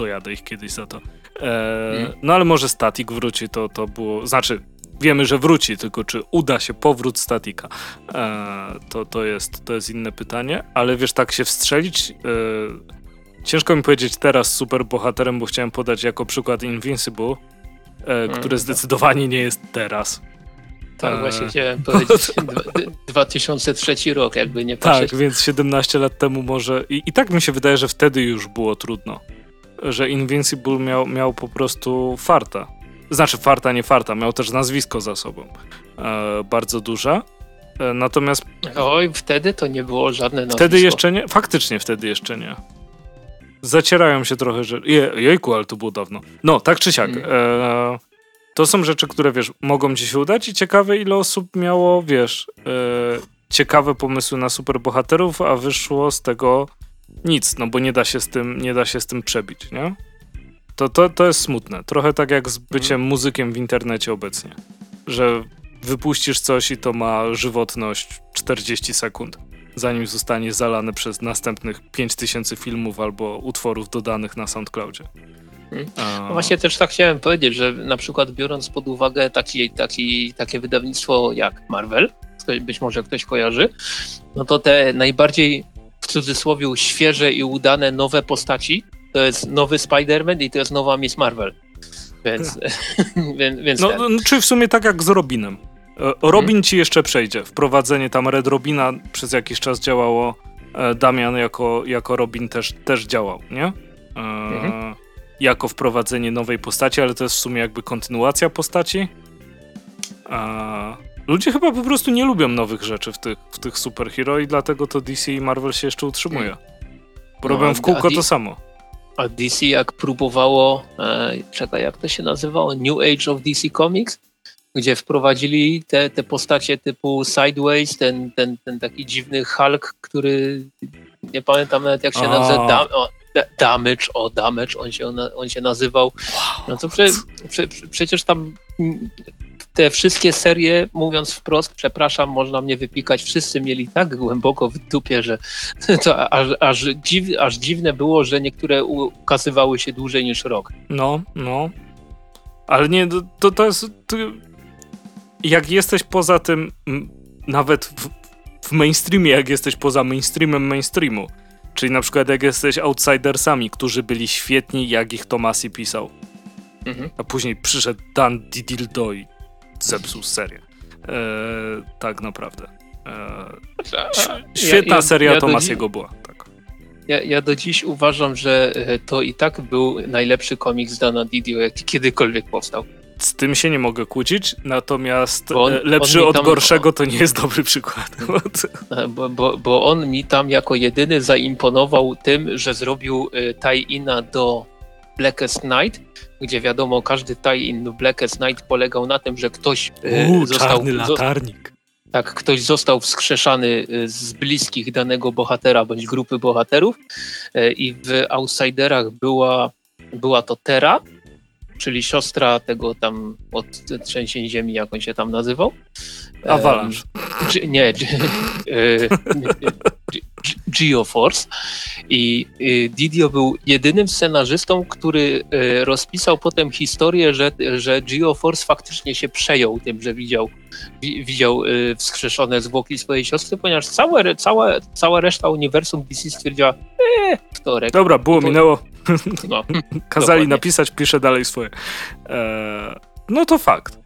[0.00, 1.00] Dojadę ich kiedyś za to.
[1.40, 2.12] E, Mm.
[2.22, 4.26] No ale może Static wróci, to, to było...
[4.26, 4.60] Znaczy,
[5.00, 7.68] wiemy, że wróci, tylko czy uda się powrót Statika,
[8.14, 10.64] e, to, to, jest, to jest inne pytanie.
[10.74, 12.10] Ale wiesz, tak się wstrzelić...
[12.10, 12.14] E,
[13.44, 17.34] ciężko mi powiedzieć teraz super bohaterem, bo chciałem podać jako przykład Invincible,
[18.06, 18.58] e, które tak.
[18.58, 20.22] zdecydowanie nie jest teraz.
[20.98, 22.30] Tak, E, właśnie chciałem powiedzieć.
[22.36, 25.10] Dwa- d- 2003 rok, jakby nie patrzeć.
[25.10, 26.84] Tak, więc 17 lat temu może.
[26.88, 29.20] I, I tak mi się wydaje, że wtedy już było trudno.
[29.82, 32.66] Że Invincible miał, miał po prostu farta.
[33.10, 35.44] Znaczy farta, nie farta, miał też nazwisko za sobą.
[35.98, 37.20] E, bardzo duże.
[37.80, 38.44] E, natomiast
[38.76, 40.56] Oj, wtedy to nie było żadne nazwisko.
[40.56, 41.28] wtedy jeszcze nie.
[41.28, 42.56] Faktycznie wtedy jeszcze nie.
[43.62, 44.80] Zacierają się trochę, że.
[44.84, 46.20] Je, jejku, ale to było dawno.
[46.44, 47.10] No, tak czy siak.
[47.10, 47.24] Mm.
[47.30, 47.98] E,
[48.54, 52.46] to są rzeczy, które wiesz, mogą ci się udać i ciekawe, ile osób miało, wiesz,
[52.58, 52.62] e,
[53.50, 56.68] ciekawe pomysły na superbohaterów, a wyszło z tego
[57.24, 59.94] nic, no bo nie da się z tym, nie da się z tym przebić, nie?
[60.76, 61.84] To, to, to jest smutne.
[61.84, 64.54] Trochę tak jak z byciem muzykiem w internecie obecnie.
[65.06, 65.44] Że
[65.82, 69.38] wypuścisz coś i to ma żywotność 40 sekund,
[69.74, 75.04] zanim zostanie zalane przez następnych 5000 filmów albo utworów dodanych na SoundCloudzie.
[75.72, 75.86] Mhm.
[75.96, 80.34] A, No właśnie też tak chciałem powiedzieć, że na przykład biorąc pod uwagę taki, taki,
[80.34, 82.12] takie wydawnictwo jak Marvel,
[82.60, 83.68] być może ktoś kojarzy,
[84.36, 85.64] no to te najbardziej
[86.00, 90.96] w cudzysłowie świeże i udane nowe postaci to jest nowy Spider-Man i to jest nowa
[90.96, 91.54] Miss Marvel.
[92.24, 92.58] Więc,
[93.38, 93.98] więc, więc No, ten.
[93.98, 95.56] no, czy w sumie tak jak z Robinem.
[96.00, 97.44] E, Robin ci jeszcze przejdzie.
[97.44, 100.34] Wprowadzenie tam Red Robina przez jakiś czas działało.
[100.74, 103.64] E, Damian jako, jako Robin też, też działał, nie?
[103.64, 103.72] E,
[104.16, 104.94] Mhm.
[105.40, 109.08] Jako wprowadzenie nowej postaci, ale to jest w sumie jakby kontynuacja postaci.
[110.30, 114.46] E, ludzie chyba po prostu nie lubią nowych rzeczy w tych, w tych superhero i
[114.46, 116.56] dlatego to DC i Marvel się jeszcze utrzymuje.
[117.42, 118.56] Bo No, robią w kółko to samo.
[119.16, 122.74] A DC jak próbowało, e, czekaj, jak to się nazywało?
[122.74, 124.18] New Age of DC Comics,
[124.74, 130.64] gdzie wprowadzili te, te postacie typu Sideways, ten, ten, ten taki dziwny Hulk, który
[131.22, 132.38] nie pamiętam nawet jak się A.
[132.38, 132.66] nazywa.
[132.66, 136.12] Da, o, da, damage, o Damage on się, on się nazywał.
[136.68, 137.06] No to prze,
[137.48, 138.54] prze, prze, przecież tam
[139.74, 145.22] te wszystkie serie, mówiąc wprost, przepraszam, można mnie wypikać, wszyscy mieli tak głęboko w dupie,
[145.22, 145.38] że
[146.04, 150.72] to aż, aż, dziw, aż dziwne było, że niektóre ukazywały się dłużej niż rok.
[150.88, 151.70] No, no.
[152.66, 153.06] Ale nie,
[153.40, 153.86] to- to, jest.
[154.06, 154.16] To,
[155.44, 156.72] jak jesteś poza tym,
[157.46, 158.08] nawet w,
[158.68, 161.26] w mainstreamie, jak jesteś poza mainstreamem mainstreamu,
[161.74, 166.10] czyli na przykład jak jesteś outsidersami, którzy byli świetni, jak ich Tomasi pisał,
[166.86, 167.10] Mhm.
[167.16, 169.26] a później przyszedł Dan Didildo i
[169.80, 170.58] zepsuł serię.
[171.08, 171.12] E,
[171.98, 172.66] tak naprawdę.
[173.06, 173.52] E,
[173.84, 176.08] ś- świetna ja- seria ja Tomasiego była.
[176.26, 176.44] Tak.
[177.08, 181.60] ja, ja do dziś uważam, że e, to i tak był najlepszy komiks Dana Didio,
[181.60, 182.84] jaki kiedykolwiek powstał.
[183.18, 187.40] Z tym się nie mogę kłócić, natomiast on, lepszy od tam, gorszego to nie jest
[187.42, 188.16] dobry przykład.
[189.08, 193.30] Bo, bo, bo on mi tam jako jedyny zaimponował tym, że zrobił
[193.60, 194.66] tie-ina do
[195.20, 196.00] Blackest Night,
[196.40, 199.92] gdzie wiadomo, każdy tie-in Blackest Night polegał na tym, że ktoś
[200.28, 200.68] Uu, został...
[200.68, 201.72] czarny latarnik.
[202.12, 206.96] Tak, ktoś został wskrzeszany z bliskich danego bohatera bądź grupy bohaterów
[207.76, 209.70] i w Outsiderach była,
[210.12, 211.00] była to Tera,
[211.78, 213.66] czyli siostra tego tam od
[214.04, 215.72] trzęsień ziemi, jak on się tam nazywał.
[216.44, 217.02] Avalanche.
[217.62, 217.92] Um, nie,
[220.80, 221.48] Geoforce
[222.08, 222.46] i
[222.90, 229.80] Didio był jedynym scenarzystą, który e, rozpisał potem historię, że, że Geoforce faktycznie się przejął
[229.80, 230.50] tym, że widział,
[231.02, 237.38] widział e, wskrzeszone zwłoki swojej siostry, ponieważ całe, cała, cała reszta uniwersum DC stwierdziła, eee,
[237.54, 237.92] wtorek.
[237.92, 238.82] Dobra, było, minęło.
[239.48, 239.64] No,
[240.08, 240.46] Kazali dokładnie.
[240.46, 241.70] napisać, piszę dalej swoje.
[242.26, 242.94] Eee,
[243.28, 243.98] no to fakt.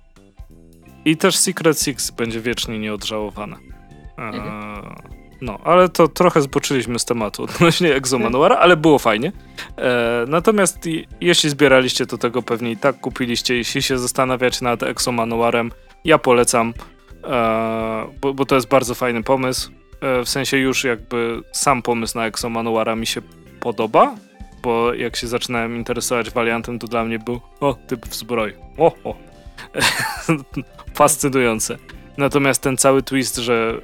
[1.05, 3.57] I też Secret Six będzie wiecznie nieodżałowane.
[4.19, 5.24] Eee, mhm.
[5.45, 9.33] No, ale to trochę zboczyliśmy z tematu odnośnie Exomanuara, ale było fajnie.
[9.79, 10.89] E, natomiast
[11.21, 13.57] jeśli zbieraliście, to tego pewnie i tak kupiliście.
[13.57, 15.71] Jeśli się zastanawiacie nad Exomanuarem,
[16.05, 16.75] ja polecam,
[17.25, 19.71] e, bo, bo, to jest bardzo fajny pomysł.
[20.01, 23.23] E, w sensie już jakby sam pomysł na Exomanuara mi się
[23.61, 24.17] podoba,
[24.63, 28.53] bo jak się zaczynałem interesować Valiantem, to dla mnie był o, typ w zbroi.
[28.79, 29.17] O, o.
[30.95, 31.79] Fascynujące.
[32.17, 33.81] Natomiast ten cały twist, że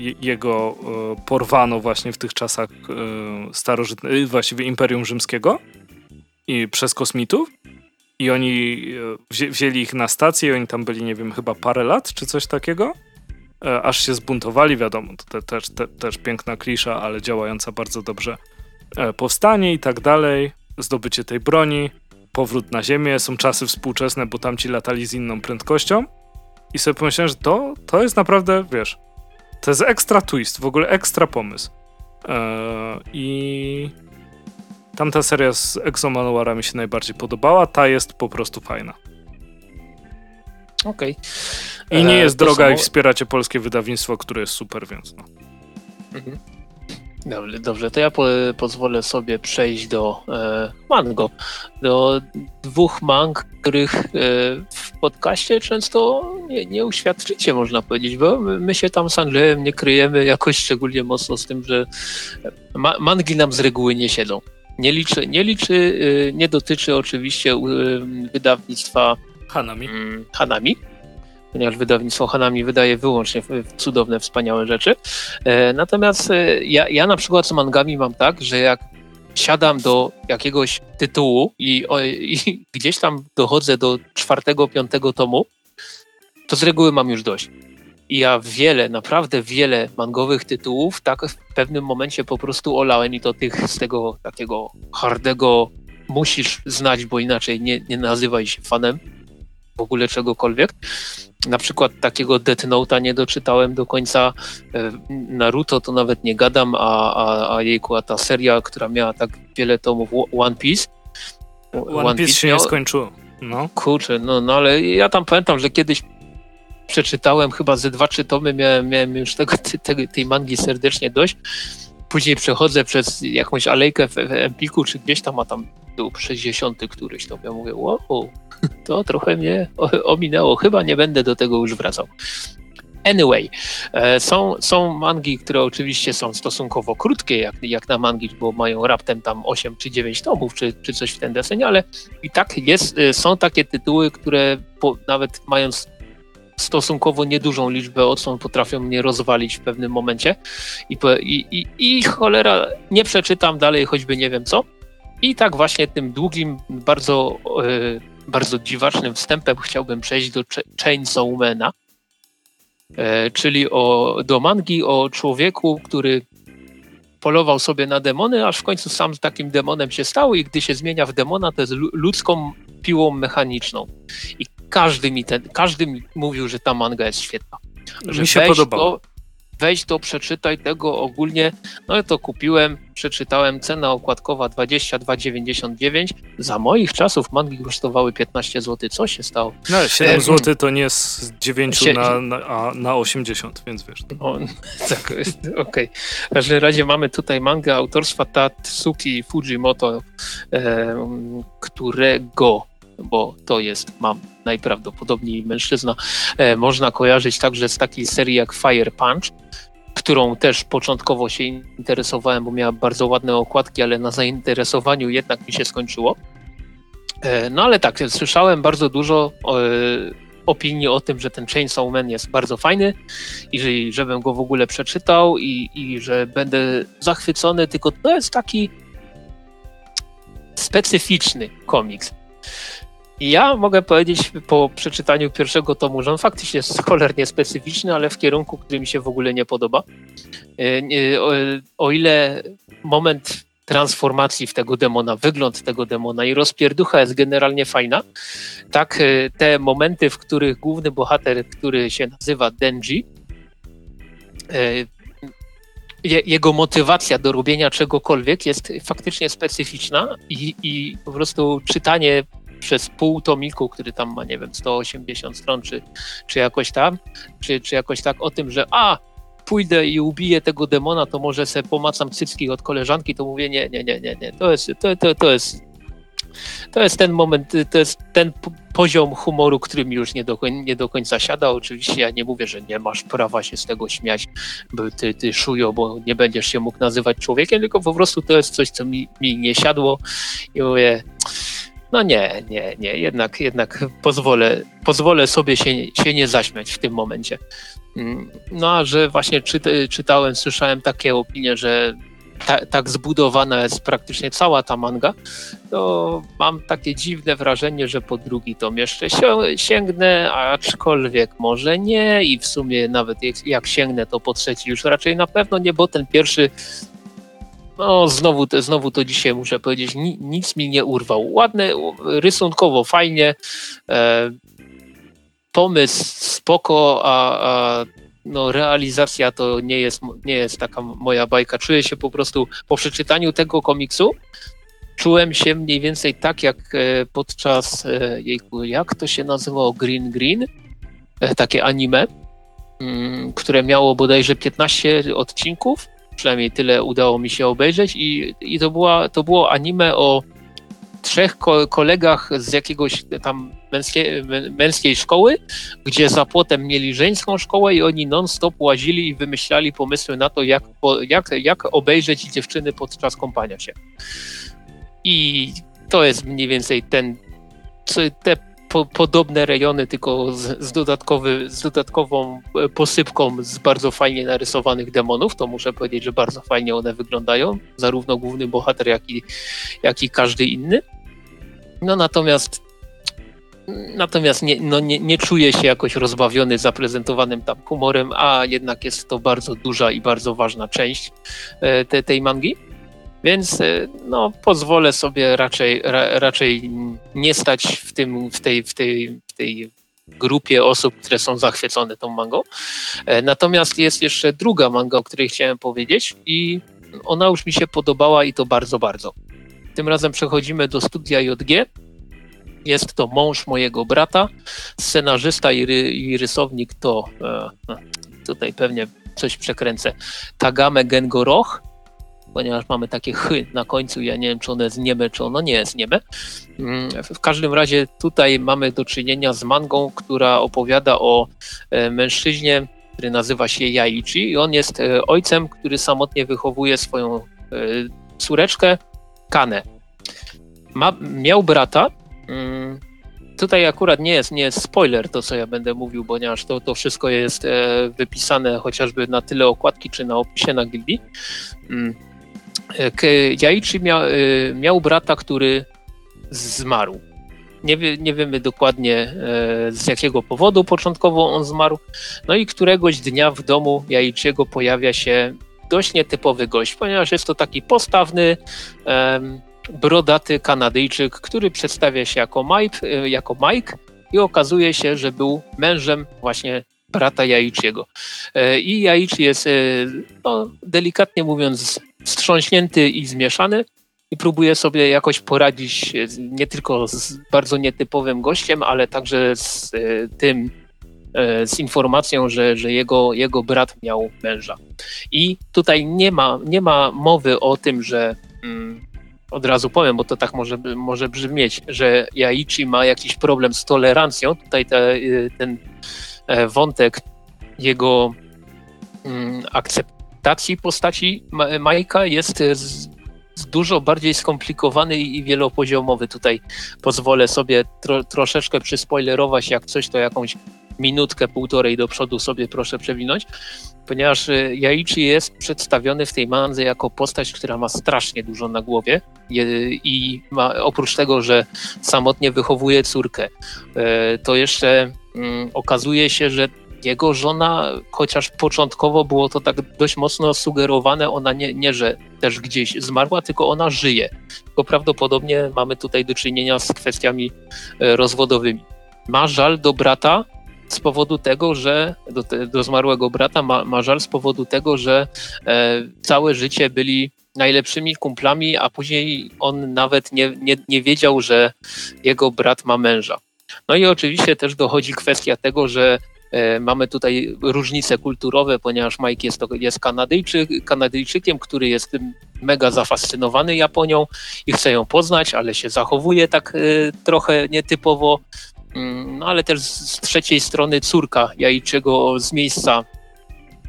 [0.00, 0.76] y, jego
[1.18, 5.58] y, porwano właśnie w tych czasach y, starożytnych, właściwie Imperium Rzymskiego
[6.46, 7.48] i przez kosmitów
[8.18, 11.54] i oni y, wzię, wzięli ich na stację i oni tam byli, nie wiem, chyba
[11.54, 12.92] parę lat czy coś takiego,
[13.64, 18.02] e, aż się zbuntowali, wiadomo, to te, też, te, też piękna klisza, ale działająca bardzo
[18.02, 18.36] dobrze
[18.96, 21.90] e, powstanie i tak dalej, zdobycie tej broni,
[22.32, 26.04] powrót na ziemię, są czasy współczesne, bo tamci latali z inną prędkością,
[26.74, 28.98] i sobie pomyślałem, że to, to jest naprawdę, wiesz,
[29.60, 31.70] to jest ekstra twist, w ogóle ekstra pomysł.
[32.28, 33.90] Eee, I
[34.96, 38.94] tamta seria z Exomanuara mi się najbardziej podobała, ta jest po prostu fajna.
[40.84, 41.16] Okej.
[41.86, 42.00] Okay.
[42.00, 42.70] I nie jest eee, droga samo...
[42.70, 45.24] i wspieracie polskie wydawnictwo, które jest super, więc no.
[46.14, 46.38] Mhm.
[47.26, 48.26] Dobrze, dobrze, to ja po,
[48.56, 51.30] pozwolę sobie przejść do e, mango.
[51.82, 52.20] Do
[52.62, 54.08] dwóch mang, których e,
[54.74, 59.64] w podcaście często nie, nie uświadczycie, można powiedzieć, bo my, my, się tam z Andrzejem
[59.64, 61.86] nie kryjemy jakoś szczególnie mocno z tym, że
[62.74, 64.40] ma, mangi nam z reguły nie siedzą.
[64.78, 67.58] Nie liczy, nie liczy, e, nie dotyczy oczywiście e,
[68.32, 69.16] wydawnictwa
[69.48, 69.86] Hanami.
[69.86, 70.76] Mm, Hanami
[71.52, 73.42] ponieważ wydawnictwo Hanami wydaje wyłącznie
[73.76, 74.96] cudowne, wspaniałe rzeczy.
[75.44, 78.80] E, natomiast e, ja, ja na przykład z mangami mam tak, że jak
[79.34, 81.86] siadam do jakiegoś tytułu i,
[82.20, 85.46] i gdzieś tam dochodzę do czwartego, piątego tomu,
[86.48, 87.50] to z reguły mam już dość.
[88.08, 93.20] I ja wiele, naprawdę wiele mangowych tytułów tak w pewnym momencie po prostu olałem i
[93.20, 95.70] to tych z tego takiego hardego
[96.08, 98.98] musisz znać, bo inaczej nie, nie nazywaj się fanem
[99.82, 100.72] ogóle czegokolwiek.
[101.48, 104.32] Na przykład takiego Death Note'a nie doczytałem do końca.
[104.74, 109.12] E, Naruto to nawet nie gadam, a, a, a jejku, a ta seria, która miała
[109.12, 110.86] tak wiele tomów, One Piece.
[111.72, 112.56] One, One Piece, się miał...
[112.56, 113.12] nie skończyło.
[113.42, 113.68] No.
[113.74, 116.02] Kurczę, no, no ale ja tam pamiętam, że kiedyś
[116.86, 121.36] przeczytałem chyba ze dwa, trzy tomy, miałem, miałem już tego, tej, tej mangi serdecznie dość.
[122.12, 125.66] Później przechodzę przez jakąś alejkę w, w Empiku, czy gdzieś tam, a tam
[125.96, 128.30] był 60 któryś, to ja mówię, wow,
[128.84, 129.68] to trochę mnie
[130.04, 130.56] ominęło.
[130.56, 132.08] Chyba nie będę do tego już wracał.
[133.04, 133.50] Anyway,
[133.92, 138.86] e, są, są mangi, które oczywiście są stosunkowo krótkie, jak, jak na mangi, bo mają
[138.86, 141.84] raptem tam 8 czy 9 tomów, czy, czy coś w ten deseń, ale
[142.22, 145.88] i tak jest, e, są takie tytuły, które po, nawet mając
[146.56, 150.36] stosunkowo niedużą liczbę odsłon potrafią mnie rozwalić w pewnym momencie
[150.90, 154.64] i, i, i, i cholera, nie przeczytam dalej, choćby nie wiem co.
[155.22, 160.42] I tak właśnie tym długim, bardzo e, bardzo dziwacznym wstępem chciałbym przejść do
[160.82, 161.72] Chainsawmana,
[162.96, 166.22] e, czyli o, do mangi o człowieku, który
[167.20, 170.74] polował sobie na demony, aż w końcu sam takim demonem się stał i gdy się
[170.74, 172.52] zmienia w demona, to jest ludzką
[172.82, 173.86] piłą mechaniczną.
[174.38, 177.58] I każdy mi, ten, każdy mi mówił, że ta manga jest świetna.
[178.08, 179.00] Że mi się podobało
[179.62, 181.52] weź to, przeczytaj tego ogólnie.
[181.88, 186.06] No to kupiłem, przeczytałem, cena okładkowa 22,99.
[186.38, 188.88] Za moich czasów mangi kosztowały 15 zł.
[188.88, 189.52] Co się stało?
[189.70, 191.92] No, 7 zł to nie z 9 Sie...
[191.92, 194.00] na, na, na 80, więc wiesz.
[194.20, 194.38] No,
[194.88, 195.24] tak, okej.
[195.56, 195.88] Okay.
[196.30, 200.02] W każdym razie mamy tutaj mangę autorstwa Tatsuki Fujimoto,
[201.60, 202.71] którego
[203.02, 205.94] bo to jest, mam najprawdopodobniej mężczyzna,
[206.38, 209.32] e, można kojarzyć także z takiej serii jak Fire Punch,
[209.94, 215.52] którą też początkowo się interesowałem, bo miała bardzo ładne okładki, ale na zainteresowaniu jednak mi
[215.52, 216.16] się skończyło.
[217.22, 219.52] E, no ale tak, słyszałem bardzo dużo e,
[220.46, 222.94] opinii o tym, że ten Chainsaw Man jest bardzo fajny
[223.52, 228.30] i że, żebym go w ogóle przeczytał i, i że będę zachwycony, tylko to jest
[228.30, 228.70] taki
[230.54, 232.14] specyficzny komiks.
[233.30, 238.18] Ja mogę powiedzieć po przeczytaniu pierwszego tomu, że on faktycznie jest cholernie specyficzny, ale w
[238.18, 239.82] kierunku, który mi się w ogóle nie podoba.
[240.58, 240.82] E,
[241.78, 242.42] o ile
[242.84, 248.02] moment transformacji w tego demona, wygląd tego demona i rozpierducha jest generalnie fajna,
[248.70, 253.06] tak e, te momenty, w których główny bohater, który się nazywa Denji,
[254.50, 254.86] e,
[256.04, 262.22] jego motywacja do robienia czegokolwiek jest faktycznie specyficzna i, i po prostu czytanie
[262.62, 265.82] przez pół tomiku, który tam ma, nie wiem, 180 stron, czy,
[266.26, 266.98] czy jakoś tam,
[267.40, 268.98] czy, czy jakoś tak o tym, że a,
[269.44, 273.68] pójdę i ubiję tego demona, to może sobie pomacam cycki od koleżanki, to mówię, nie,
[273.68, 275.72] nie, nie, nie, nie, to jest, to, to, to jest
[276.72, 278.32] to jest ten moment, to jest ten
[278.72, 281.50] poziom humoru, który mi już nie do, nie do końca siada.
[281.50, 284.28] Oczywiście ja nie mówię, że nie masz prawa się z tego śmiać,
[284.72, 288.36] bo ty, ty szujo, bo nie będziesz się mógł nazywać człowiekiem, tylko po prostu to
[288.36, 289.98] jest coś, co mi, mi nie siadło
[290.54, 291.02] i mówię,
[291.92, 295.70] no nie, nie, nie, jednak, jednak pozwolę, pozwolę sobie się,
[296.04, 297.38] się nie zaśmiać w tym momencie.
[297.96, 299.42] Mm, no a że właśnie
[299.90, 301.94] czytałem, słyszałem takie opinie, że
[302.46, 305.14] ta, tak zbudowana jest praktycznie cała ta manga,
[305.70, 309.06] to mam takie dziwne wrażenie, że po drugi tom jeszcze
[309.56, 314.84] sięgnę, aczkolwiek może nie i w sumie nawet jak, jak sięgnę, to po trzeci już
[314.84, 316.50] raczej na pewno nie, bo ten pierwszy
[317.78, 321.32] no, znowu, znowu to dzisiaj muszę powiedzieć, nic mi nie urwał.
[321.32, 321.70] Ładne,
[322.06, 323.34] rysunkowo fajnie,
[323.88, 324.30] e,
[325.52, 327.84] pomysł spoko, a, a
[328.24, 331.58] no, realizacja to nie jest, nie jest taka moja bajka.
[331.58, 334.10] Czuję się po prostu po przeczytaniu tego komiksu,
[334.96, 340.10] czułem się mniej więcej tak jak e, podczas, e, jejku, jak to się nazywało, Green
[340.10, 340.46] Green,
[341.20, 342.06] e, takie anime,
[342.80, 345.88] mm, które miało bodajże 15 odcinków
[346.22, 350.22] przynajmniej tyle udało mi się obejrzeć i, i to, była, to było anime o
[351.02, 354.24] trzech ko kolegach z jakiegoś tam męskie,
[354.58, 355.38] męskiej szkoły,
[355.84, 360.42] gdzie za płotem mieli żeńską szkołę i oni non-stop łazili i wymyślali pomysły na to,
[360.42, 360.62] jak,
[361.08, 363.72] jak, jak obejrzeć dziewczyny podczas kąpania się.
[365.04, 365.52] I
[365.88, 367.16] to jest mniej więcej ten,
[368.22, 368.36] te
[368.72, 374.90] po, podobne rejony, tylko z, z, dodatkowy, z dodatkową e, posypką z bardzo fajnie narysowanych
[374.90, 375.36] demonów.
[375.36, 379.22] To muszę powiedzieć, że bardzo fajnie one wyglądają, zarówno główny bohater, jak i,
[379.82, 380.82] jak i każdy inny.
[381.82, 382.62] No natomiast
[383.96, 389.08] Natomiast nie, no nie, nie czuję się jakoś rozbawiony zaprezentowanym tam humorem, a jednak jest
[389.08, 391.12] to bardzo duża i bardzo ważna część
[391.60, 392.56] e, te, tej mangi.
[393.24, 396.70] Więc e, no, pozwolę sobie raczej, ra, raczej
[397.14, 399.70] nie stać w, tym, w, tej, w, tej, w tej
[400.08, 402.40] grupie osób, które są zachwycone tą mangą.
[403.06, 406.60] E, natomiast jest jeszcze druga manga, o której chciałem powiedzieć i
[407.04, 409.14] ona już mi się podobała i to bardzo, bardzo.
[409.74, 411.66] Tym razem przechodzimy do studia JG.
[412.64, 414.28] Jest to mąż mojego brata,
[414.80, 417.76] scenarzysta i, ry, i rysownik to e,
[418.26, 418.86] tutaj pewnie
[419.16, 419.92] coś przekręcę.
[420.38, 421.62] Tagame Gengoroch
[422.34, 424.02] ponieważ mamy takie chy na końcu.
[424.02, 426.00] Ja nie wiem, czy ono jest nieme, czy ono nie jest nieme.
[426.58, 431.26] Mm, w każdym razie tutaj mamy do czynienia z mangą, która opowiada o
[431.70, 437.16] e, mężczyźnie, który nazywa się Jaichi i on jest e, ojcem, który samotnie wychowuje swoją
[437.16, 437.20] e,
[438.18, 438.78] córeczkę
[439.30, 439.62] Kanę.
[440.74, 441.86] Ma, miał brata,
[442.28, 442.80] mm,
[443.38, 446.74] tutaj akurat nie jest, nie jest spoiler to, co ja będę mówił, ponieważ to, to
[446.74, 447.46] wszystko jest
[447.98, 451.00] wypisane chociażby na tyle okładki, czy na opisie na gildii.
[451.70, 451.94] Mm,
[453.42, 455.64] Jaichi miał, y, miał brata, który
[456.30, 457.00] zmarł.
[457.64, 459.12] Nie, wie, nie wiemy dokładnie e,
[459.72, 461.78] z jakiego powodu początkowo on zmarł.
[462.28, 465.34] No i któregoś dnia w domu Jaichiego pojawia się
[465.70, 468.36] dość nietypowy gość, ponieważ jest to taki postawny,
[469.70, 473.78] brodaty Kanadyjczyk, który przedstawia się jako Mike, e, jako Mike
[474.12, 477.86] i okazuje się, że był mężem właśnie brata Jaichiego.
[478.34, 479.50] E, I Jaichi jest, e,
[480.24, 483.64] no, delikatnie mówiąc, wstrząśnięty i zmieszany
[484.10, 489.70] i próbuje sobie jakoś poradzić nie tylko z bardzo nietypowym gościem, ale także z
[490.18, 490.50] tym,
[491.44, 494.56] z informacją, że, że jego, jego brat miał męża.
[495.12, 498.86] I tutaj nie ma, nie ma mowy o tym, że mm,
[499.32, 503.64] od razu powiem, bo to tak może, może brzmieć, że Jaichi ma jakiś problem z
[503.64, 504.36] tolerancją.
[504.36, 504.94] Tutaj te,
[505.38, 505.56] ten e,
[506.48, 507.00] wątek
[507.58, 508.14] jego
[509.04, 511.24] mm, akceptacji postaci
[511.60, 512.54] Majka jest e,
[513.50, 516.08] dużo bardziej skomplikowany i wielopoziomowy.
[516.08, 516.40] Tutaj
[516.82, 520.36] pozwolę sobie tro, troszeczkę przyspoilerować, jak coś to jakąś
[520.78, 523.26] minutkę, półtorej do przodu sobie proszę przewinąć,
[523.86, 528.62] ponieważ y, Jaichi jest przedstawiony w tej mandze jako postać, która ma strasznie dużo na
[528.62, 529.00] głowie
[529.84, 531.46] i ma, oprócz tego, że
[531.80, 533.28] samotnie wychowuje córkę,
[534.24, 534.92] to jeszcze
[535.54, 536.48] okazuje się, że
[536.84, 542.40] jego żona, chociaż początkowo było to tak dość mocno sugerowane, ona nie, nie, że też
[542.40, 544.08] gdzieś zmarła, tylko ona żyje.
[544.44, 547.30] Tylko prawdopodobnie mamy tutaj do czynienia z kwestiami
[547.82, 548.64] y, rozwodowymi.
[549.08, 550.24] Ma żal do brata,
[550.68, 555.06] z powodu tego, że do, do zmarłego brata ma, ma żal z powodu tego, że
[555.46, 561.52] e, całe życie byli najlepszymi kumplami, a później on nawet nie, nie, nie wiedział, że
[562.04, 563.18] jego brat ma męża.
[563.68, 565.98] No i oczywiście też dochodzi kwestia tego, że
[566.30, 571.92] e, mamy tutaj różnice kulturowe, ponieważ Mike jest, jest Kanadyjczyk, Kanadyjczykiem, który jest
[572.42, 574.06] mega zafascynowany Japonią
[574.46, 576.58] i chce ją poznać, ale się zachowuje tak e,
[577.04, 578.18] trochę nietypowo.
[578.74, 582.84] Mm, no ale też z trzeciej strony córka Jajczego z miejsca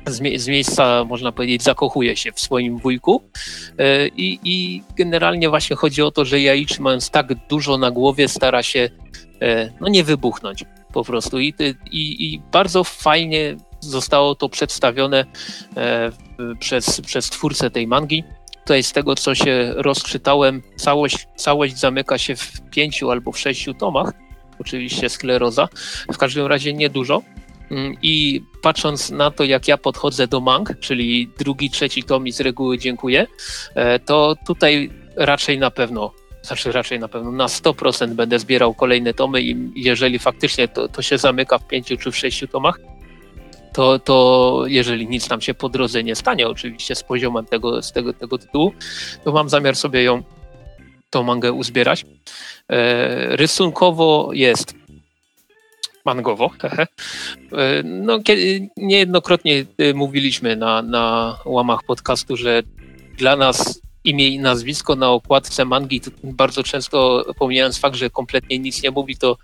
[0.08, 3.24] z, miejsca, można powiedzieć, zakochuje się w swoim wujku.
[3.78, 8.28] E, I, I, generalnie właśnie chodzi o to, że Jaiczy mając tak dużo na głowie
[8.28, 8.90] stara się
[9.82, 11.40] no nie wybuchnąć po prostu.
[11.40, 11.53] I,
[11.91, 15.26] i, i bardzo fajnie zostało to przedstawione
[15.78, 16.11] e,
[16.60, 18.24] przez, przez twórcę tej mangi.
[18.60, 23.74] Tutaj z tego, co się rozczytałem, całość, całość zamyka się w pięciu albo w sześciu
[23.74, 24.14] tomach
[24.60, 25.68] oczywiście skleroza,
[26.14, 27.22] w każdym razie niedużo.
[27.72, 32.32] Mm, I patrząc na to, jak ja podchodzę do mang, czyli drugi, trzeci tom i
[32.32, 33.28] z reguły dziękuję,
[33.76, 36.11] e, to tutaj raczej na pewno,
[36.44, 41.02] znaczy raczej na pewno na 100% będę zbierał kolejne tomy i jeżeli faktycznie to, to
[41.02, 42.80] się zamyka w pięciu czy w sześciu tomach,
[43.74, 47.91] to, to jeżeli nic nam się po drodze nie stanie, oczywiście z poziomem tego, z
[47.91, 48.74] tego, tego tytułu,
[49.24, 50.24] to mam zamiar sobie ją,
[51.10, 52.06] tą mangę uzbierać.
[52.70, 54.76] E, rysunkowo jest
[56.06, 56.52] mangowo.
[57.53, 58.20] E, no,
[58.78, 62.64] niejednokrotnie e, mówiliśmy na, na łamach podcastu, że
[63.18, 68.60] dla nas imię i nazwisko na okładce mangi, to bardzo często pomijając fakt, że kompletnie
[68.60, 69.38] nic nie mówi, to,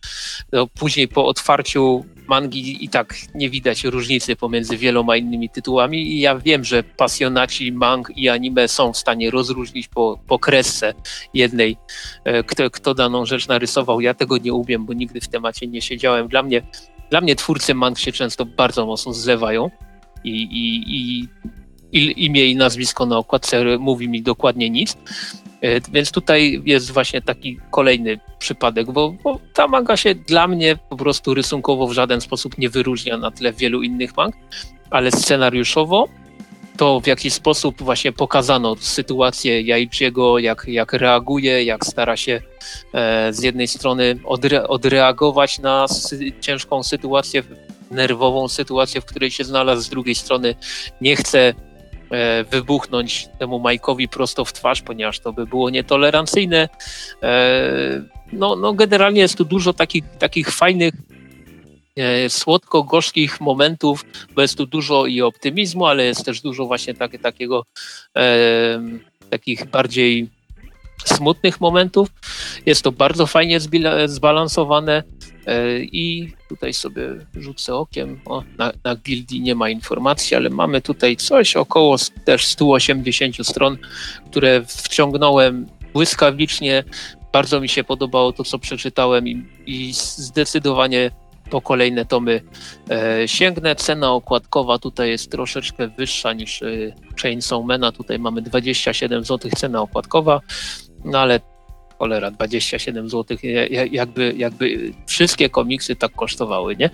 [0.51, 6.19] to później po otwarciu mangi i tak nie widać różnicy pomiędzy wieloma innymi tytułami i
[6.19, 10.93] ja wiem, że pasjonaci mang i anime są w stanie rozróżnić po, po kresce
[11.33, 11.77] jednej,
[12.23, 14.01] e, kto, kto daną rzecz narysował.
[14.01, 16.27] Ja tego nie umiem, bo nigdy w temacie nie siedziałem.
[16.27, 16.61] Dla mnie,
[17.09, 19.69] dla mnie twórcy mang się często bardzo mocno zlewają
[20.23, 21.27] i, i, i
[21.91, 24.97] imię i nazwisko na okładce mówi mi dokładnie nic.
[25.61, 30.77] E, więc tutaj jest właśnie taki kolejny przypadek, bo, bo, ta manga się dla mnie
[30.89, 34.35] po prostu rysunkowo w żaden sposób nie wyróżnia na tle wielu innych mang,
[34.89, 36.07] ale scenariuszowo
[36.77, 42.41] to w jaki sposób właśnie pokazano sytuację Jaichiego, jak, jak reaguje, jak stara się
[42.93, 47.43] e, z jednej strony odre, odreagować na sy ciężką sytuację,
[47.91, 50.55] nerwową sytuację, w której się znalazł, z drugiej strony
[51.01, 51.53] nie chce
[52.51, 56.69] wybuchnąć temu Majkowi prosto w twarz, ponieważ to by było nietolerancyjne.
[57.23, 58.03] E,
[58.33, 60.93] no, no generalnie jest tu dużo takich, takich fajnych,
[61.97, 64.05] e, słodko-gorzkich momentów,
[64.35, 67.65] bo jest tu dużo i optymizmu, ale jest też dużo właśnie tak, takiego
[69.29, 70.29] takich bardziej
[71.05, 72.07] smutnych momentów.
[72.65, 73.59] Jest to bardzo fajnie
[74.05, 75.03] zbalansowane.
[75.47, 77.01] E, I tutaj sobie
[77.35, 78.21] rzucę okiem.
[78.25, 81.95] O, na, na gildii nie ma informacji, ale mamy tutaj coś około
[82.25, 83.77] też 180 stron,
[84.31, 86.83] które wciągnąłem błyskawicznie.
[87.33, 91.11] Bardzo mi się podobało to, co przeczytałem i, i zdecydowanie
[91.49, 92.41] po kolejne tomy
[92.89, 93.75] e, sięgnę.
[93.75, 96.67] Cena okładkowa tutaj jest troszeczkę wyższa niż e,
[97.21, 97.91] Chainsaw Mana.
[97.91, 100.41] Tutaj mamy 27 zł cena okładkowa,
[101.05, 101.39] no ale
[101.99, 103.37] cholera, 27 zł,
[103.91, 106.89] jakby, jakby wszystkie komiksy tak kosztowały, nie?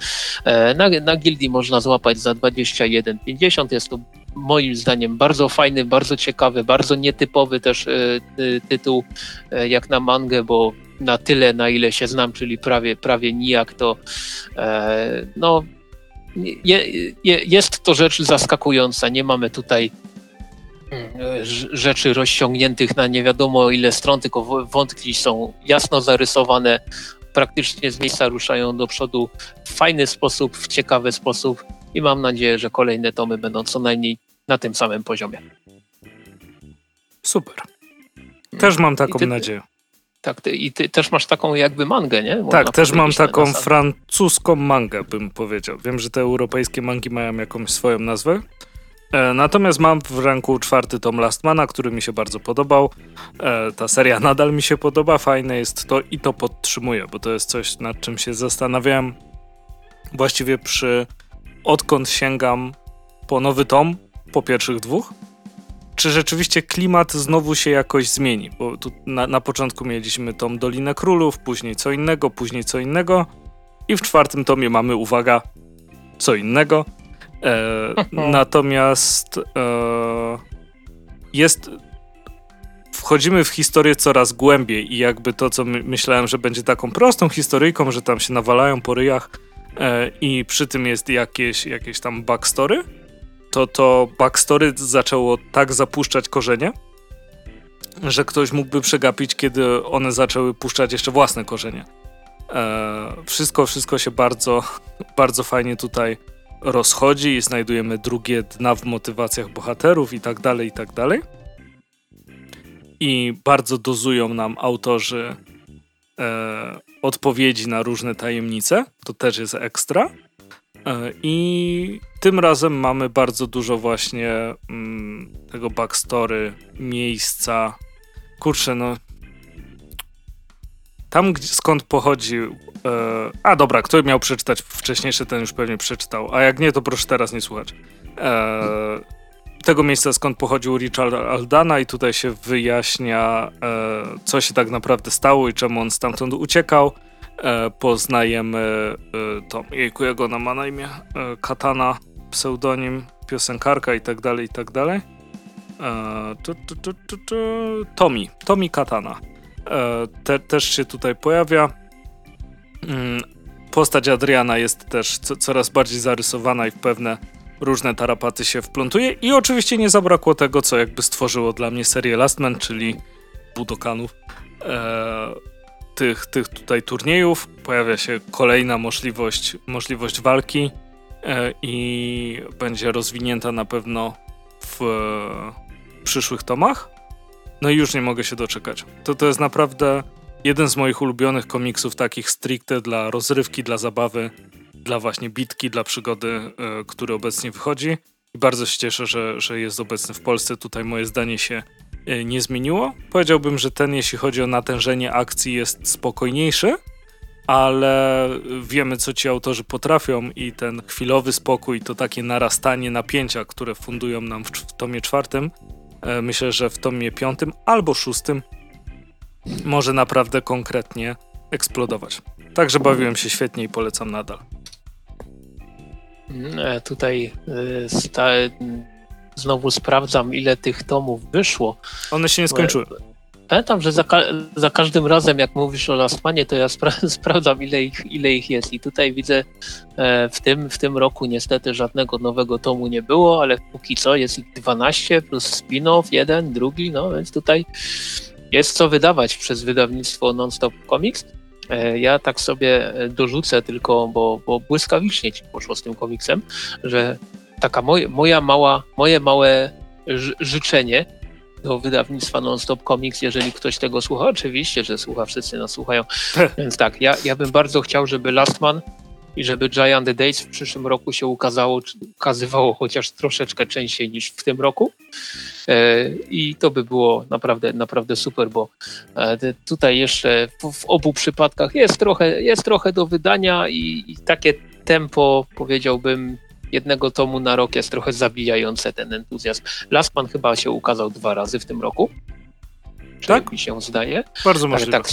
[0.45, 3.99] E, na, na gildii można złapać za 21,50, jest to
[4.35, 7.91] moim zdaniem bardzo fajny, bardzo ciekawy, bardzo nietypowy też e,
[8.69, 9.03] tytuł
[9.51, 13.73] e, jak na mangę, bo na tyle, na ile się znam, czyli prawie, prawie nijak,
[13.73, 13.97] to
[15.35, 15.63] no
[16.65, 16.85] je,
[17.23, 19.09] je, jest to rzecz zaskakująca.
[19.09, 19.91] Nie mamy tutaj
[21.71, 26.79] rzeczy rozciągniętych na nie wiadomo ile stron, tylko wątki są jasno zarysowane,
[27.33, 29.29] praktycznie z miejsca ruszają do przodu
[29.65, 31.63] w fajny sposób, w ciekawy sposób
[31.93, 34.17] i mam nadzieję, że kolejne tomy będą co najmniej
[34.47, 35.41] na tym samym poziomie.
[37.23, 37.55] Super.
[38.59, 39.61] Też mam taką ty, nadzieję.
[40.21, 42.35] Tak, ty, i ty też masz taką jakby mangę, nie?
[42.35, 45.77] Można tak, też mam taką francuską mangę, bym powiedział.
[45.85, 48.41] Wiem, że te europejskie mangi mają jakąś swoją nazwę.
[49.15, 52.89] E, natomiast mam w ręku czwarty tom Lastmana, który mi się bardzo podobał.
[53.39, 57.31] E, ta seria nadal mi się podoba, fajne jest to i to podtrzymuję, bo to
[57.31, 59.13] jest coś, nad czym się zastanawiałem
[60.13, 61.07] właściwie przy
[61.63, 62.71] odkąd sięgam
[63.27, 63.95] po nowy tom,
[64.31, 65.13] po pierwszych dwóch,
[65.95, 68.49] czy rzeczywiście klimat znowu się jakoś zmieni?
[68.59, 73.25] Bo tu na, na początku mieliśmy tom Dolinę Królów, później co innego, później co innego
[73.87, 75.41] i w czwartym tomie mamy, uwaga,
[76.17, 76.85] co innego.
[77.45, 77.93] E,
[78.31, 80.37] natomiast e,
[81.33, 81.69] jest
[82.93, 87.29] wchodzimy w historię coraz głębiej i jakby to, co my, myślałem, że będzie taką prostą
[87.29, 89.29] historyjką, że tam się nawalają po ryjach
[89.77, 92.83] e, i przy tym jest jakieś, jakieś tam backstory,
[93.51, 96.71] to to backstory zaczęło tak zapuszczać korzenie,
[98.03, 101.85] że ktoś mógłby przegapić, kiedy one zaczęły puszczać jeszcze własne korzenie.
[102.53, 104.63] E, wszystko, wszystko się bardzo,
[105.17, 106.17] bardzo fajnie tutaj
[106.65, 111.21] rozchodzi i znajdujemy drugie dna w motywacjach bohaterów i tak dalej, i tak dalej.
[112.99, 115.35] I bardzo dozują nam autorzy
[116.19, 118.85] e, odpowiedzi na różne tajemnice.
[119.05, 120.09] To też jest ekstra.
[120.85, 124.31] E, I tym razem mamy bardzo dużo właśnie
[124.69, 127.77] mm, tego backstory, miejsca.
[128.39, 128.97] Kurczę, no.
[131.15, 132.55] Tam, gdzie, skąd pochodził.
[132.85, 136.35] E, a dobra, kto miał przeczytać wcześniejszy, ten już pewnie przeczytał.
[136.35, 137.75] A jak nie, to proszę teraz nie słuchać.
[138.17, 138.61] E,
[139.63, 145.11] tego miejsca, skąd pochodził Richard Aldana, i tutaj się wyjaśnia, e, co się tak naprawdę
[145.11, 146.91] stało i czemu on stamtąd uciekał.
[147.37, 151.97] E, poznajemy e, to, jejku, jak ona ma na imię, e, Katana,
[152.31, 155.01] pseudonim, piosenkarka i tak dalej, i tak dalej.
[157.95, 159.34] Tommy, Tommy Katana.
[160.23, 161.73] Te, też się tutaj pojawia.
[162.83, 163.21] Mm,
[163.71, 167.17] postać Adriana jest też co, coraz bardziej zarysowana i w pewne
[167.61, 172.17] różne tarapaty się wplątuje i oczywiście nie zabrakło tego, co jakby stworzyło dla mnie serię
[172.17, 172.95] Last Man, czyli
[173.55, 174.15] Budokanów
[175.95, 180.71] tych, tych tutaj turniejów pojawia się kolejna możliwość, możliwość walki
[181.23, 184.13] e, i będzie rozwinięta na pewno
[184.61, 186.94] w e, przyszłych tomach.
[187.65, 188.85] No i już nie mogę się doczekać.
[189.03, 190.03] To, to jest naprawdę
[190.43, 194.29] jeden z moich ulubionych komiksów, takich stricte dla rozrywki, dla zabawy,
[194.73, 196.51] dla właśnie bitki, dla przygody, e,
[196.87, 197.97] który obecnie wychodzi.
[198.33, 200.57] I bardzo się cieszę, że, że jest obecny w Polsce.
[200.57, 201.63] Tutaj moje zdanie się
[202.05, 202.93] E, nie zmieniło.
[203.09, 206.75] Powiedziałbym, że ten, jeśli chodzi o natężenie akcji, jest spokojniejszy,
[207.47, 208.29] ale
[208.61, 214.21] wiemy, co ci autorzy potrafią i ten chwilowy spokój, to takie narastanie napięcia, które fundują
[214.21, 215.51] nam w, w tomie czwartym,
[216.21, 218.41] myślę, że w tomie piątym albo szóstym
[219.65, 221.15] może naprawdę konkretnie
[221.51, 222.21] eksplodować.
[222.53, 224.39] Także bawiłem się świetnie i polecam nadal.
[226.29, 227.31] Mm, tutaj
[227.85, 228.27] y, sta
[229.35, 231.77] znowu sprawdzam, ile tych tomów wyszło.
[232.11, 232.85] One się nie skończyły.
[233.47, 234.21] Pamiętam, że za, ka
[234.55, 238.49] za każdym razem, jak mówisz o Lastmanie, to ja spra sprawdzam, ile ich, ile ich
[238.49, 238.73] jest.
[238.73, 239.43] I tutaj widzę,
[239.97, 244.15] e, w, tym, w tym roku niestety żadnego nowego tomu nie było, ale póki co
[244.15, 247.65] jest ich 12 plus spin-off, jeden, drugi, no więc tutaj
[248.51, 251.25] jest co wydawać przez wydawnictwo Nonstop Comics.
[251.69, 256.41] E, ja tak sobie dorzucę tylko, bo, bo błyskawicznie ci poszło z tym komiksem,
[256.83, 257.17] że
[257.59, 259.71] taka moj, moja mała, moje małe
[260.39, 261.05] życzenie
[261.65, 264.29] do wydawnictwa Nonstop Comics, jeżeli ktoś tego słucha.
[264.29, 266.03] Oczywiście, że słucha, wszyscy nas słuchają.
[266.57, 268.81] Więc tak, ja, ja bym bardzo chciał, żeby Lastman
[269.35, 271.81] i żeby Giant Days w przyszłym roku się ukazało,
[272.17, 274.91] ukazywało chociaż troszeczkę częściej niż w tym roku.
[275.67, 278.69] E, I to by było naprawdę, naprawdę super, bo
[279.15, 284.17] e, tutaj jeszcze w, w, obu przypadkach jest trochę, jest trochę do wydania i, i
[284.25, 284.53] takie
[284.85, 286.37] tempo, powiedziałbym,
[286.75, 289.63] jednego tomu na rok jest trochę zabijające ten entuzjazm.
[289.91, 292.09] Lastman chyba się ukazał dwa razy w tym roku.
[293.27, 293.51] Tak?
[293.51, 294.23] Mi się zdaje.
[294.45, 294.91] Bardzo możliwe.
[294.91, 295.07] Tak,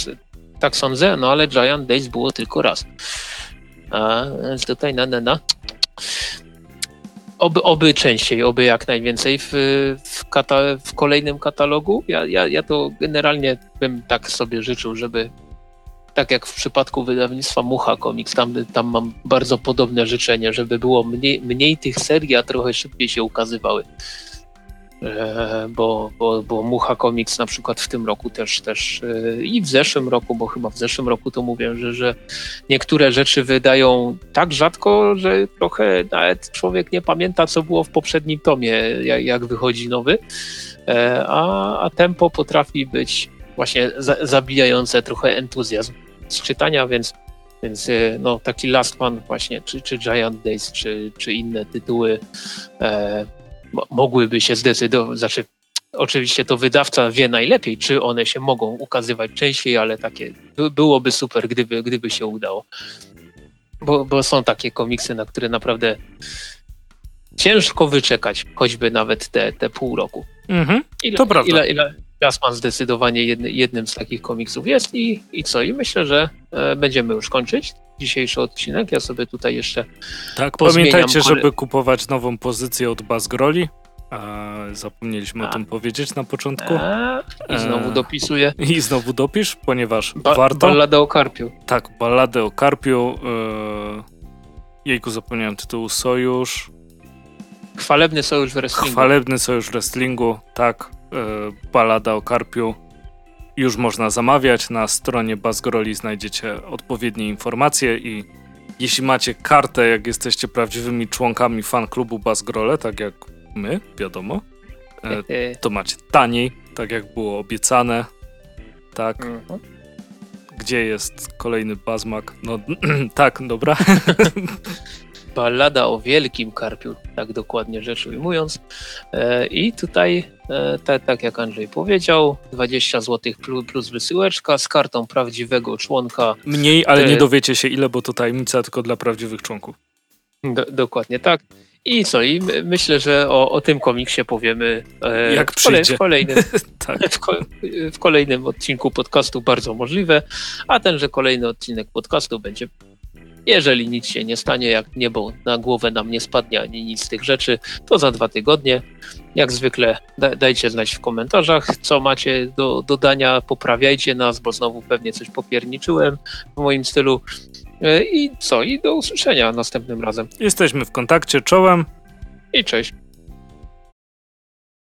[0.59, 2.85] tak sądzę, no ale Giant Days było tylko raz.
[3.91, 4.25] A
[4.67, 5.39] tutaj na, na, na.
[7.39, 9.51] Oby, oby częściej, oby jak najwięcej w,
[10.03, 12.03] w, kata, w kolejnym katalogu.
[12.07, 15.29] Ja, ja, ja to generalnie bym tak sobie życzył, żeby
[16.13, 21.03] tak jak w przypadku wydawnictwa Mucha Comics, tam, tam mam bardzo podobne życzenie, żeby było
[21.03, 23.83] mniej, mniej tych serii, a trochę szybciej się ukazywały.
[25.03, 29.61] E, bo, bo, bo Mucha Comics na przykład w tym roku też, też e, i
[29.61, 32.15] w zeszłym roku, bo chyba w zeszłym roku to mówię, że, że
[32.69, 38.39] niektóre rzeczy wydają tak rzadko, że trochę nawet człowiek nie pamięta, co było w poprzednim
[38.39, 38.71] tomie,
[39.03, 40.17] jak, jak wychodzi nowy,
[40.87, 45.93] e, a, a tempo potrafi być właśnie za, zabijające trochę entuzjazm
[46.27, 47.13] z czytania, więc,
[47.63, 47.89] więc
[48.19, 52.19] no, taki Last One właśnie, czy, czy Giant Days, czy, czy inne tytuły
[52.81, 53.25] e,
[53.89, 55.45] mogłyby się zdecydować, znaczy
[55.93, 60.33] oczywiście to wydawca wie najlepiej, czy one się mogą ukazywać częściej, ale takie
[60.71, 62.65] byłoby super, gdyby, gdyby się udało.
[63.81, 65.95] Bo, bo są takie komiksy, na które naprawdę
[67.37, 70.25] ciężko wyczekać, choćby nawet te, te pół roku.
[70.47, 71.49] Mhm, ile, to prawda.
[71.49, 75.61] Ile, ile Gasman zdecydowanie jedny, jednym z takich komiksów jest i, i co?
[75.61, 78.91] I myślę, że e, będziemy już kończyć dzisiejszy odcinek.
[78.91, 79.85] Ja sobie tutaj jeszcze.
[80.35, 83.69] Tak, pamiętajcie, żeby kupować nową pozycję od Bazgroli.
[84.73, 85.49] Zapomnieliśmy A.
[85.49, 86.73] o tym powiedzieć na początku.
[86.79, 88.53] A, I znowu e, dopisuję.
[88.59, 90.67] I znowu dopisz, ponieważ ba warto.
[90.67, 91.51] Balladę o Karpiu.
[91.65, 93.15] Tak, balladę o Karpiu.
[93.25, 94.03] E,
[94.85, 96.71] jejku, zapomniałem tytułu Sojusz.
[97.77, 98.91] Chwalebny Sojusz Wrestlingu.
[98.91, 100.92] Chwalebny Sojusz Wrestlingu, tak.
[101.13, 102.75] E, balada o Karpiu
[103.57, 104.69] już można zamawiać.
[104.69, 108.23] Na stronie Bazgroli znajdziecie odpowiednie informacje i
[108.79, 113.13] jeśli macie kartę, jak jesteście prawdziwymi członkami fan klubu Bazgrole, tak jak
[113.55, 114.41] my, wiadomo,
[115.03, 118.05] e, to macie taniej, tak jak było obiecane.
[118.93, 119.25] Tak.
[119.25, 119.59] Mhm.
[120.57, 122.33] Gdzie jest kolejny Bazmak?
[122.43, 122.59] No
[123.13, 123.77] tak, dobra.
[125.35, 128.59] Ballada o wielkim karpiu, tak dokładnie rzecz ujmując.
[129.13, 135.07] E, I tutaj, e, tak jak Andrzej powiedział, 20 zł plus, plus wysyłeczka z kartą
[135.07, 136.35] prawdziwego członka.
[136.45, 139.75] Mniej, ale nie dowiecie się ile, bo to tajemnica tylko dla prawdziwych członków.
[140.43, 141.41] Do, dokładnie tak.
[141.85, 142.21] I co?
[142.21, 146.37] I myślę, że o, o tym komiksie powiemy e, Jak w, kole, w, kolejnym,
[146.87, 147.09] tak.
[147.09, 147.37] w, ko,
[147.91, 150.21] w, kolejnym odcinku podcastu bardzo możliwe,
[150.67, 152.67] a tenże kolejny odcinek podcastu będzie
[153.45, 157.09] jeżeli nic się nie stanie, jak niebo na głowę nam nie spadnie ani nic z
[157.09, 158.81] tych rzeczy, to za dwa tygodnie.
[159.35, 164.81] Jak zwykle da, dajcie znać w komentarzach, co macie do dodania, poprawiajcie nas, bo znowu
[164.81, 166.17] pewnie coś popierniczyłem
[166.57, 167.21] w moim stylu.
[167.81, 168.63] E, I co?
[168.63, 170.27] I do usłyszenia następnym razem.
[170.39, 171.85] Jesteśmy w kontakcie, czołem.
[172.53, 172.93] I cześć.